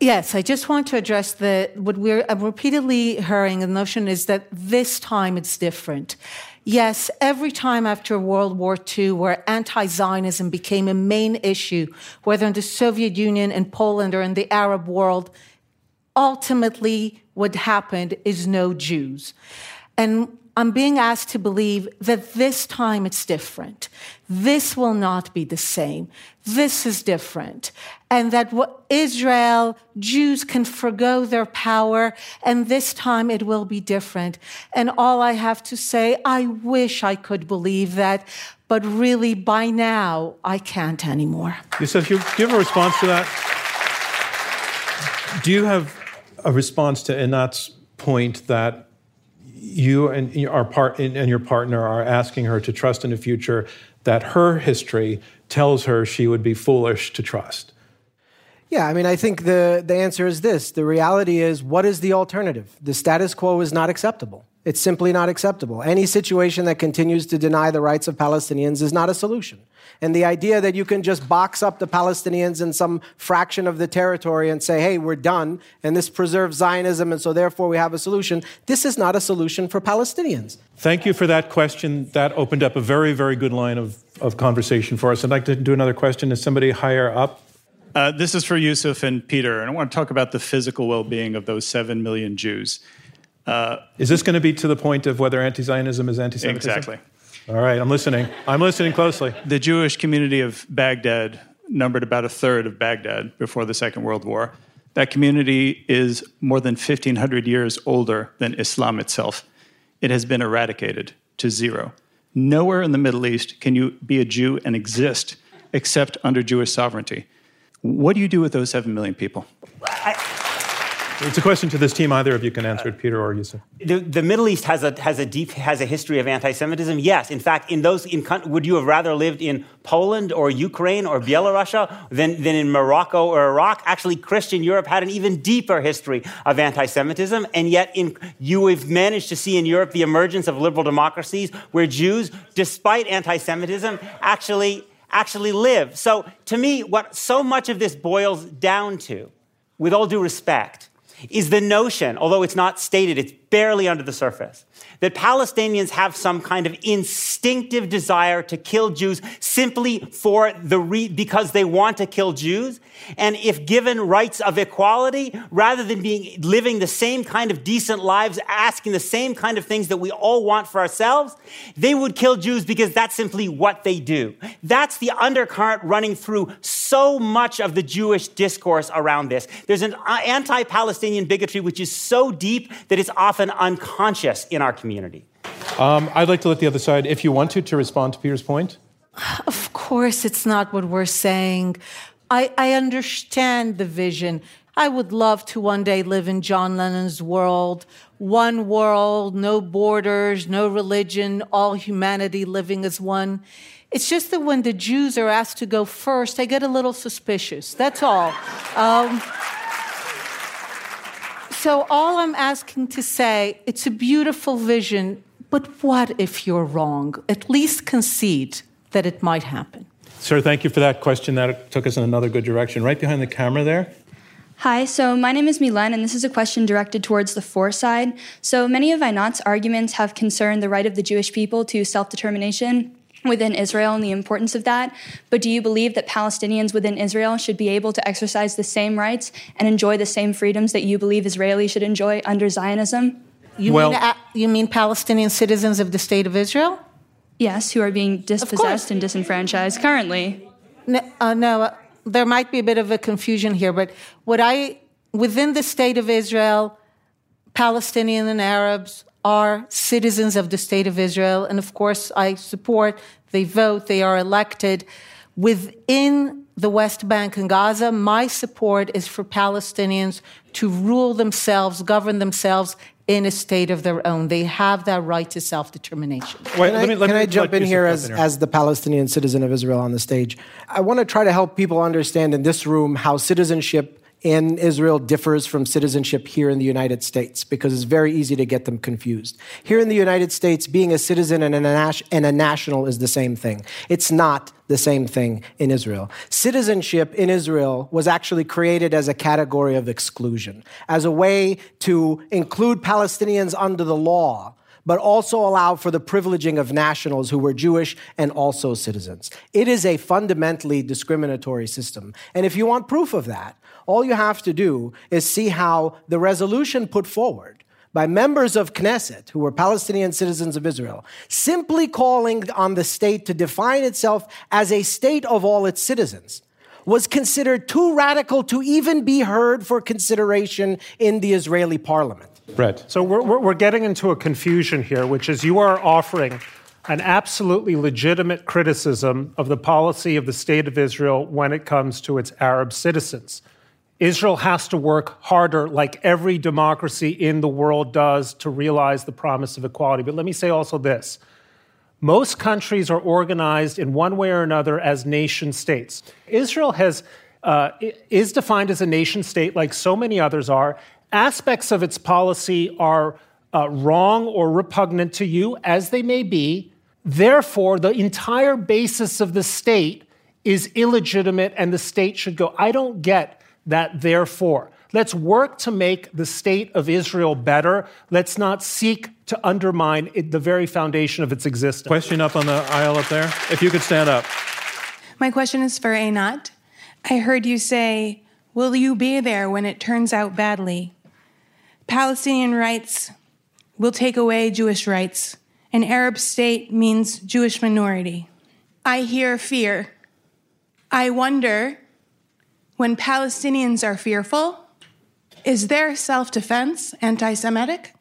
Yes, 0.00 0.34
I 0.34 0.42
just 0.42 0.68
want 0.68 0.88
to 0.88 0.96
address 0.96 1.34
the 1.34 1.70
what 1.76 1.96
we're 1.96 2.26
repeatedly 2.38 3.20
hearing. 3.20 3.60
The 3.60 3.68
notion 3.68 4.08
is 4.08 4.26
that 4.26 4.48
this 4.52 4.98
time 5.00 5.38
it's 5.38 5.56
different. 5.56 6.16
Yes, 6.64 7.08
every 7.20 7.52
time 7.52 7.86
after 7.86 8.18
World 8.18 8.58
War 8.58 8.76
II, 8.98 9.12
where 9.12 9.48
anti 9.48 9.86
Zionism 9.86 10.50
became 10.50 10.88
a 10.88 10.94
main 10.94 11.36
issue, 11.36 11.86
whether 12.24 12.44
in 12.46 12.52
the 12.52 12.62
Soviet 12.62 13.16
Union, 13.16 13.52
in 13.52 13.66
Poland, 13.66 14.12
or 14.12 14.22
in 14.22 14.34
the 14.34 14.50
Arab 14.52 14.88
world, 14.88 15.30
ultimately 16.16 17.22
what 17.36 17.54
happened 17.54 18.14
is 18.24 18.46
no 18.46 18.72
Jews. 18.72 19.34
And 19.98 20.38
I'm 20.56 20.70
being 20.70 20.98
asked 20.98 21.28
to 21.30 21.38
believe 21.38 21.86
that 22.00 22.32
this 22.32 22.66
time 22.66 23.04
it's 23.04 23.26
different. 23.26 23.90
This 24.26 24.74
will 24.74 24.94
not 24.94 25.34
be 25.34 25.44
the 25.44 25.58
same. 25.58 26.08
This 26.46 26.86
is 26.86 27.02
different. 27.02 27.72
And 28.10 28.32
that 28.32 28.54
Israel, 28.88 29.76
Jews 29.98 30.44
can 30.44 30.64
forego 30.64 31.26
their 31.26 31.44
power, 31.44 32.14
and 32.42 32.68
this 32.68 32.94
time 32.94 33.30
it 33.30 33.42
will 33.42 33.66
be 33.66 33.80
different. 33.80 34.38
And 34.72 34.90
all 34.96 35.20
I 35.20 35.32
have 35.32 35.62
to 35.64 35.76
say, 35.76 36.16
I 36.24 36.46
wish 36.46 37.04
I 37.04 37.16
could 37.16 37.46
believe 37.46 37.96
that, 37.96 38.26
but 38.66 38.82
really 38.86 39.34
by 39.34 39.68
now 39.68 40.36
I 40.42 40.56
can't 40.56 41.06
anymore. 41.06 41.58
Yousef, 41.72 42.08
you 42.08 42.18
give 42.38 42.50
a 42.54 42.58
response 42.58 42.98
to 43.00 43.06
that? 43.08 43.26
Do 45.44 45.52
you 45.52 45.64
have 45.64 46.05
a 46.46 46.52
response 46.52 47.02
to 47.02 47.12
Einat's 47.12 47.70
point 47.96 48.46
that 48.46 48.88
you 49.54 50.08
and 50.08 50.32
your, 50.34 50.64
part, 50.64 50.98
and 51.00 51.28
your 51.28 51.40
partner 51.40 51.86
are 51.86 52.02
asking 52.02 52.44
her 52.44 52.60
to 52.60 52.72
trust 52.72 53.04
in 53.04 53.12
a 53.12 53.16
future 53.16 53.66
that 54.04 54.22
her 54.22 54.58
history 54.58 55.20
tells 55.48 55.84
her 55.86 56.06
she 56.06 56.28
would 56.28 56.44
be 56.44 56.54
foolish 56.54 57.12
to 57.14 57.22
trust. 57.22 57.72
Yeah, 58.70 58.86
I 58.86 58.94
mean, 58.94 59.06
I 59.06 59.16
think 59.16 59.44
the, 59.44 59.82
the 59.84 59.96
answer 59.96 60.26
is 60.26 60.40
this. 60.40 60.70
The 60.70 60.84
reality 60.84 61.38
is, 61.38 61.64
what 61.64 61.84
is 61.84 61.98
the 61.98 62.12
alternative? 62.12 62.76
The 62.80 62.94
status 62.94 63.34
quo 63.34 63.60
is 63.60 63.72
not 63.72 63.90
acceptable. 63.90 64.44
It's 64.66 64.80
simply 64.80 65.12
not 65.12 65.28
acceptable. 65.28 65.80
Any 65.80 66.06
situation 66.06 66.64
that 66.64 66.80
continues 66.80 67.24
to 67.26 67.38
deny 67.38 67.70
the 67.70 67.80
rights 67.80 68.08
of 68.08 68.16
Palestinians 68.16 68.82
is 68.82 68.92
not 68.92 69.08
a 69.08 69.14
solution. 69.14 69.60
And 70.02 70.12
the 70.12 70.24
idea 70.24 70.60
that 70.60 70.74
you 70.74 70.84
can 70.84 71.04
just 71.04 71.28
box 71.28 71.62
up 71.62 71.78
the 71.78 71.86
Palestinians 71.86 72.60
in 72.60 72.72
some 72.72 73.00
fraction 73.16 73.68
of 73.68 73.78
the 73.78 73.86
territory 73.86 74.50
and 74.50 74.60
say, 74.60 74.80
hey, 74.80 74.98
we're 74.98 75.14
done, 75.14 75.60
and 75.84 75.96
this 75.96 76.10
preserves 76.10 76.56
Zionism, 76.56 77.12
and 77.12 77.22
so 77.22 77.32
therefore 77.32 77.68
we 77.68 77.76
have 77.76 77.94
a 77.94 77.98
solution, 77.98 78.42
this 78.66 78.84
is 78.84 78.98
not 78.98 79.14
a 79.14 79.20
solution 79.20 79.68
for 79.68 79.80
Palestinians. 79.80 80.56
Thank 80.78 81.06
you 81.06 81.12
for 81.12 81.28
that 81.28 81.48
question. 81.48 82.10
That 82.10 82.32
opened 82.32 82.64
up 82.64 82.74
a 82.74 82.80
very, 82.80 83.12
very 83.12 83.36
good 83.36 83.52
line 83.52 83.78
of, 83.78 83.96
of 84.20 84.36
conversation 84.36 84.96
for 84.96 85.12
us. 85.12 85.22
I'd 85.22 85.30
like 85.30 85.44
to 85.44 85.54
do 85.54 85.74
another 85.74 85.94
question. 85.94 86.32
Is 86.32 86.42
somebody 86.42 86.72
higher 86.72 87.16
up? 87.16 87.40
Uh, 87.94 88.10
this 88.10 88.34
is 88.34 88.44
for 88.44 88.56
Yousef 88.56 89.04
and 89.04 89.26
Peter, 89.26 89.60
and 89.60 89.70
I 89.70 89.72
want 89.72 89.92
to 89.92 89.94
talk 89.94 90.10
about 90.10 90.32
the 90.32 90.40
physical 90.40 90.88
well 90.88 91.04
being 91.04 91.36
of 91.36 91.46
those 91.46 91.64
7 91.64 92.02
million 92.02 92.36
Jews. 92.36 92.80
Uh, 93.46 93.78
is 93.98 94.08
this 94.08 94.22
going 94.22 94.34
to 94.34 94.40
be 94.40 94.52
to 94.52 94.66
the 94.66 94.76
point 94.76 95.06
of 95.06 95.20
whether 95.20 95.40
anti 95.40 95.62
Zionism 95.62 96.08
is 96.08 96.18
anti 96.18 96.38
Semitism? 96.38 96.70
Exactly. 96.70 96.98
All 97.48 97.54
right, 97.54 97.78
I'm 97.78 97.88
listening. 97.88 98.26
I'm 98.48 98.60
listening 98.60 98.92
closely. 98.92 99.32
The 99.44 99.60
Jewish 99.60 99.96
community 99.96 100.40
of 100.40 100.66
Baghdad 100.68 101.38
numbered 101.68 102.02
about 102.02 102.24
a 102.24 102.28
third 102.28 102.66
of 102.66 102.78
Baghdad 102.78 103.38
before 103.38 103.64
the 103.64 103.74
Second 103.74 104.02
World 104.02 104.24
War. 104.24 104.52
That 104.94 105.10
community 105.10 105.84
is 105.88 106.24
more 106.40 106.60
than 106.60 106.74
1,500 106.74 107.46
years 107.46 107.78
older 107.86 108.32
than 108.38 108.54
Islam 108.54 108.98
itself. 108.98 109.44
It 110.00 110.10
has 110.10 110.24
been 110.24 110.42
eradicated 110.42 111.12
to 111.36 111.50
zero. 111.50 111.92
Nowhere 112.34 112.82
in 112.82 112.92
the 112.92 112.98
Middle 112.98 113.26
East 113.26 113.60
can 113.60 113.76
you 113.76 113.92
be 114.04 114.20
a 114.20 114.24
Jew 114.24 114.58
and 114.64 114.74
exist 114.74 115.36
except 115.72 116.16
under 116.24 116.42
Jewish 116.42 116.72
sovereignty. 116.72 117.26
What 117.82 118.14
do 118.14 118.20
you 118.20 118.28
do 118.28 118.40
with 118.40 118.52
those 118.52 118.70
7 118.70 118.92
million 118.92 119.14
people? 119.14 119.46
I, 119.84 120.14
It's 121.20 121.38
a 121.38 121.40
question 121.40 121.70
to 121.70 121.78
this 121.78 121.94
team. 121.94 122.12
Either 122.12 122.34
of 122.34 122.44
you 122.44 122.50
can 122.50 122.66
answer 122.66 122.88
it, 122.88 122.96
uh, 122.96 122.98
Peter 122.98 123.18
or 123.18 123.34
Yousef. 123.34 123.62
The, 123.78 124.00
the 124.00 124.22
Middle 124.22 124.48
East 124.48 124.64
has 124.64 124.82
a, 124.82 125.00
has 125.00 125.18
a 125.18 125.24
deep 125.24 125.50
has 125.52 125.80
a 125.80 125.86
history 125.86 126.18
of 126.18 126.26
anti-Semitism. 126.26 126.98
Yes, 126.98 127.30
in 127.30 127.40
fact, 127.40 127.70
in 127.72 127.80
those 127.80 128.04
in, 128.04 128.26
would 128.44 128.66
you 128.66 128.74
have 128.74 128.84
rather 128.84 129.14
lived 129.14 129.40
in 129.40 129.64
Poland 129.82 130.30
or 130.30 130.50
Ukraine 130.50 131.06
or 131.06 131.18
Belarus 131.18 131.72
than, 132.10 132.42
than 132.42 132.54
in 132.54 132.70
Morocco 132.70 133.28
or 133.28 133.48
Iraq? 133.48 133.82
Actually, 133.86 134.16
Christian 134.16 134.62
Europe 134.62 134.86
had 134.86 135.02
an 135.02 135.08
even 135.08 135.40
deeper 135.40 135.80
history 135.80 136.22
of 136.44 136.58
anti-Semitism, 136.58 137.46
and 137.54 137.70
yet 137.70 137.92
in, 137.94 138.14
you 138.38 138.66
have 138.66 138.90
managed 138.90 139.30
to 139.30 139.36
see 139.36 139.56
in 139.56 139.64
Europe 139.64 139.92
the 139.92 140.02
emergence 140.02 140.46
of 140.48 140.58
liberal 140.58 140.84
democracies 140.84 141.50
where 141.72 141.86
Jews, 141.86 142.30
despite 142.54 143.06
anti-Semitism, 143.06 143.98
actually 144.20 144.84
actually 145.10 145.52
live. 145.52 145.96
So, 145.96 146.26
to 146.46 146.58
me, 146.58 146.82
what 146.82 147.16
so 147.16 147.42
much 147.42 147.70
of 147.70 147.78
this 147.78 147.96
boils 147.96 148.44
down 148.44 148.98
to, 148.98 149.30
with 149.78 149.94
all 149.94 150.06
due 150.06 150.20
respect 150.20 150.90
is 151.30 151.50
the 151.50 151.60
notion, 151.60 152.18
although 152.18 152.42
it's 152.42 152.56
not 152.56 152.78
stated, 152.78 153.18
it's 153.18 153.32
barely 153.50 153.88
under 153.88 154.02
the 154.02 154.12
surface, 154.12 154.64
that 155.00 155.14
Palestinians 155.14 155.90
have 155.90 156.16
some 156.16 156.40
kind 156.40 156.66
of 156.66 156.76
instinctive 156.82 157.88
desire 157.88 158.42
to 158.42 158.56
kill 158.56 158.90
Jews 158.90 159.20
simply 159.40 160.00
for 160.12 160.52
the 160.52 160.78
re- 160.78 161.08
because 161.08 161.52
they 161.52 161.64
want 161.64 161.96
to 161.98 162.06
kill 162.06 162.32
Jews. 162.32 162.80
And 163.16 163.36
if 163.36 163.66
given 163.66 164.00
rights 164.00 164.40
of 164.40 164.58
equality, 164.58 165.38
rather 165.50 165.84
than 165.84 166.02
being 166.02 166.40
living 166.40 166.80
the 166.80 166.86
same 166.86 167.24
kind 167.24 167.50
of 167.50 167.62
decent 167.62 168.02
lives, 168.02 168.38
asking 168.48 168.92
the 168.92 169.00
same 169.00 169.34
kind 169.34 169.58
of 169.58 169.64
things 169.64 169.88
that 169.88 169.98
we 169.98 170.10
all 170.10 170.44
want 170.44 170.66
for 170.66 170.80
ourselves, 170.80 171.36
they 171.76 171.94
would 171.94 172.16
kill 172.16 172.36
Jews 172.36 172.64
because 172.64 172.92
that's 172.92 173.14
simply 173.14 173.48
what 173.48 173.84
they 173.84 174.00
do. 174.00 174.34
That's 174.62 174.98
the 174.98 175.10
undercurrent 175.10 175.84
running 175.84 176.14
through 176.14 176.52
so 176.62 177.18
much 177.18 177.60
of 177.60 177.74
the 177.74 177.82
Jewish 177.82 178.28
discourse 178.28 178.90
around 178.94 179.28
this. 179.28 179.46
There's 179.66 179.82
an 179.82 179.94
uh, 179.94 180.20
anti-Palestinian 181.06 181.24
bigotry 181.26 181.60
which 181.60 181.80
is 181.80 181.94
so 181.94 182.32
deep 182.32 182.72
that 182.88 182.98
it's 182.98 183.10
often 183.16 183.50
unconscious 183.50 184.46
in 184.50 184.62
our 184.62 184.72
community. 184.72 185.24
Um, 185.78 186.10
I'd 186.14 186.28
like 186.28 186.40
to 186.42 186.48
let 186.48 186.58
the 186.58 186.66
other 186.66 186.78
side, 186.78 187.06
if 187.06 187.24
you 187.24 187.32
want 187.32 187.50
to, 187.52 187.62
to 187.62 187.76
respond 187.76 188.14
to 188.14 188.18
Peter's 188.18 188.42
point. 188.42 188.78
Of 189.46 189.72
course, 189.72 190.24
it's 190.24 190.44
not 190.44 190.72
what 190.72 190.84
we're 190.84 191.06
saying. 191.06 191.76
I, 192.30 192.50
I 192.58 192.72
understand 192.72 193.78
the 193.78 193.84
vision. 193.84 194.42
I 194.76 194.88
would 194.88 195.12
love 195.12 195.44
to 195.46 195.60
one 195.60 195.84
day 195.84 196.02
live 196.02 196.28
in 196.28 196.42
John 196.42 196.76
Lennon's 196.76 197.22
world. 197.22 197.86
One 198.18 198.68
world, 198.68 199.34
no 199.34 199.60
borders, 199.60 200.48
no 200.48 200.68
religion, 200.68 201.42
all 201.52 201.74
humanity 201.74 202.44
living 202.44 202.84
as 202.84 203.00
one. 203.00 203.40
It's 203.90 204.08
just 204.08 204.30
that 204.32 204.40
when 204.40 204.62
the 204.62 204.72
Jews 204.72 205.16
are 205.16 205.28
asked 205.28 205.58
to 205.58 205.66
go 205.66 205.84
first, 205.84 206.40
I 206.40 206.44
get 206.44 206.62
a 206.62 206.68
little 206.68 206.92
suspicious. 206.92 207.74
That's 207.74 208.02
all. 208.02 208.34
Um, 208.74 209.22
so, 211.66 211.84
all 211.90 212.18
I'm 212.18 212.36
asking 212.36 212.86
to 212.94 213.02
say, 213.02 213.58
it's 213.66 213.88
a 213.88 213.90
beautiful 213.90 214.56
vision, 214.56 215.24
but 215.50 215.82
what 215.82 216.14
if 216.16 216.46
you're 216.46 216.64
wrong? 216.64 217.16
At 217.28 217.50
least 217.50 217.86
concede 217.86 218.62
that 218.92 219.04
it 219.04 219.20
might 219.20 219.42
happen. 219.42 219.84
Sir, 220.20 220.40
thank 220.40 220.62
you 220.62 220.70
for 220.70 220.78
that 220.78 221.00
question. 221.00 221.34
That 221.34 221.72
took 221.72 221.84
us 221.88 221.96
in 221.96 222.04
another 222.04 222.28
good 222.28 222.44
direction. 222.44 222.84
Right 222.84 223.00
behind 223.00 223.20
the 223.20 223.26
camera 223.26 223.64
there. 223.64 223.92
Hi, 224.58 224.84
so 224.84 225.16
my 225.16 225.32
name 225.32 225.48
is 225.48 225.58
Milen, 225.58 225.92
and 225.92 226.04
this 226.04 226.14
is 226.14 226.22
a 226.22 226.30
question 226.30 226.66
directed 226.66 227.02
towards 227.02 227.34
the 227.34 227.42
for 227.42 227.72
side. 227.72 228.16
So 228.40 228.68
many 228.68 228.92
of 228.92 229.00
Einat's 229.00 229.40
arguments 229.40 229.94
have 229.94 230.14
concerned 230.14 230.62
the 230.62 230.68
right 230.68 230.86
of 230.86 230.94
the 230.94 231.02
Jewish 231.02 231.32
people 231.32 231.64
to 231.64 231.84
self 231.84 232.10
determination 232.10 232.95
within 233.28 233.54
Israel 233.54 233.94
and 233.94 234.02
the 234.02 234.10
importance 234.10 234.54
of 234.54 234.64
that. 234.64 234.94
But 235.30 235.42
do 235.42 235.50
you 235.50 235.62
believe 235.62 235.94
that 235.94 236.06
Palestinians 236.06 236.72
within 236.72 236.98
Israel 236.98 237.36
should 237.36 237.56
be 237.56 237.68
able 237.68 237.92
to 237.92 238.08
exercise 238.08 238.56
the 238.56 238.64
same 238.64 238.98
rights 238.98 239.32
and 239.56 239.68
enjoy 239.68 239.96
the 239.96 240.06
same 240.06 240.32
freedoms 240.32 240.72
that 240.72 240.82
you 240.82 240.98
believe 240.98 241.24
Israelis 241.24 241.70
should 241.70 241.82
enjoy 241.82 242.22
under 242.24 242.48
Zionism? 242.48 243.22
You, 243.58 243.72
well, 243.72 243.90
mean, 243.90 244.02
uh, 244.02 244.14
you 244.34 244.48
mean 244.48 244.68
Palestinian 244.68 245.30
citizens 245.30 245.80
of 245.80 245.92
the 245.92 245.98
state 245.98 246.26
of 246.26 246.36
Israel? 246.36 246.78
Yes, 247.38 247.72
who 247.72 247.80
are 247.80 247.90
being 247.90 248.18
dispossessed 248.18 248.90
and 248.90 249.00
disenfranchised 249.00 249.80
currently. 249.80 250.48
No, 250.86 251.00
uh, 251.20 251.34
no 251.34 251.62
uh, 251.62 251.74
there 252.04 252.24
might 252.24 252.50
be 252.50 252.58
a 252.58 252.62
bit 252.62 252.78
of 252.78 252.90
a 252.90 252.98
confusion 252.98 253.54
here, 253.54 253.72
but 253.72 253.90
what 254.24 254.40
I, 254.40 254.78
within 255.12 255.52
the 255.54 255.62
state 255.62 255.98
of 255.98 256.08
Israel, 256.08 256.78
Palestinian 257.52 258.28
and 258.28 258.40
Arabs 258.40 259.04
are 259.26 259.66
citizens 259.68 260.36
of 260.36 260.50
the 260.50 260.56
state 260.56 260.86
of 260.86 261.00
Israel. 261.00 261.44
And 261.44 261.58
of 261.58 261.74
course, 261.74 262.12
I 262.16 262.36
support, 262.36 263.00
they 263.32 263.42
vote, 263.42 263.88
they 263.88 264.00
are 264.00 264.16
elected. 264.16 264.84
Within 265.34 266.44
the 266.56 266.70
West 266.70 267.08
Bank 267.08 267.36
and 267.36 267.48
Gaza, 267.50 267.90
my 267.90 268.28
support 268.28 268.88
is 268.94 269.08
for 269.08 269.24
Palestinians 269.24 270.20
to 270.52 270.68
rule 270.68 271.12
themselves, 271.12 271.82
govern 271.82 272.20
themselves 272.20 272.76
in 273.08 273.26
a 273.26 273.32
state 273.32 273.72
of 273.72 273.82
their 273.82 274.06
own. 274.06 274.28
They 274.28 274.44
have 274.44 274.84
that 274.84 275.02
right 275.02 275.28
to 275.30 275.40
self 275.40 275.72
determination. 275.72 276.38
Wait, 276.56 276.70
can 276.70 276.76
I, 276.76 276.86
me, 276.86 276.96
can 276.96 277.16
I 277.16 277.26
jump 277.26 277.52
in 277.52 277.64
here 277.64 277.84
as, 277.84 278.08
as 278.08 278.38
the 278.38 278.46
Palestinian 278.46 279.08
citizen 279.08 279.42
of 279.42 279.50
Israel 279.50 279.80
on 279.80 279.90
the 279.90 279.98
stage? 279.98 280.38
I 280.68 280.82
want 280.82 281.00
to 281.00 281.04
try 281.04 281.24
to 281.24 281.32
help 281.32 281.56
people 281.56 281.82
understand 281.82 282.32
in 282.32 282.44
this 282.44 282.64
room 282.64 282.94
how 282.94 283.16
citizenship 283.16 283.95
in 284.22 284.58
Israel 284.58 284.98
differs 284.98 285.46
from 285.46 285.66
citizenship 285.66 286.26
here 286.26 286.48
in 286.50 286.58
the 286.58 286.64
United 286.64 287.02
States 287.02 287.44
because 287.44 287.72
it's 287.72 287.84
very 287.84 288.12
easy 288.12 288.34
to 288.36 288.46
get 288.46 288.64
them 288.64 288.78
confused. 288.78 289.38
Here 289.62 289.78
in 289.78 289.88
the 289.88 289.94
United 289.94 290.32
States, 290.32 290.66
being 290.66 290.92
a 290.92 290.98
citizen 290.98 291.42
and 291.42 291.54
a, 291.54 291.60
nas- 291.60 292.02
and 292.10 292.24
a 292.24 292.32
national 292.32 292.86
is 292.86 292.98
the 292.98 293.08
same 293.08 293.36
thing. 293.36 293.64
It's 293.88 294.10
not 294.10 294.52
the 294.68 294.78
same 294.78 295.06
thing 295.06 295.44
in 295.58 295.70
Israel. 295.70 296.10
Citizenship 296.30 297.14
in 297.14 297.30
Israel 297.30 297.88
was 297.92 298.08
actually 298.08 298.44
created 298.44 298.94
as 298.94 299.06
a 299.06 299.14
category 299.14 299.76
of 299.76 299.88
exclusion, 299.88 300.64
as 300.88 301.04
a 301.04 301.10
way 301.10 301.58
to 301.80 302.22
include 302.30 302.82
Palestinians 302.82 303.54
under 303.56 303.84
the 303.84 303.96
law 303.96 304.54
but 304.86 305.00
also 305.00 305.38
allow 305.38 305.74
for 305.74 305.90
the 305.90 306.00
privileging 306.00 306.58
of 306.58 306.72
nationals 306.72 307.28
who 307.28 307.38
were 307.38 307.52
Jewish 307.52 307.96
and 308.16 308.30
also 308.30 308.72
citizens. 308.72 309.30
It 309.52 309.66
is 309.66 309.84
a 309.84 309.96
fundamentally 309.96 310.80
discriminatory 310.80 311.66
system. 311.66 312.14
And 312.34 312.46
if 312.46 312.54
you 312.54 312.66
want 312.66 312.86
proof 312.86 313.12
of 313.12 313.26
that, 313.26 313.56
all 313.86 314.04
you 314.04 314.14
have 314.14 314.42
to 314.42 314.52
do 314.52 314.92
is 315.10 315.28
see 315.28 315.48
how 315.48 315.96
the 316.08 316.18
resolution 316.18 316.86
put 316.86 317.06
forward 317.06 317.64
by 317.92 318.06
members 318.06 318.56
of 318.56 318.74
Knesset, 318.74 319.30
who 319.30 319.38
were 319.38 319.50
Palestinian 319.50 320.12
citizens 320.12 320.54
of 320.54 320.66
Israel, 320.66 321.02
simply 321.28 321.88
calling 321.88 322.50
on 322.50 322.74
the 322.74 322.84
state 322.84 323.24
to 323.24 323.32
define 323.32 323.84
itself 323.84 324.26
as 324.52 324.70
a 324.70 324.82
state 324.82 325.24
of 325.24 325.46
all 325.46 325.64
its 325.64 325.80
citizens, 325.80 326.42
was 326.84 327.06
considered 327.06 327.68
too 327.68 327.96
radical 327.96 328.42
to 328.44 328.62
even 328.62 329.02
be 329.02 329.20
heard 329.20 329.66
for 329.66 329.80
consideration 329.80 330.78
in 330.98 331.20
the 331.20 331.32
Israeli 331.32 331.78
parliament. 331.78 332.30
Bret. 332.54 332.84
So 332.86 333.02
we're, 333.02 333.38
we're 333.38 333.54
getting 333.54 333.84
into 333.84 334.10
a 334.10 334.16
confusion 334.16 334.82
here, 334.82 335.06
which 335.06 335.28
is 335.28 335.42
you 335.42 335.58
are 335.58 335.80
offering 335.80 336.40
an 336.88 337.00
absolutely 337.00 337.74
legitimate 337.76 338.44
criticism 338.44 339.34
of 339.36 339.48
the 339.48 339.56
policy 339.56 340.16
of 340.16 340.26
the 340.26 340.32
state 340.32 340.68
of 340.68 340.78
Israel 340.78 341.26
when 341.26 341.52
it 341.52 341.64
comes 341.64 342.00
to 342.02 342.18
its 342.18 342.32
Arab 342.38 342.72
citizens. 342.72 343.42
Israel 343.98 344.36
has 344.36 344.68
to 344.68 344.76
work 344.76 345.22
harder, 345.22 345.68
like 345.68 345.98
every 346.02 346.36
democracy 346.36 347.10
in 347.10 347.40
the 347.40 347.48
world 347.48 347.92
does, 347.92 348.34
to 348.34 348.50
realize 348.50 349.04
the 349.04 349.12
promise 349.12 349.56
of 349.56 349.64
equality. 349.64 350.02
But 350.02 350.14
let 350.14 350.26
me 350.26 350.32
say 350.32 350.50
also 350.50 350.78
this 350.78 351.18
most 352.00 352.38
countries 352.38 352.90
are 352.90 353.00
organized 353.00 353.78
in 353.78 353.92
one 353.94 354.16
way 354.16 354.30
or 354.30 354.42
another 354.42 354.78
as 354.78 355.06
nation 355.06 355.52
states. 355.52 356.02
Israel 356.26 356.72
has, 356.72 357.02
uh, 357.42 357.70
is 358.10 358.32
defined 358.32 358.70
as 358.70 358.82
a 358.82 358.86
nation 358.86 359.22
state 359.22 359.56
like 359.56 359.72
so 359.72 359.96
many 359.96 360.20
others 360.20 360.50
are. 360.50 360.78
Aspects 361.10 361.72
of 361.72 361.82
its 361.82 361.96
policy 361.96 362.76
are 362.78 363.18
uh, 363.54 363.70
wrong 363.70 364.26
or 364.26 364.52
repugnant 364.52 365.14
to 365.14 365.24
you, 365.24 365.56
as 365.64 365.88
they 365.88 366.02
may 366.02 366.22
be. 366.22 366.70
Therefore, 367.04 367.78
the 367.78 367.92
entire 367.92 368.56
basis 368.56 369.20
of 369.20 369.32
the 369.32 369.42
state 369.42 370.04
is 370.44 370.70
illegitimate 370.74 371.54
and 371.56 371.72
the 371.72 371.78
state 371.78 372.18
should 372.18 372.36
go. 372.36 372.54
I 372.58 372.72
don't 372.72 373.00
get 373.00 373.40
that 373.66 374.00
therefore. 374.00 374.70
Let's 374.92 375.14
work 375.14 375.58
to 375.58 375.70
make 375.70 376.10
the 376.12 376.24
state 376.24 376.70
of 376.74 376.88
Israel 376.88 377.34
better. 377.34 377.88
Let's 378.10 378.38
not 378.38 378.62
seek 378.62 379.10
to 379.26 379.38
undermine 379.46 380.10
it, 380.14 380.30
the 380.30 380.38
very 380.38 380.66
foundation 380.66 381.24
of 381.24 381.32
its 381.32 381.44
existence. 381.44 381.88
Question 381.88 382.20
up 382.20 382.36
on 382.36 382.46
the 382.46 382.64
aisle 382.70 382.96
up 382.96 383.08
there. 383.08 383.26
If 383.50 383.60
you 383.62 383.70
could 383.70 383.82
stand 383.82 384.08
up. 384.08 384.24
My 385.18 385.30
question 385.30 385.62
is 385.62 385.78
for 385.78 385.92
Einat. 385.92 386.50
I 387.04 387.18
heard 387.18 387.46
you 387.46 387.58
say, 387.58 388.22
Will 388.54 388.74
you 388.74 388.96
be 388.96 389.20
there 389.20 389.50
when 389.50 389.66
it 389.66 389.80
turns 389.80 390.12
out 390.12 390.34
badly? 390.34 390.94
Palestinian 391.86 392.54
rights 392.54 393.10
will 393.76 393.92
take 393.92 394.16
away 394.16 394.50
Jewish 394.50 394.86
rights. 394.86 395.36
An 395.72 395.84
Arab 395.84 396.16
state 396.16 396.72
means 396.72 397.18
Jewish 397.18 397.60
minority. 397.60 398.30
I 398.84 399.02
hear 399.02 399.36
fear. 399.36 399.92
I 400.90 401.10
wonder 401.10 401.78
when 402.76 402.96
Palestinians 402.96 403.86
are 403.86 403.96
fearful, 403.96 404.60
is 405.44 405.68
their 405.68 405.96
self 405.96 406.30
defense 406.30 406.94
anti 407.00 407.34
Semitic? 407.34 407.94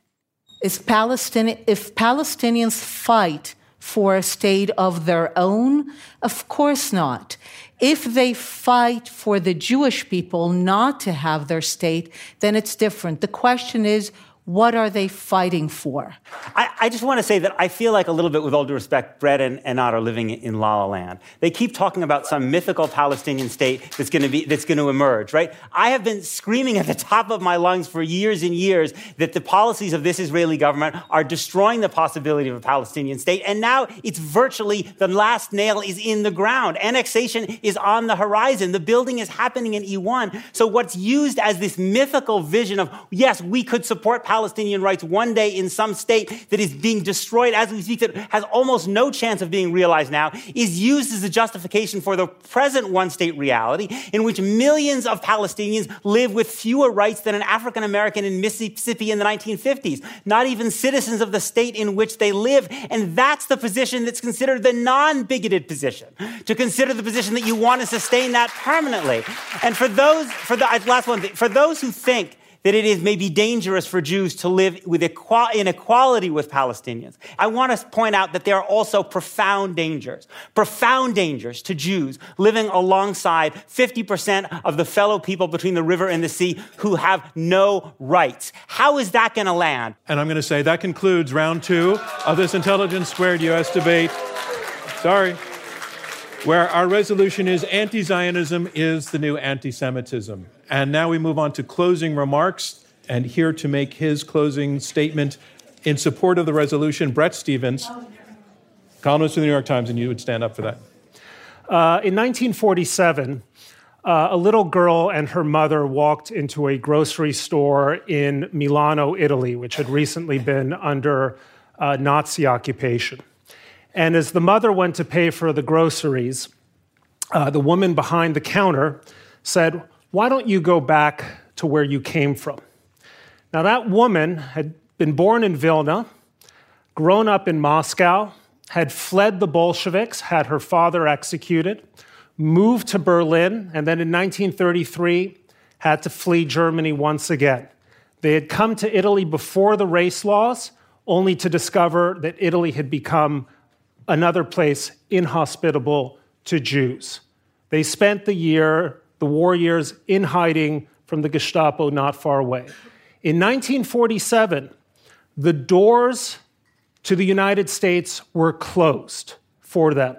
Is 0.63 0.79
Palestini- 0.79 1.63
if 1.67 1.93
Palestinians 1.95 2.81
fight 2.81 3.55
for 3.79 4.15
a 4.15 4.23
state 4.23 4.71
of 4.77 5.05
their 5.05 5.37
own? 5.37 5.91
Of 6.21 6.47
course 6.47 6.91
not. 6.91 7.37
If 7.79 8.03
they 8.05 8.33
fight 8.33 9.07
for 9.07 9.39
the 9.39 9.53
Jewish 9.53 10.09
people 10.09 10.49
not 10.49 10.99
to 11.01 11.11
have 11.11 11.47
their 11.47 11.61
state, 11.61 12.11
then 12.39 12.55
it's 12.55 12.75
different. 12.75 13.21
The 13.21 13.27
question 13.27 13.85
is, 13.85 14.11
what 14.45 14.75
are 14.75 14.91
they 14.91 15.07
fighting 15.07 15.67
for? 15.67 16.13
I, 16.55 16.69
I, 16.81 16.89
just 16.89 17.03
want 17.03 17.17
to 17.17 17.23
say 17.23 17.39
that 17.39 17.55
I 17.57 17.67
feel 17.67 17.91
like 17.91 18.07
a 18.07 18.11
little 18.11 18.29
bit, 18.29 18.43
with 18.43 18.53
all 18.53 18.63
due 18.63 18.75
respect, 18.75 19.19
Bret 19.19 19.41
and, 19.41 19.59
and 19.65 19.79
are 19.79 19.99
living 19.99 20.29
in 20.29 20.59
La 20.59 20.77
La 20.77 20.85
Land. 20.85 21.19
They 21.39 21.49
keep 21.49 21.73
talking 21.73 22.03
about 22.03 22.27
some 22.27 22.51
mythical 22.51 22.87
Palestinian 22.87 23.49
state 23.49 23.81
that's 23.97 24.11
going 24.11 24.21
to 24.21 24.29
be 24.29 24.45
that's 24.45 24.63
going 24.63 24.77
to 24.77 24.89
emerge, 24.89 25.33
right? 25.33 25.51
I 25.71 25.89
have 25.89 26.03
been 26.03 26.21
screaming 26.21 26.77
at 26.77 26.85
the 26.85 26.93
top 26.93 27.31
of 27.31 27.41
my 27.41 27.55
lungs 27.55 27.87
for 27.87 28.03
years 28.03 28.43
and 28.43 28.53
years 28.53 28.93
that 29.17 29.33
the 29.33 29.41
policies 29.41 29.93
of 29.93 30.03
this 30.03 30.19
Israeli 30.19 30.57
government 30.57 30.95
are 31.09 31.23
destroying 31.23 31.81
the 31.81 31.89
possibility 31.89 32.47
of 32.47 32.55
a 32.55 32.61
Palestinian 32.61 33.17
state, 33.17 33.41
and 33.47 33.59
now 33.59 33.87
it's 34.03 34.19
virtually 34.19 34.83
the 34.99 35.07
last 35.07 35.53
nail 35.53 35.81
is 35.81 35.97
in 35.97 36.21
the 36.21 36.31
ground. 36.31 36.77
Annexation 36.83 37.45
is 37.63 37.77
on 37.77 38.05
the 38.05 38.15
horizon. 38.15 38.73
The 38.73 38.79
building 38.79 39.17
is 39.17 39.27
happening 39.27 39.73
in 39.73 39.81
E1. 39.81 40.43
So 40.51 40.67
what's 40.67 40.95
used 40.95 41.39
as 41.39 41.57
this 41.57 41.79
mythical 41.79 42.41
vision 42.41 42.79
of 42.79 42.91
yes, 43.09 43.41
we 43.41 43.63
could 43.63 43.85
support. 43.85 44.23
Palestine 44.23 44.34
Palestinian 44.35 44.81
rights 44.81 45.01
one 45.01 45.33
day 45.33 45.49
in 45.55 45.69
some 45.69 45.93
state 45.93 46.49
that 46.49 46.59
is 46.59 46.73
being 46.73 47.01
destroyed 47.01 47.53
as 47.53 47.71
we 47.71 47.81
speak, 47.81 48.01
that 48.01 48.13
has 48.35 48.43
almost 48.51 48.85
no 48.85 49.09
chance 49.09 49.41
of 49.41 49.49
being 49.49 49.71
realized 49.71 50.11
now, 50.11 50.29
is 50.53 50.77
used 50.77 51.13
as 51.13 51.23
a 51.23 51.29
justification 51.29 52.01
for 52.01 52.17
the 52.17 52.27
present 52.27 52.89
one 52.89 53.09
state 53.09 53.37
reality 53.37 53.87
in 54.11 54.25
which 54.25 54.41
millions 54.41 55.05
of 55.05 55.21
Palestinians 55.21 55.89
live 56.03 56.33
with 56.33 56.47
fewer 56.47 56.91
rights 56.91 57.21
than 57.21 57.33
an 57.33 57.43
African 57.43 57.83
American 57.83 58.25
in 58.25 58.41
Mississippi 58.41 59.09
in 59.09 59.19
the 59.19 59.25
1950s, 59.25 60.03
not 60.25 60.47
even 60.47 60.69
citizens 60.69 61.21
of 61.21 61.31
the 61.31 61.39
state 61.39 61.77
in 61.77 61.95
which 61.95 62.17
they 62.17 62.33
live. 62.33 62.67
And 62.89 63.15
that's 63.15 63.45
the 63.45 63.55
position 63.55 64.03
that's 64.03 64.19
considered 64.19 64.63
the 64.63 64.73
non 64.73 65.23
bigoted 65.23 65.69
position, 65.69 66.09
to 66.43 66.53
consider 66.55 66.93
the 66.93 67.03
position 67.03 67.35
that 67.35 67.45
you 67.45 67.55
want 67.55 67.79
to 67.79 67.87
sustain 67.87 68.33
that 68.33 68.49
permanently. 68.49 69.23
And 69.63 69.77
for 69.77 69.87
those, 69.87 70.29
for 70.49 70.57
the 70.57 70.65
last 70.85 71.07
one, 71.07 71.21
for 71.21 71.47
those 71.47 71.79
who 71.79 71.91
think 71.91 72.37
that 72.65 72.73
it 72.73 72.83
is 72.83 72.99
maybe 72.99 73.29
dangerous 73.29 73.85
for 73.85 74.01
Jews 74.01 74.35
to 74.37 74.49
live 74.49 74.87
with 74.87 75.03
equal, 75.03 75.45
in 75.53 75.67
equality 75.67 76.31
with 76.31 76.49
Palestinians. 76.49 77.13
I 77.37 77.45
want 77.45 77.77
to 77.77 77.85
point 77.89 78.15
out 78.15 78.33
that 78.33 78.43
there 78.43 78.55
are 78.55 78.63
also 78.63 79.03
profound 79.03 79.75
dangers, 79.75 80.27
profound 80.55 81.13
dangers 81.13 81.61
to 81.61 81.75
Jews 81.75 82.17
living 82.39 82.65
alongside 82.69 83.53
50% 83.53 84.61
of 84.65 84.77
the 84.77 84.83
fellow 84.83 85.19
people 85.19 85.47
between 85.47 85.75
the 85.75 85.83
river 85.83 86.09
and 86.09 86.23
the 86.23 86.29
sea 86.29 86.59
who 86.77 86.95
have 86.95 87.31
no 87.35 87.93
rights. 87.99 88.51
How 88.65 88.97
is 88.97 89.11
that 89.11 89.35
going 89.35 89.45
to 89.45 89.53
land? 89.53 89.93
And 90.07 90.19
I'm 90.19 90.25
going 90.25 90.35
to 90.35 90.41
say 90.41 90.63
that 90.63 90.81
concludes 90.81 91.33
round 91.33 91.61
two 91.61 91.99
of 92.25 92.35
this 92.35 92.55
Intelligence 92.55 93.09
Squared 93.09 93.41
US 93.41 93.71
debate. 93.71 94.09
Sorry 95.03 95.35
where 96.45 96.69
our 96.69 96.87
resolution 96.87 97.47
is 97.47 97.63
anti 97.65 98.01
Zionism 98.01 98.69
is 98.75 99.11
the 99.11 99.17
new 99.17 99.35
anti 99.37 99.71
Semitism. 99.71 100.47
And 100.69 100.91
now 100.91 101.09
we 101.09 101.17
move 101.17 101.37
on 101.37 101.51
to 101.53 101.63
closing 101.63 102.15
remarks. 102.15 102.85
And 103.07 103.25
here 103.25 103.53
to 103.53 103.67
make 103.67 103.95
his 103.95 104.23
closing 104.23 104.79
statement 104.79 105.37
in 105.83 105.97
support 105.97 106.39
of 106.39 106.47
the 106.47 106.53
resolution, 106.53 107.11
Bret 107.11 107.35
Stephens, 107.35 107.87
columnist 109.01 109.37
of 109.37 109.41
the 109.41 109.47
New 109.47 109.51
York 109.51 109.65
Times, 109.65 109.91
and 109.91 109.99
you 109.99 110.07
would 110.07 110.19
stand 110.19 110.43
up 110.43 110.55
for 110.55 110.63
that. 110.63 110.77
Uh, 111.69 112.01
in 112.03 112.15
1947, 112.15 113.43
uh, 114.03 114.27
a 114.31 114.37
little 114.37 114.63
girl 114.63 115.11
and 115.11 115.29
her 115.29 115.43
mother 115.43 115.85
walked 115.85 116.31
into 116.31 116.67
a 116.67 116.77
grocery 116.77 117.33
store 117.33 117.95
in 118.07 118.49
Milano, 118.51 119.15
Italy, 119.15 119.55
which 119.55 119.75
had 119.75 119.89
recently 119.89 120.39
been 120.39 120.73
under 120.73 121.37
uh, 121.77 121.97
Nazi 121.99 122.47
occupation. 122.47 123.19
And 123.93 124.15
as 124.15 124.31
the 124.31 124.41
mother 124.41 124.71
went 124.71 124.95
to 124.95 125.05
pay 125.05 125.29
for 125.29 125.53
the 125.53 125.61
groceries, 125.61 126.49
uh, 127.31 127.49
the 127.49 127.59
woman 127.59 127.93
behind 127.93 128.35
the 128.35 128.41
counter 128.41 129.01
said, 129.41 129.83
Why 130.15 130.29
don't 130.29 130.47
you 130.47 130.61
go 130.61 130.79
back 130.79 131.25
to 131.57 131.67
where 131.67 131.83
you 131.83 131.99
came 131.99 132.35
from? 132.35 132.59
Now, 133.51 133.63
that 133.63 133.89
woman 133.89 134.37
had 134.37 134.73
been 134.97 135.11
born 135.11 135.43
in 135.43 135.57
Vilna, 135.57 136.05
grown 136.95 137.27
up 137.27 137.49
in 137.49 137.59
Moscow, 137.59 138.31
had 138.69 138.93
fled 138.93 139.41
the 139.41 139.47
Bolsheviks, 139.47 140.21
had 140.21 140.45
her 140.45 140.61
father 140.61 141.05
executed, 141.05 141.85
moved 142.37 142.87
to 142.87 142.97
Berlin, 142.97 143.71
and 143.73 143.85
then 143.85 143.99
in 143.99 144.09
1933 144.09 145.37
had 145.79 146.01
to 146.03 146.09
flee 146.09 146.45
Germany 146.45 146.93
once 146.93 147.29
again. 147.29 147.67
They 148.21 148.35
had 148.35 148.47
come 148.47 148.77
to 148.77 148.97
Italy 148.97 149.25
before 149.25 149.75
the 149.75 149.85
race 149.85 150.23
laws, 150.23 150.71
only 151.05 151.35
to 151.35 151.49
discover 151.49 152.15
that 152.21 152.35
Italy 152.39 152.71
had 152.71 152.89
become 152.89 153.47
another 154.07 154.45
place 154.45 154.93
inhospitable 155.09 156.17
to 156.45 156.61
Jews. 156.61 157.19
They 157.69 157.83
spent 157.83 158.23
the 158.23 158.33
year, 158.33 159.01
the 159.25 159.93
in 160.07 160.23
hiding 160.23 160.87
from 161.05 161.21
the 161.21 161.29
Gestapo 161.29 161.89
not 161.89 162.15
far 162.15 162.39
away. 162.39 162.65
In 163.21 163.39
1947, 163.39 164.69
the 165.37 165.53
doors 165.53 166.37
to 167.03 167.15
the 167.15 167.25
United 167.25 167.69
States 167.69 168.21
were 168.33 168.53
closed 168.53 169.35
for 169.59 169.93
them. 169.93 170.15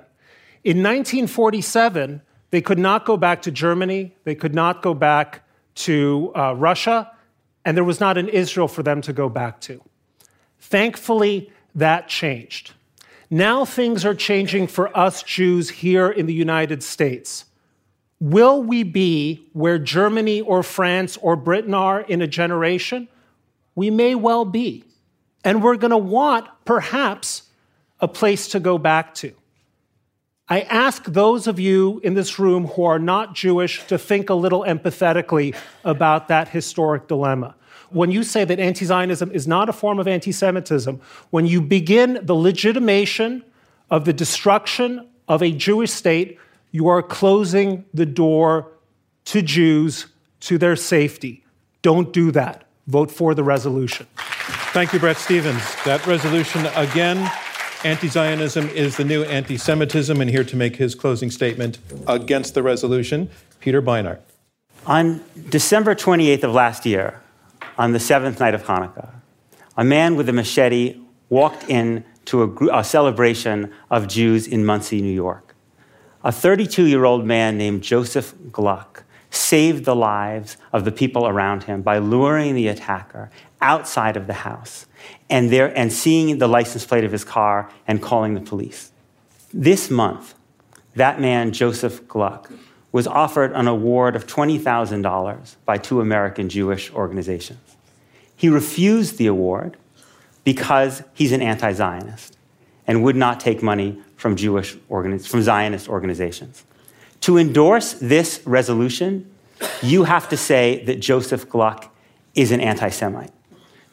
In 0.64 0.78
1947, 0.78 2.22
they 2.50 2.60
could 2.60 2.78
not 2.78 3.04
go 3.04 3.16
back 3.16 3.42
to 3.42 3.50
Germany, 3.50 4.14
they 4.24 4.34
could 4.34 4.54
not 4.54 4.82
go 4.82 4.94
back 4.94 5.42
to 5.76 6.32
uh, 6.34 6.54
Russia, 6.54 7.12
and 7.64 7.76
there 7.76 7.84
was 7.84 8.00
not 8.00 8.16
an 8.16 8.28
Israel 8.28 8.68
for 8.68 8.82
them 8.82 9.00
to 9.02 9.12
go 9.12 9.28
back 9.28 9.60
to. 9.62 9.82
Thankfully, 10.58 11.52
that 11.74 12.08
changed. 12.08 12.72
Now 13.30 13.64
things 13.64 14.04
are 14.04 14.14
changing 14.14 14.68
for 14.68 14.96
us 14.96 15.22
Jews 15.22 15.68
here 15.70 16.08
in 16.08 16.26
the 16.26 16.34
United 16.34 16.82
States. 16.82 17.44
Will 18.18 18.62
we 18.62 18.82
be 18.82 19.46
where 19.52 19.78
Germany 19.78 20.40
or 20.40 20.62
France 20.62 21.16
or 21.18 21.36
Britain 21.36 21.74
are 21.74 22.00
in 22.00 22.22
a 22.22 22.26
generation? 22.26 23.08
We 23.74 23.90
may 23.90 24.14
well 24.14 24.44
be. 24.44 24.84
And 25.44 25.62
we're 25.62 25.76
going 25.76 25.90
to 25.90 25.98
want, 25.98 26.46
perhaps, 26.64 27.42
a 28.00 28.08
place 28.08 28.48
to 28.48 28.60
go 28.60 28.78
back 28.78 29.14
to. 29.16 29.32
I 30.48 30.62
ask 30.62 31.04
those 31.04 31.46
of 31.46 31.60
you 31.60 32.00
in 32.04 32.14
this 32.14 32.38
room 32.38 32.68
who 32.68 32.84
are 32.84 32.98
not 32.98 33.34
Jewish 33.34 33.86
to 33.88 33.98
think 33.98 34.30
a 34.30 34.34
little 34.34 34.64
empathetically 34.64 35.56
about 35.84 36.28
that 36.28 36.48
historic 36.48 37.08
dilemma 37.08 37.56
when 37.90 38.10
you 38.10 38.22
say 38.22 38.44
that 38.44 38.58
anti 38.58 38.84
Zionism 38.84 39.30
is 39.32 39.46
not 39.46 39.68
a 39.68 39.72
form 39.72 39.98
of 39.98 40.08
anti 40.08 40.32
Semitism, 40.32 41.00
when 41.30 41.46
you 41.46 41.60
begin 41.60 42.18
the 42.22 42.34
legitimation 42.34 43.44
of 43.90 44.04
the 44.04 44.12
destruction 44.12 45.08
of 45.28 45.42
a 45.42 45.50
Jewish 45.50 45.90
state, 45.90 46.38
you 46.70 46.88
are 46.88 47.02
closing 47.02 47.84
the 47.94 48.06
door 48.06 48.72
to 49.26 49.42
Jews, 49.42 50.06
to 50.40 50.58
their 50.58 50.76
safety. 50.76 51.44
Don't 51.82 52.12
do 52.12 52.30
that. 52.32 52.64
Vote 52.86 53.10
for 53.10 53.34
the 53.34 53.42
resolution. 53.42 54.06
Thank 54.72 54.92
you, 54.92 54.98
Bret 54.98 55.16
Stephens. 55.16 55.62
That 55.84 56.06
resolution, 56.06 56.66
again, 56.76 57.30
anti 57.84 58.08
Zionism 58.08 58.68
is 58.70 58.96
the 58.96 59.04
new 59.04 59.24
anti 59.24 59.56
Semitism. 59.56 60.20
And 60.20 60.30
here 60.30 60.44
to 60.44 60.56
make 60.56 60.76
his 60.76 60.94
closing 60.94 61.30
statement 61.30 61.78
against 62.06 62.54
the 62.54 62.62
resolution, 62.62 63.30
Peter 63.60 63.82
Beinart. 63.82 64.20
On 64.86 65.22
December 65.48 65.94
28th 65.94 66.44
of 66.44 66.52
last 66.52 66.86
year, 66.86 67.20
on 67.78 67.92
the 67.92 68.00
seventh 68.00 68.38
night 68.38 68.54
of 68.54 68.64
Hanukkah, 68.64 69.10
a 69.76 69.84
man 69.84 70.14
with 70.14 70.28
a 70.28 70.32
machete 70.32 71.00
walked 71.28 71.68
in 71.68 72.04
to 72.26 72.42
a, 72.42 72.78
a 72.78 72.84
celebration 72.84 73.72
of 73.90 74.08
Jews 74.08 74.46
in 74.46 74.64
Monsey, 74.64 75.00
New 75.00 75.12
York. 75.12 75.45
A 76.26 76.32
32 76.32 76.86
year 76.86 77.04
old 77.04 77.24
man 77.24 77.56
named 77.56 77.84
Joseph 77.84 78.34
Gluck 78.50 79.04
saved 79.30 79.84
the 79.84 79.94
lives 79.94 80.56
of 80.72 80.84
the 80.84 80.90
people 80.90 81.28
around 81.28 81.62
him 81.62 81.82
by 81.82 81.98
luring 81.98 82.56
the 82.56 82.66
attacker 82.66 83.30
outside 83.60 84.16
of 84.16 84.26
the 84.26 84.32
house 84.32 84.86
and, 85.30 85.52
there, 85.52 85.72
and 85.78 85.92
seeing 85.92 86.38
the 86.38 86.48
license 86.48 86.84
plate 86.84 87.04
of 87.04 87.12
his 87.12 87.22
car 87.22 87.70
and 87.86 88.02
calling 88.02 88.34
the 88.34 88.40
police. 88.40 88.90
This 89.54 89.88
month, 89.88 90.34
that 90.96 91.20
man, 91.20 91.52
Joseph 91.52 92.08
Gluck, 92.08 92.50
was 92.90 93.06
offered 93.06 93.52
an 93.52 93.68
award 93.68 94.16
of 94.16 94.26
$20,000 94.26 95.56
by 95.64 95.78
two 95.78 96.00
American 96.00 96.48
Jewish 96.48 96.92
organizations. 96.92 97.76
He 98.34 98.48
refused 98.48 99.18
the 99.18 99.28
award 99.28 99.76
because 100.42 101.04
he's 101.14 101.30
an 101.30 101.40
anti 101.40 101.70
Zionist 101.70 102.36
and 102.84 103.04
would 103.04 103.14
not 103.14 103.38
take 103.38 103.62
money 103.62 104.02
from, 104.26 104.34
Jewish 104.34 104.74
organiz- 104.90 105.28
from 105.28 105.40
Zionist 105.40 105.88
organizations. 105.88 106.64
To 107.20 107.38
endorse 107.38 107.92
this 107.92 108.42
resolution, 108.44 109.30
you 109.82 110.02
have 110.02 110.28
to 110.30 110.36
say 110.36 110.82
that 110.86 110.98
Joseph 110.98 111.48
Gluck 111.48 111.94
is 112.34 112.50
an 112.50 112.60
anti 112.60 112.88
Semite. 112.88 113.30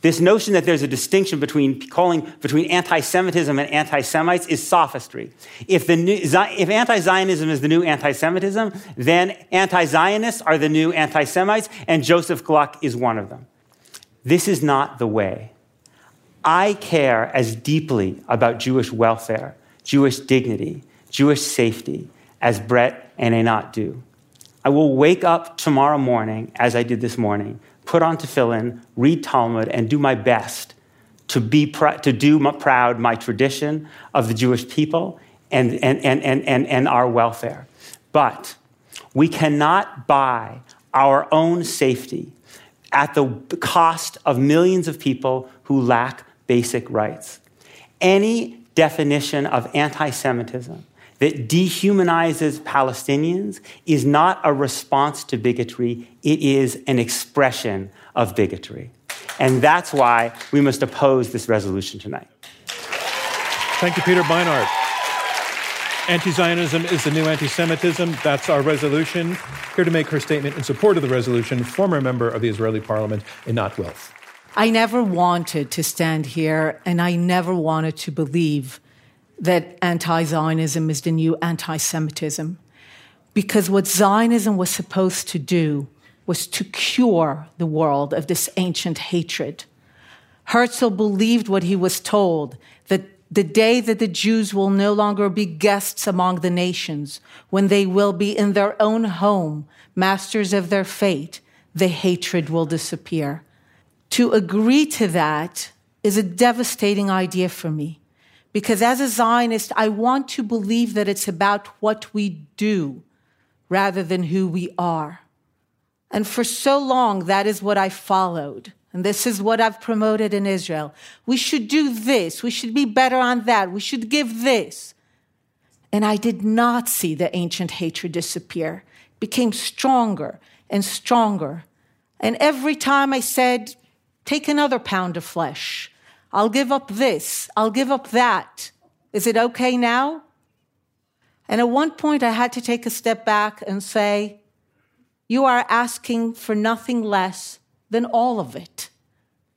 This 0.02 0.20
notion 0.20 0.54
that 0.54 0.66
there's 0.66 0.82
a 0.82 0.88
distinction 0.88 1.40
between 1.40 1.88
calling 1.88 2.28
between 2.42 2.66
anti-Semitism 2.66 3.58
and 3.58 3.70
anti-Semites 3.70 4.48
is 4.48 4.62
sophistry. 4.62 5.32
If, 5.68 5.86
if 5.88 6.70
anti-Zionism 6.70 7.50
is 7.50 7.62
the 7.62 7.70
new 7.70 7.84
anti-Semitism, 7.84 8.74
then 8.98 9.32
anti-Zionists 9.52 10.42
are 10.42 10.58
the 10.58 10.68
new 10.68 10.92
anti-Semites, 10.92 11.70
and 11.88 12.04
Joseph 12.04 12.44
Gluck 12.44 12.84
is 12.84 12.98
one 12.98 13.18
of 13.18 13.30
them. 13.30 13.46
This 14.26 14.48
is 14.48 14.62
not 14.62 14.98
the 15.00 15.08
way. 15.08 15.52
I 16.44 16.74
care 16.74 17.34
as 17.34 17.56
deeply 17.56 18.22
about 18.28 18.60
Jewish 18.60 18.92
welfare 18.92 19.56
Jewish 19.84 20.20
dignity, 20.20 20.84
Jewish 21.10 21.42
safety, 21.42 22.10
as 22.42 22.60
Bret 22.60 23.14
and 23.18 23.34
Einat 23.34 23.72
do. 23.74 24.04
I 24.66 24.70
will 24.70 24.96
wake 24.96 25.24
up 25.24 25.58
tomorrow 25.58 25.98
morning, 25.98 26.52
as 26.56 26.76
I 26.76 26.84
did 26.84 27.02
this 27.02 27.18
morning, 27.18 27.60
put 27.86 28.02
on 28.02 28.18
tefillin, 28.18 28.82
read 28.96 29.24
Talmud, 29.24 29.68
and 29.68 29.90
do 29.90 30.00
my 30.00 30.16
best 30.16 30.74
to, 31.30 31.42
be 31.42 31.66
pr- 31.66 31.98
to 32.02 32.14
do 32.14 32.40
my, 32.40 32.52
proud 32.52 33.00
my 33.00 33.16
tradition 33.16 33.88
of 34.14 34.28
the 34.28 34.34
Jewish 34.34 34.68
people 34.68 35.20
and, 35.52 35.74
and, 35.84 36.04
and, 36.04 36.24
and, 36.24 36.48
and, 36.48 36.68
and 36.68 36.88
our 36.88 37.08
welfare. 37.08 37.68
But 38.12 38.56
we 39.14 39.28
cannot 39.28 40.08
buy 40.08 40.60
our 40.94 41.28
own 41.32 41.64
safety 41.64 42.32
at 42.92 43.14
the 43.16 43.26
cost 43.60 44.18
of 44.26 44.38
millions 44.38 44.88
of 44.88 45.00
people 45.00 45.50
who 45.64 45.82
lack 45.82 46.26
basic 46.48 46.90
rights. 46.90 47.40
Any 48.00 48.63
definition 48.76 49.46
of 49.46 49.70
anti 49.74 50.10
Semitism 50.10 50.86
that 51.20 51.48
dehumanizes 51.48 52.60
Palestinians 52.60 53.62
is 53.86 54.04
not 54.06 54.42
a 54.44 54.54
response 54.54 55.24
to 55.26 55.38
bigotry, 55.38 56.10
it 56.22 56.40
is 56.40 56.82
an 56.88 57.00
expression 57.00 57.90
of 58.16 58.36
bigotry. 58.36 58.92
And 59.40 59.62
that's 59.62 59.94
why 59.94 60.34
we 60.52 60.62
must 60.62 60.84
oppose 60.84 61.32
this 61.32 61.48
resolution 61.48 62.00
tonight. 62.00 62.28
Thank 62.68 63.98
you, 63.98 64.04
Peter 64.04 64.22
Beinart. 64.24 64.68
Anti 66.10 66.32
Zionism 66.32 66.86
is 66.88 67.06
the 67.06 67.12
new 67.12 67.24
anti 67.26 67.48
Semitism. 67.48 68.16
That's 68.24 68.50
our 68.50 68.62
resolution. 68.62 69.38
Here 69.76 69.86
to 69.86 69.92
make 69.92 70.08
her 70.08 70.20
statement 70.20 70.58
in 70.58 70.64
support 70.64 70.98
of 70.98 71.04
the 71.04 71.10
resolution, 71.10 71.64
former 71.64 72.02
member 72.02 72.30
of 72.30 72.42
the 72.42 72.50
Israeli 72.50 72.82
parliament, 72.82 73.24
Einat 73.46 73.78
Wilf. 73.78 74.14
I 74.56 74.70
never 74.70 75.02
wanted 75.02 75.72
to 75.72 75.84
stand 75.84 76.28
here, 76.28 76.80
and 76.86 77.02
I 77.02 77.16
never 77.16 77.56
wanted 77.56 77.98
to 77.98 78.12
believe 78.12 78.80
that 79.40 79.78
anti 79.82 80.24
Zionism 80.24 80.90
is 80.92 81.02
the 81.02 81.12
new 81.12 81.36
anti 81.42 81.78
Semitism. 81.78 82.60
Because 83.34 83.70
what 83.70 83.88
Zionism 83.88 84.58
was 84.58 84.70
supposed 84.70 85.28
to 85.30 85.40
do 85.40 85.88
was 86.28 86.46
to 86.48 86.64
cure 86.64 87.48
the 87.58 87.66
world 87.66 88.14
of 88.14 88.28
this 88.28 88.48
ancient 88.56 89.00
hatred. 89.00 89.66
Herzl 90.46 90.90
believed 90.90 91.48
what 91.48 91.64
he 91.64 91.76
was 91.76 92.00
told 92.00 92.58
that 92.90 93.02
the 93.32 93.44
day 93.44 93.82
that 93.82 93.98
the 93.98 94.08
Jews 94.08 94.54
will 94.54 94.70
no 94.70 94.94
longer 94.94 95.30
be 95.30 95.48
guests 95.48 96.06
among 96.06 96.42
the 96.42 96.52
nations, 96.52 97.20
when 97.50 97.70
they 97.70 97.88
will 97.88 98.14
be 98.14 98.38
in 98.38 98.54
their 98.54 98.80
own 98.80 99.06
home, 99.06 99.66
masters 99.96 100.54
of 100.54 100.70
their 100.70 100.84
fate, 100.84 101.42
the 101.74 101.88
hatred 101.88 102.50
will 102.50 102.68
disappear. 102.68 103.44
To 104.14 104.32
agree 104.32 104.86
to 104.86 105.08
that 105.08 105.72
is 106.04 106.18
a 106.18 106.22
devastating 106.22 107.10
idea 107.10 107.50
for 107.50 107.72
me. 107.72 108.00
Because 108.52 108.84
as 108.84 109.02
a 109.02 109.08
Zionist, 109.08 109.72
I 109.76 109.88
want 109.88 110.28
to 110.30 110.44
believe 110.44 110.94
that 110.94 111.08
it's 111.08 111.28
about 111.28 111.66
what 111.80 112.14
we 112.14 112.30
do 112.56 113.02
rather 113.70 114.04
than 114.04 114.22
who 114.26 114.48
we 114.48 114.70
are. 114.78 115.22
And 116.12 116.28
for 116.28 116.44
so 116.44 116.78
long, 116.78 117.26
that 117.26 117.48
is 117.48 117.64
what 117.64 117.80
I 117.80 117.90
followed. 117.90 118.74
And 118.94 119.04
this 119.04 119.26
is 119.26 119.42
what 119.42 119.60
I've 119.60 119.82
promoted 119.82 120.32
in 120.32 120.46
Israel. 120.46 120.94
We 121.26 121.36
should 121.36 121.68
do 121.68 121.92
this. 121.92 122.44
We 122.44 122.52
should 122.52 122.76
be 122.76 122.86
better 122.86 123.18
on 123.18 123.46
that. 123.46 123.72
We 123.72 123.80
should 123.80 124.10
give 124.10 124.44
this. 124.44 124.94
And 125.92 126.06
I 126.06 126.18
did 126.18 126.44
not 126.44 126.88
see 126.88 127.16
the 127.16 127.36
ancient 127.36 127.72
hatred 127.72 128.12
disappear. 128.12 128.84
It 129.14 129.20
became 129.20 129.54
stronger 129.54 130.40
and 130.70 130.86
stronger. 130.86 131.64
And 132.20 132.38
every 132.40 132.76
time 132.76 133.12
I 133.12 133.20
said, 133.20 133.76
take 134.26 134.48
another 134.48 134.80
pound 134.80 135.18
of 135.18 135.24
flesh, 135.24 135.92
I'll 136.32 136.50
give 136.50 136.72
up 136.72 136.90
this. 136.90 137.50
I'll 137.56 137.72
give 137.72 137.92
up 137.92 138.10
that. 138.10 138.72
Is 139.12 139.28
it 139.28 139.38
okay 139.38 139.78
now? 139.78 140.24
And 141.48 141.62
at 141.62 141.70
one 141.70 141.92
point, 141.92 142.24
I 142.24 142.32
had 142.32 142.52
to 142.54 142.62
take 142.62 142.86
a 142.86 142.90
step 142.90 143.26
back 143.26 143.64
and 143.68 143.84
say, 143.84 144.42
You 145.28 145.46
are 145.46 145.66
asking 145.70 146.34
for 146.34 146.56
nothing 146.56 147.04
less 147.04 147.60
than 147.90 148.06
all 148.06 148.40
of 148.40 148.56
it. 148.56 148.90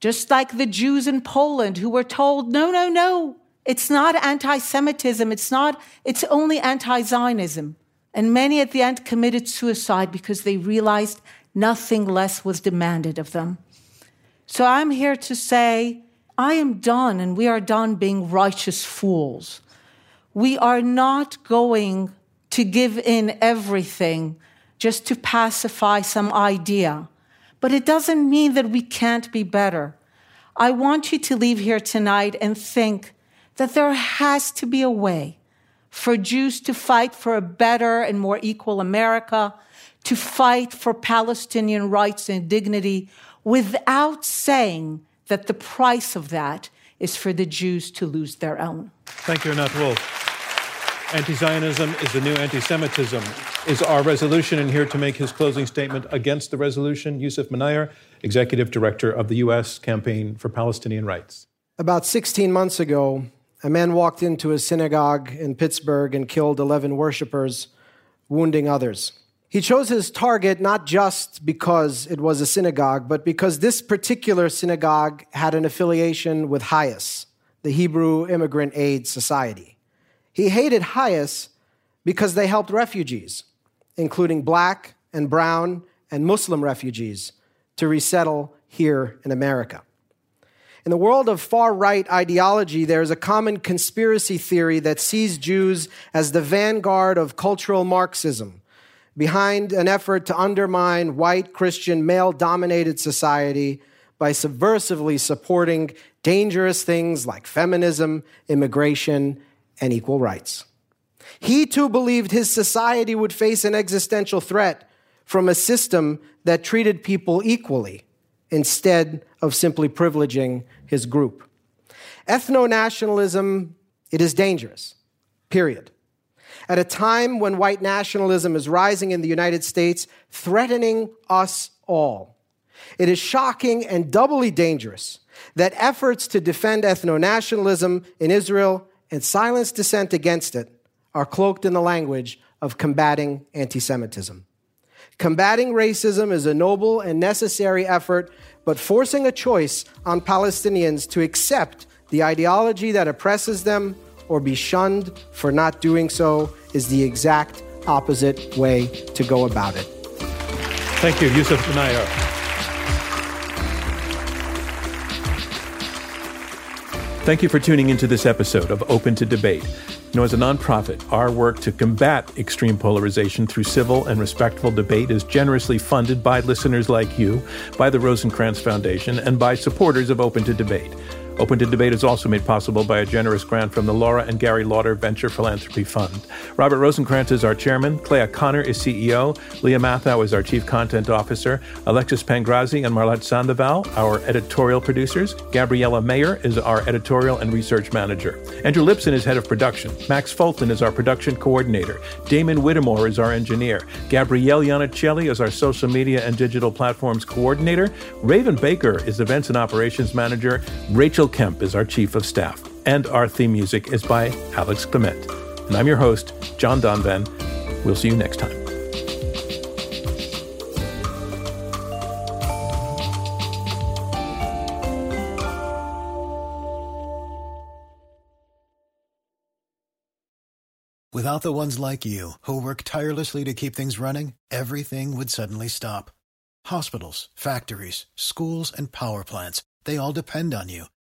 Just 0.00 0.30
like 0.30 0.56
the 0.56 0.66
Jews 0.66 1.06
in 1.06 1.22
Poland 1.22 1.78
who 1.78 1.88
were 1.88 2.04
told, 2.04 2.52
No, 2.52 2.70
no, 2.70 2.88
no, 2.88 3.36
it's 3.64 3.90
not 3.90 4.14
anti 4.16 4.58
Semitism. 4.58 5.32
It's 5.32 5.50
not, 5.50 5.80
it's 6.04 6.24
only 6.24 6.58
anti 6.60 7.02
Zionism. 7.02 7.76
And 8.14 8.32
many 8.32 8.60
at 8.60 8.70
the 8.70 8.82
end 8.82 9.04
committed 9.04 9.48
suicide 9.48 10.10
because 10.10 10.42
they 10.42 10.56
realized 10.56 11.20
nothing 11.54 12.06
less 12.06 12.44
was 12.44 12.60
demanded 12.60 13.18
of 13.18 13.32
them. 13.32 13.58
So 14.46 14.64
I'm 14.64 14.90
here 14.90 15.16
to 15.16 15.34
say, 15.34 16.02
I 16.38 16.54
am 16.54 16.74
done, 16.74 17.20
and 17.20 17.36
we 17.36 17.48
are 17.48 17.60
done 17.60 17.96
being 17.96 18.30
righteous 18.30 18.84
fools. 18.84 19.60
We 20.34 20.56
are 20.58 20.82
not 20.82 21.42
going 21.44 22.12
to 22.50 22.64
give 22.64 22.98
in 22.98 23.38
everything 23.40 24.36
just 24.78 25.06
to 25.06 25.16
pacify 25.16 26.02
some 26.02 26.32
idea. 26.32 27.08
But 27.60 27.72
it 27.72 27.84
doesn't 27.86 28.28
mean 28.28 28.54
that 28.54 28.70
we 28.70 28.82
can't 28.82 29.32
be 29.32 29.42
better. 29.42 29.96
I 30.56 30.70
want 30.70 31.10
you 31.10 31.18
to 31.18 31.36
leave 31.36 31.58
here 31.58 31.80
tonight 31.80 32.36
and 32.40 32.56
think 32.56 33.12
that 33.56 33.74
there 33.74 33.92
has 33.92 34.50
to 34.52 34.66
be 34.66 34.82
a 34.82 34.90
way 34.90 35.38
for 35.90 36.16
Jews 36.16 36.60
to 36.60 36.74
fight 36.74 37.14
for 37.14 37.36
a 37.36 37.40
better 37.40 38.02
and 38.02 38.20
more 38.20 38.38
equal 38.42 38.80
America, 38.80 39.54
to 40.04 40.14
fight 40.14 40.72
for 40.72 40.92
Palestinian 40.92 41.90
rights 41.90 42.28
and 42.28 42.48
dignity 42.48 43.08
without 43.46 44.24
saying 44.24 45.06
that 45.28 45.46
the 45.46 45.54
price 45.54 46.16
of 46.16 46.30
that 46.30 46.68
is 46.98 47.14
for 47.14 47.32
the 47.32 47.46
Jews 47.46 47.92
to 47.92 48.04
lose 48.04 48.36
their 48.36 48.60
own. 48.60 48.90
Thank 49.06 49.44
you, 49.44 49.52
Einat 49.52 49.72
Wilf. 49.78 51.14
Anti 51.14 51.34
Zionism 51.34 51.94
is 52.02 52.12
the 52.12 52.20
new 52.20 52.34
anti 52.34 52.58
Semitism, 52.58 53.22
is 53.68 53.80
our 53.82 54.02
resolution. 54.02 54.58
And 54.58 54.68
here 54.68 54.84
to 54.86 54.98
make 54.98 55.16
his 55.16 55.30
closing 55.30 55.64
statement 55.64 56.06
against 56.10 56.50
the 56.50 56.56
resolution, 56.56 57.20
Yousef 57.20 57.44
Munayyer, 57.44 57.92
Executive 58.24 58.72
Director 58.72 59.12
of 59.12 59.28
the 59.28 59.36
U.S. 59.36 59.78
Campaign 59.78 60.34
for 60.34 60.48
Palestinian 60.48 61.06
Rights. 61.06 61.46
About 61.78 62.04
16 62.04 62.50
months 62.50 62.80
ago, 62.80 63.26
a 63.62 63.70
man 63.70 63.92
walked 63.92 64.24
into 64.24 64.50
a 64.50 64.58
synagogue 64.58 65.30
in 65.30 65.54
Pittsburgh 65.54 66.16
and 66.16 66.28
killed 66.28 66.58
11 66.58 66.96
worshippers, 66.96 67.68
wounding 68.28 68.68
others. 68.68 69.12
He 69.56 69.62
chose 69.62 69.88
his 69.88 70.10
target 70.10 70.60
not 70.60 70.84
just 70.84 71.46
because 71.46 72.06
it 72.08 72.20
was 72.20 72.42
a 72.42 72.46
synagogue, 72.46 73.08
but 73.08 73.24
because 73.24 73.60
this 73.60 73.80
particular 73.80 74.50
synagogue 74.50 75.24
had 75.30 75.54
an 75.54 75.64
affiliation 75.64 76.50
with 76.50 76.64
HIAS, 76.64 77.24
the 77.62 77.70
Hebrew 77.70 78.28
Immigrant 78.28 78.74
Aid 78.76 79.06
Society. 79.06 79.78
He 80.30 80.50
hated 80.50 80.82
HIAS 80.82 81.48
because 82.04 82.34
they 82.34 82.48
helped 82.48 82.68
refugees, 82.68 83.44
including 83.96 84.42
black 84.42 84.94
and 85.10 85.30
brown 85.30 85.84
and 86.10 86.26
Muslim 86.26 86.62
refugees, 86.62 87.32
to 87.76 87.88
resettle 87.88 88.54
here 88.68 89.18
in 89.24 89.32
America. 89.32 89.80
In 90.84 90.90
the 90.90 90.98
world 90.98 91.30
of 91.30 91.40
far 91.40 91.72
right 91.72 92.06
ideology, 92.12 92.84
there 92.84 93.00
is 93.00 93.10
a 93.10 93.16
common 93.16 93.60
conspiracy 93.60 94.36
theory 94.36 94.80
that 94.80 95.00
sees 95.00 95.38
Jews 95.38 95.88
as 96.12 96.32
the 96.32 96.42
vanguard 96.42 97.16
of 97.16 97.36
cultural 97.36 97.84
Marxism 97.84 98.60
behind 99.16 99.72
an 99.72 99.88
effort 99.88 100.26
to 100.26 100.38
undermine 100.38 101.16
white 101.16 101.52
Christian 101.52 102.04
male 102.04 102.32
dominated 102.32 103.00
society 103.00 103.80
by 104.18 104.32
subversively 104.32 105.18
supporting 105.18 105.90
dangerous 106.22 106.82
things 106.82 107.26
like 107.26 107.46
feminism, 107.46 108.24
immigration, 108.48 109.40
and 109.80 109.92
equal 109.92 110.18
rights. 110.18 110.64
He 111.40 111.66
too 111.66 111.88
believed 111.88 112.30
his 112.30 112.50
society 112.50 113.14
would 113.14 113.32
face 113.32 113.64
an 113.64 113.74
existential 113.74 114.40
threat 114.40 114.88
from 115.24 115.48
a 115.48 115.54
system 115.54 116.20
that 116.44 116.62
treated 116.64 117.02
people 117.02 117.42
equally 117.44 118.04
instead 118.50 119.24
of 119.42 119.54
simply 119.54 119.88
privileging 119.88 120.64
his 120.86 121.04
group. 121.04 121.48
Ethno 122.28 122.68
nationalism, 122.68 123.74
it 124.10 124.20
is 124.20 124.34
dangerous, 124.34 124.94
period 125.50 125.90
at 126.68 126.78
a 126.78 126.84
time 126.84 127.38
when 127.38 127.58
white 127.58 127.82
nationalism 127.82 128.56
is 128.56 128.68
rising 128.68 129.10
in 129.10 129.22
the 129.22 129.28
United 129.28 129.64
States, 129.64 130.06
threatening 130.30 131.10
us 131.28 131.70
all. 131.86 132.36
It 132.98 133.08
is 133.08 133.18
shocking 133.18 133.86
and 133.86 134.10
doubly 134.10 134.50
dangerous 134.50 135.20
that 135.54 135.74
efforts 135.76 136.26
to 136.28 136.40
defend 136.40 136.84
ethno 136.84 137.18
nationalism 137.18 138.04
in 138.20 138.30
Israel 138.30 138.86
and 139.10 139.22
silence 139.22 139.72
dissent 139.72 140.12
against 140.12 140.54
it 140.54 140.70
are 141.14 141.26
cloaked 141.26 141.64
in 141.64 141.72
the 141.72 141.80
language 141.80 142.40
of 142.60 142.78
combating 142.78 143.44
anti 143.54 143.80
Semitism. 143.80 144.46
Combating 145.18 145.72
racism 145.72 146.30
is 146.30 146.44
a 146.44 146.52
noble 146.52 147.00
and 147.00 147.18
necessary 147.18 147.86
effort, 147.86 148.30
but 148.64 148.78
forcing 148.78 149.26
a 149.26 149.32
choice 149.32 149.84
on 150.04 150.20
Palestinians 150.20 151.08
to 151.10 151.22
accept 151.22 151.86
the 152.10 152.22
ideology 152.22 152.92
that 152.92 153.08
oppresses 153.08 153.64
them 153.64 153.96
or 154.28 154.40
be 154.40 154.54
shunned 154.54 155.12
for 155.30 155.52
not 155.52 155.80
doing 155.80 156.08
so 156.08 156.52
is 156.74 156.88
the 156.88 157.02
exact 157.02 157.62
opposite 157.86 158.56
way 158.56 158.86
to 159.14 159.24
go 159.24 159.46
about 159.46 159.76
it. 159.76 159.86
Thank 161.00 161.20
you, 161.20 161.28
Yousef 161.28 161.58
Munayyer. 161.58 162.26
Thank 167.26 167.42
you 167.42 167.48
for 167.48 167.58
tuning 167.58 167.90
into 167.90 168.06
this 168.06 168.24
episode 168.24 168.70
of 168.70 168.88
Open 168.88 169.16
to 169.16 169.26
Debate. 169.26 169.64
You 169.64 170.20
know, 170.20 170.22
as 170.22 170.32
a 170.32 170.36
nonprofit, 170.36 171.02
our 171.12 171.30
work 171.30 171.58
to 171.60 171.72
combat 171.72 172.30
extreme 172.38 172.78
polarization 172.78 173.46
through 173.46 173.64
civil 173.64 174.06
and 174.06 174.20
respectful 174.20 174.70
debate 174.70 175.10
is 175.10 175.24
generously 175.24 175.76
funded 175.76 176.22
by 176.22 176.40
listeners 176.40 176.88
like 176.88 177.18
you, 177.18 177.42
by 177.76 177.90
the 177.90 177.98
Rosenkranz 177.98 178.60
Foundation, 178.60 179.18
and 179.18 179.38
by 179.38 179.56
supporters 179.56 180.08
of 180.08 180.20
Open 180.20 180.44
to 180.44 180.54
Debate. 180.54 180.90
Open 181.38 181.58
to 181.58 181.66
Debate 181.66 181.92
is 181.92 182.02
also 182.02 182.30
made 182.30 182.46
possible 182.46 182.82
by 182.82 183.00
a 183.00 183.06
generous 183.06 183.44
grant 183.44 183.70
from 183.70 183.84
the 183.84 183.92
Laura 183.92 184.24
and 184.24 184.40
Gary 184.40 184.64
Lauder 184.64 184.94
Venture 184.94 185.28
Philanthropy 185.28 185.84
Fund. 185.84 186.26
Robert 186.56 186.78
Rosenkranz 186.78 187.30
is 187.30 187.44
our 187.44 187.54
chairman. 187.54 187.98
Clea 187.98 188.26
Conner 188.26 188.62
is 188.62 188.78
CEO. 188.78 189.36
Lia 189.62 189.78
Matthow 189.78 190.24
is 190.24 190.32
our 190.32 190.42
chief 190.42 190.64
content 190.64 191.10
officer. 191.10 191.60
Alexis 191.86 192.22
Pancrazi 192.22 192.86
and 192.86 192.94
Marlette 192.94 193.22
Sandoval, 193.22 193.86
our 193.96 194.20
editorial 194.20 194.80
producers. 194.80 195.34
Gabriella 195.52 196.00
Mayer 196.00 196.36
is 196.36 196.56
our 196.56 196.80
editorial 196.88 197.36
and 197.36 197.52
research 197.52 197.92
manager. 197.92 198.42
Andrew 198.64 198.82
Lipson 198.82 199.12
is 199.12 199.22
head 199.22 199.36
of 199.36 199.46
production. 199.46 199.92
Max 200.08 200.32
Fulton 200.32 200.70
is 200.70 200.80
our 200.80 200.90
production 200.90 201.36
coordinator. 201.36 202.00
Damon 202.28 202.62
Whittemore 202.62 203.06
is 203.06 203.18
our 203.18 203.32
engineer. 203.32 203.86
Gabrielle 204.08 204.62
Iannicelli 204.62 205.30
is 205.30 205.42
our 205.42 205.50
social 205.50 205.90
media 205.90 206.26
and 206.26 206.34
digital 206.38 206.72
platforms 206.72 207.26
coordinator. 207.26 207.92
Raven 208.22 208.56
Baker 208.56 209.04
is 209.04 209.20
events 209.20 209.48
and 209.48 209.56
operations 209.58 210.14
manager. 210.14 210.62
Rachel 210.92 211.25
Kemp 211.28 211.62
is 211.62 211.74
our 211.74 211.84
chief 211.84 212.14
of 212.14 212.26
staff. 212.26 212.62
And 212.86 213.06
our 213.08 213.28
theme 213.28 213.52
music 213.52 213.92
is 213.92 214.02
by 214.02 214.28
Alex 214.54 214.84
Clement. 214.84 215.30
And 215.66 215.76
I'm 215.76 215.86
your 215.86 215.96
host, 215.96 216.32
John 216.58 216.80
Donvan. 216.80 217.26
We'll 217.84 217.96
see 217.96 218.08
you 218.08 218.16
next 218.16 218.38
time. 218.38 218.66
Without 231.12 231.40
the 231.40 231.52
ones 231.52 231.78
like 231.78 232.04
you, 232.04 232.32
who 232.42 232.60
work 232.60 232.82
tirelessly 232.84 233.42
to 233.44 233.54
keep 233.54 233.74
things 233.74 233.98
running, 233.98 234.34
everything 234.50 235.16
would 235.16 235.30
suddenly 235.30 235.66
stop. 235.66 236.10
Hospitals, 236.66 237.30
factories, 237.34 238.06
schools, 238.14 238.70
and 238.76 238.92
power 238.92 239.24
plants, 239.24 239.62
they 239.84 239.96
all 239.96 240.12
depend 240.12 240.52
on 240.52 240.68
you. 240.68 240.86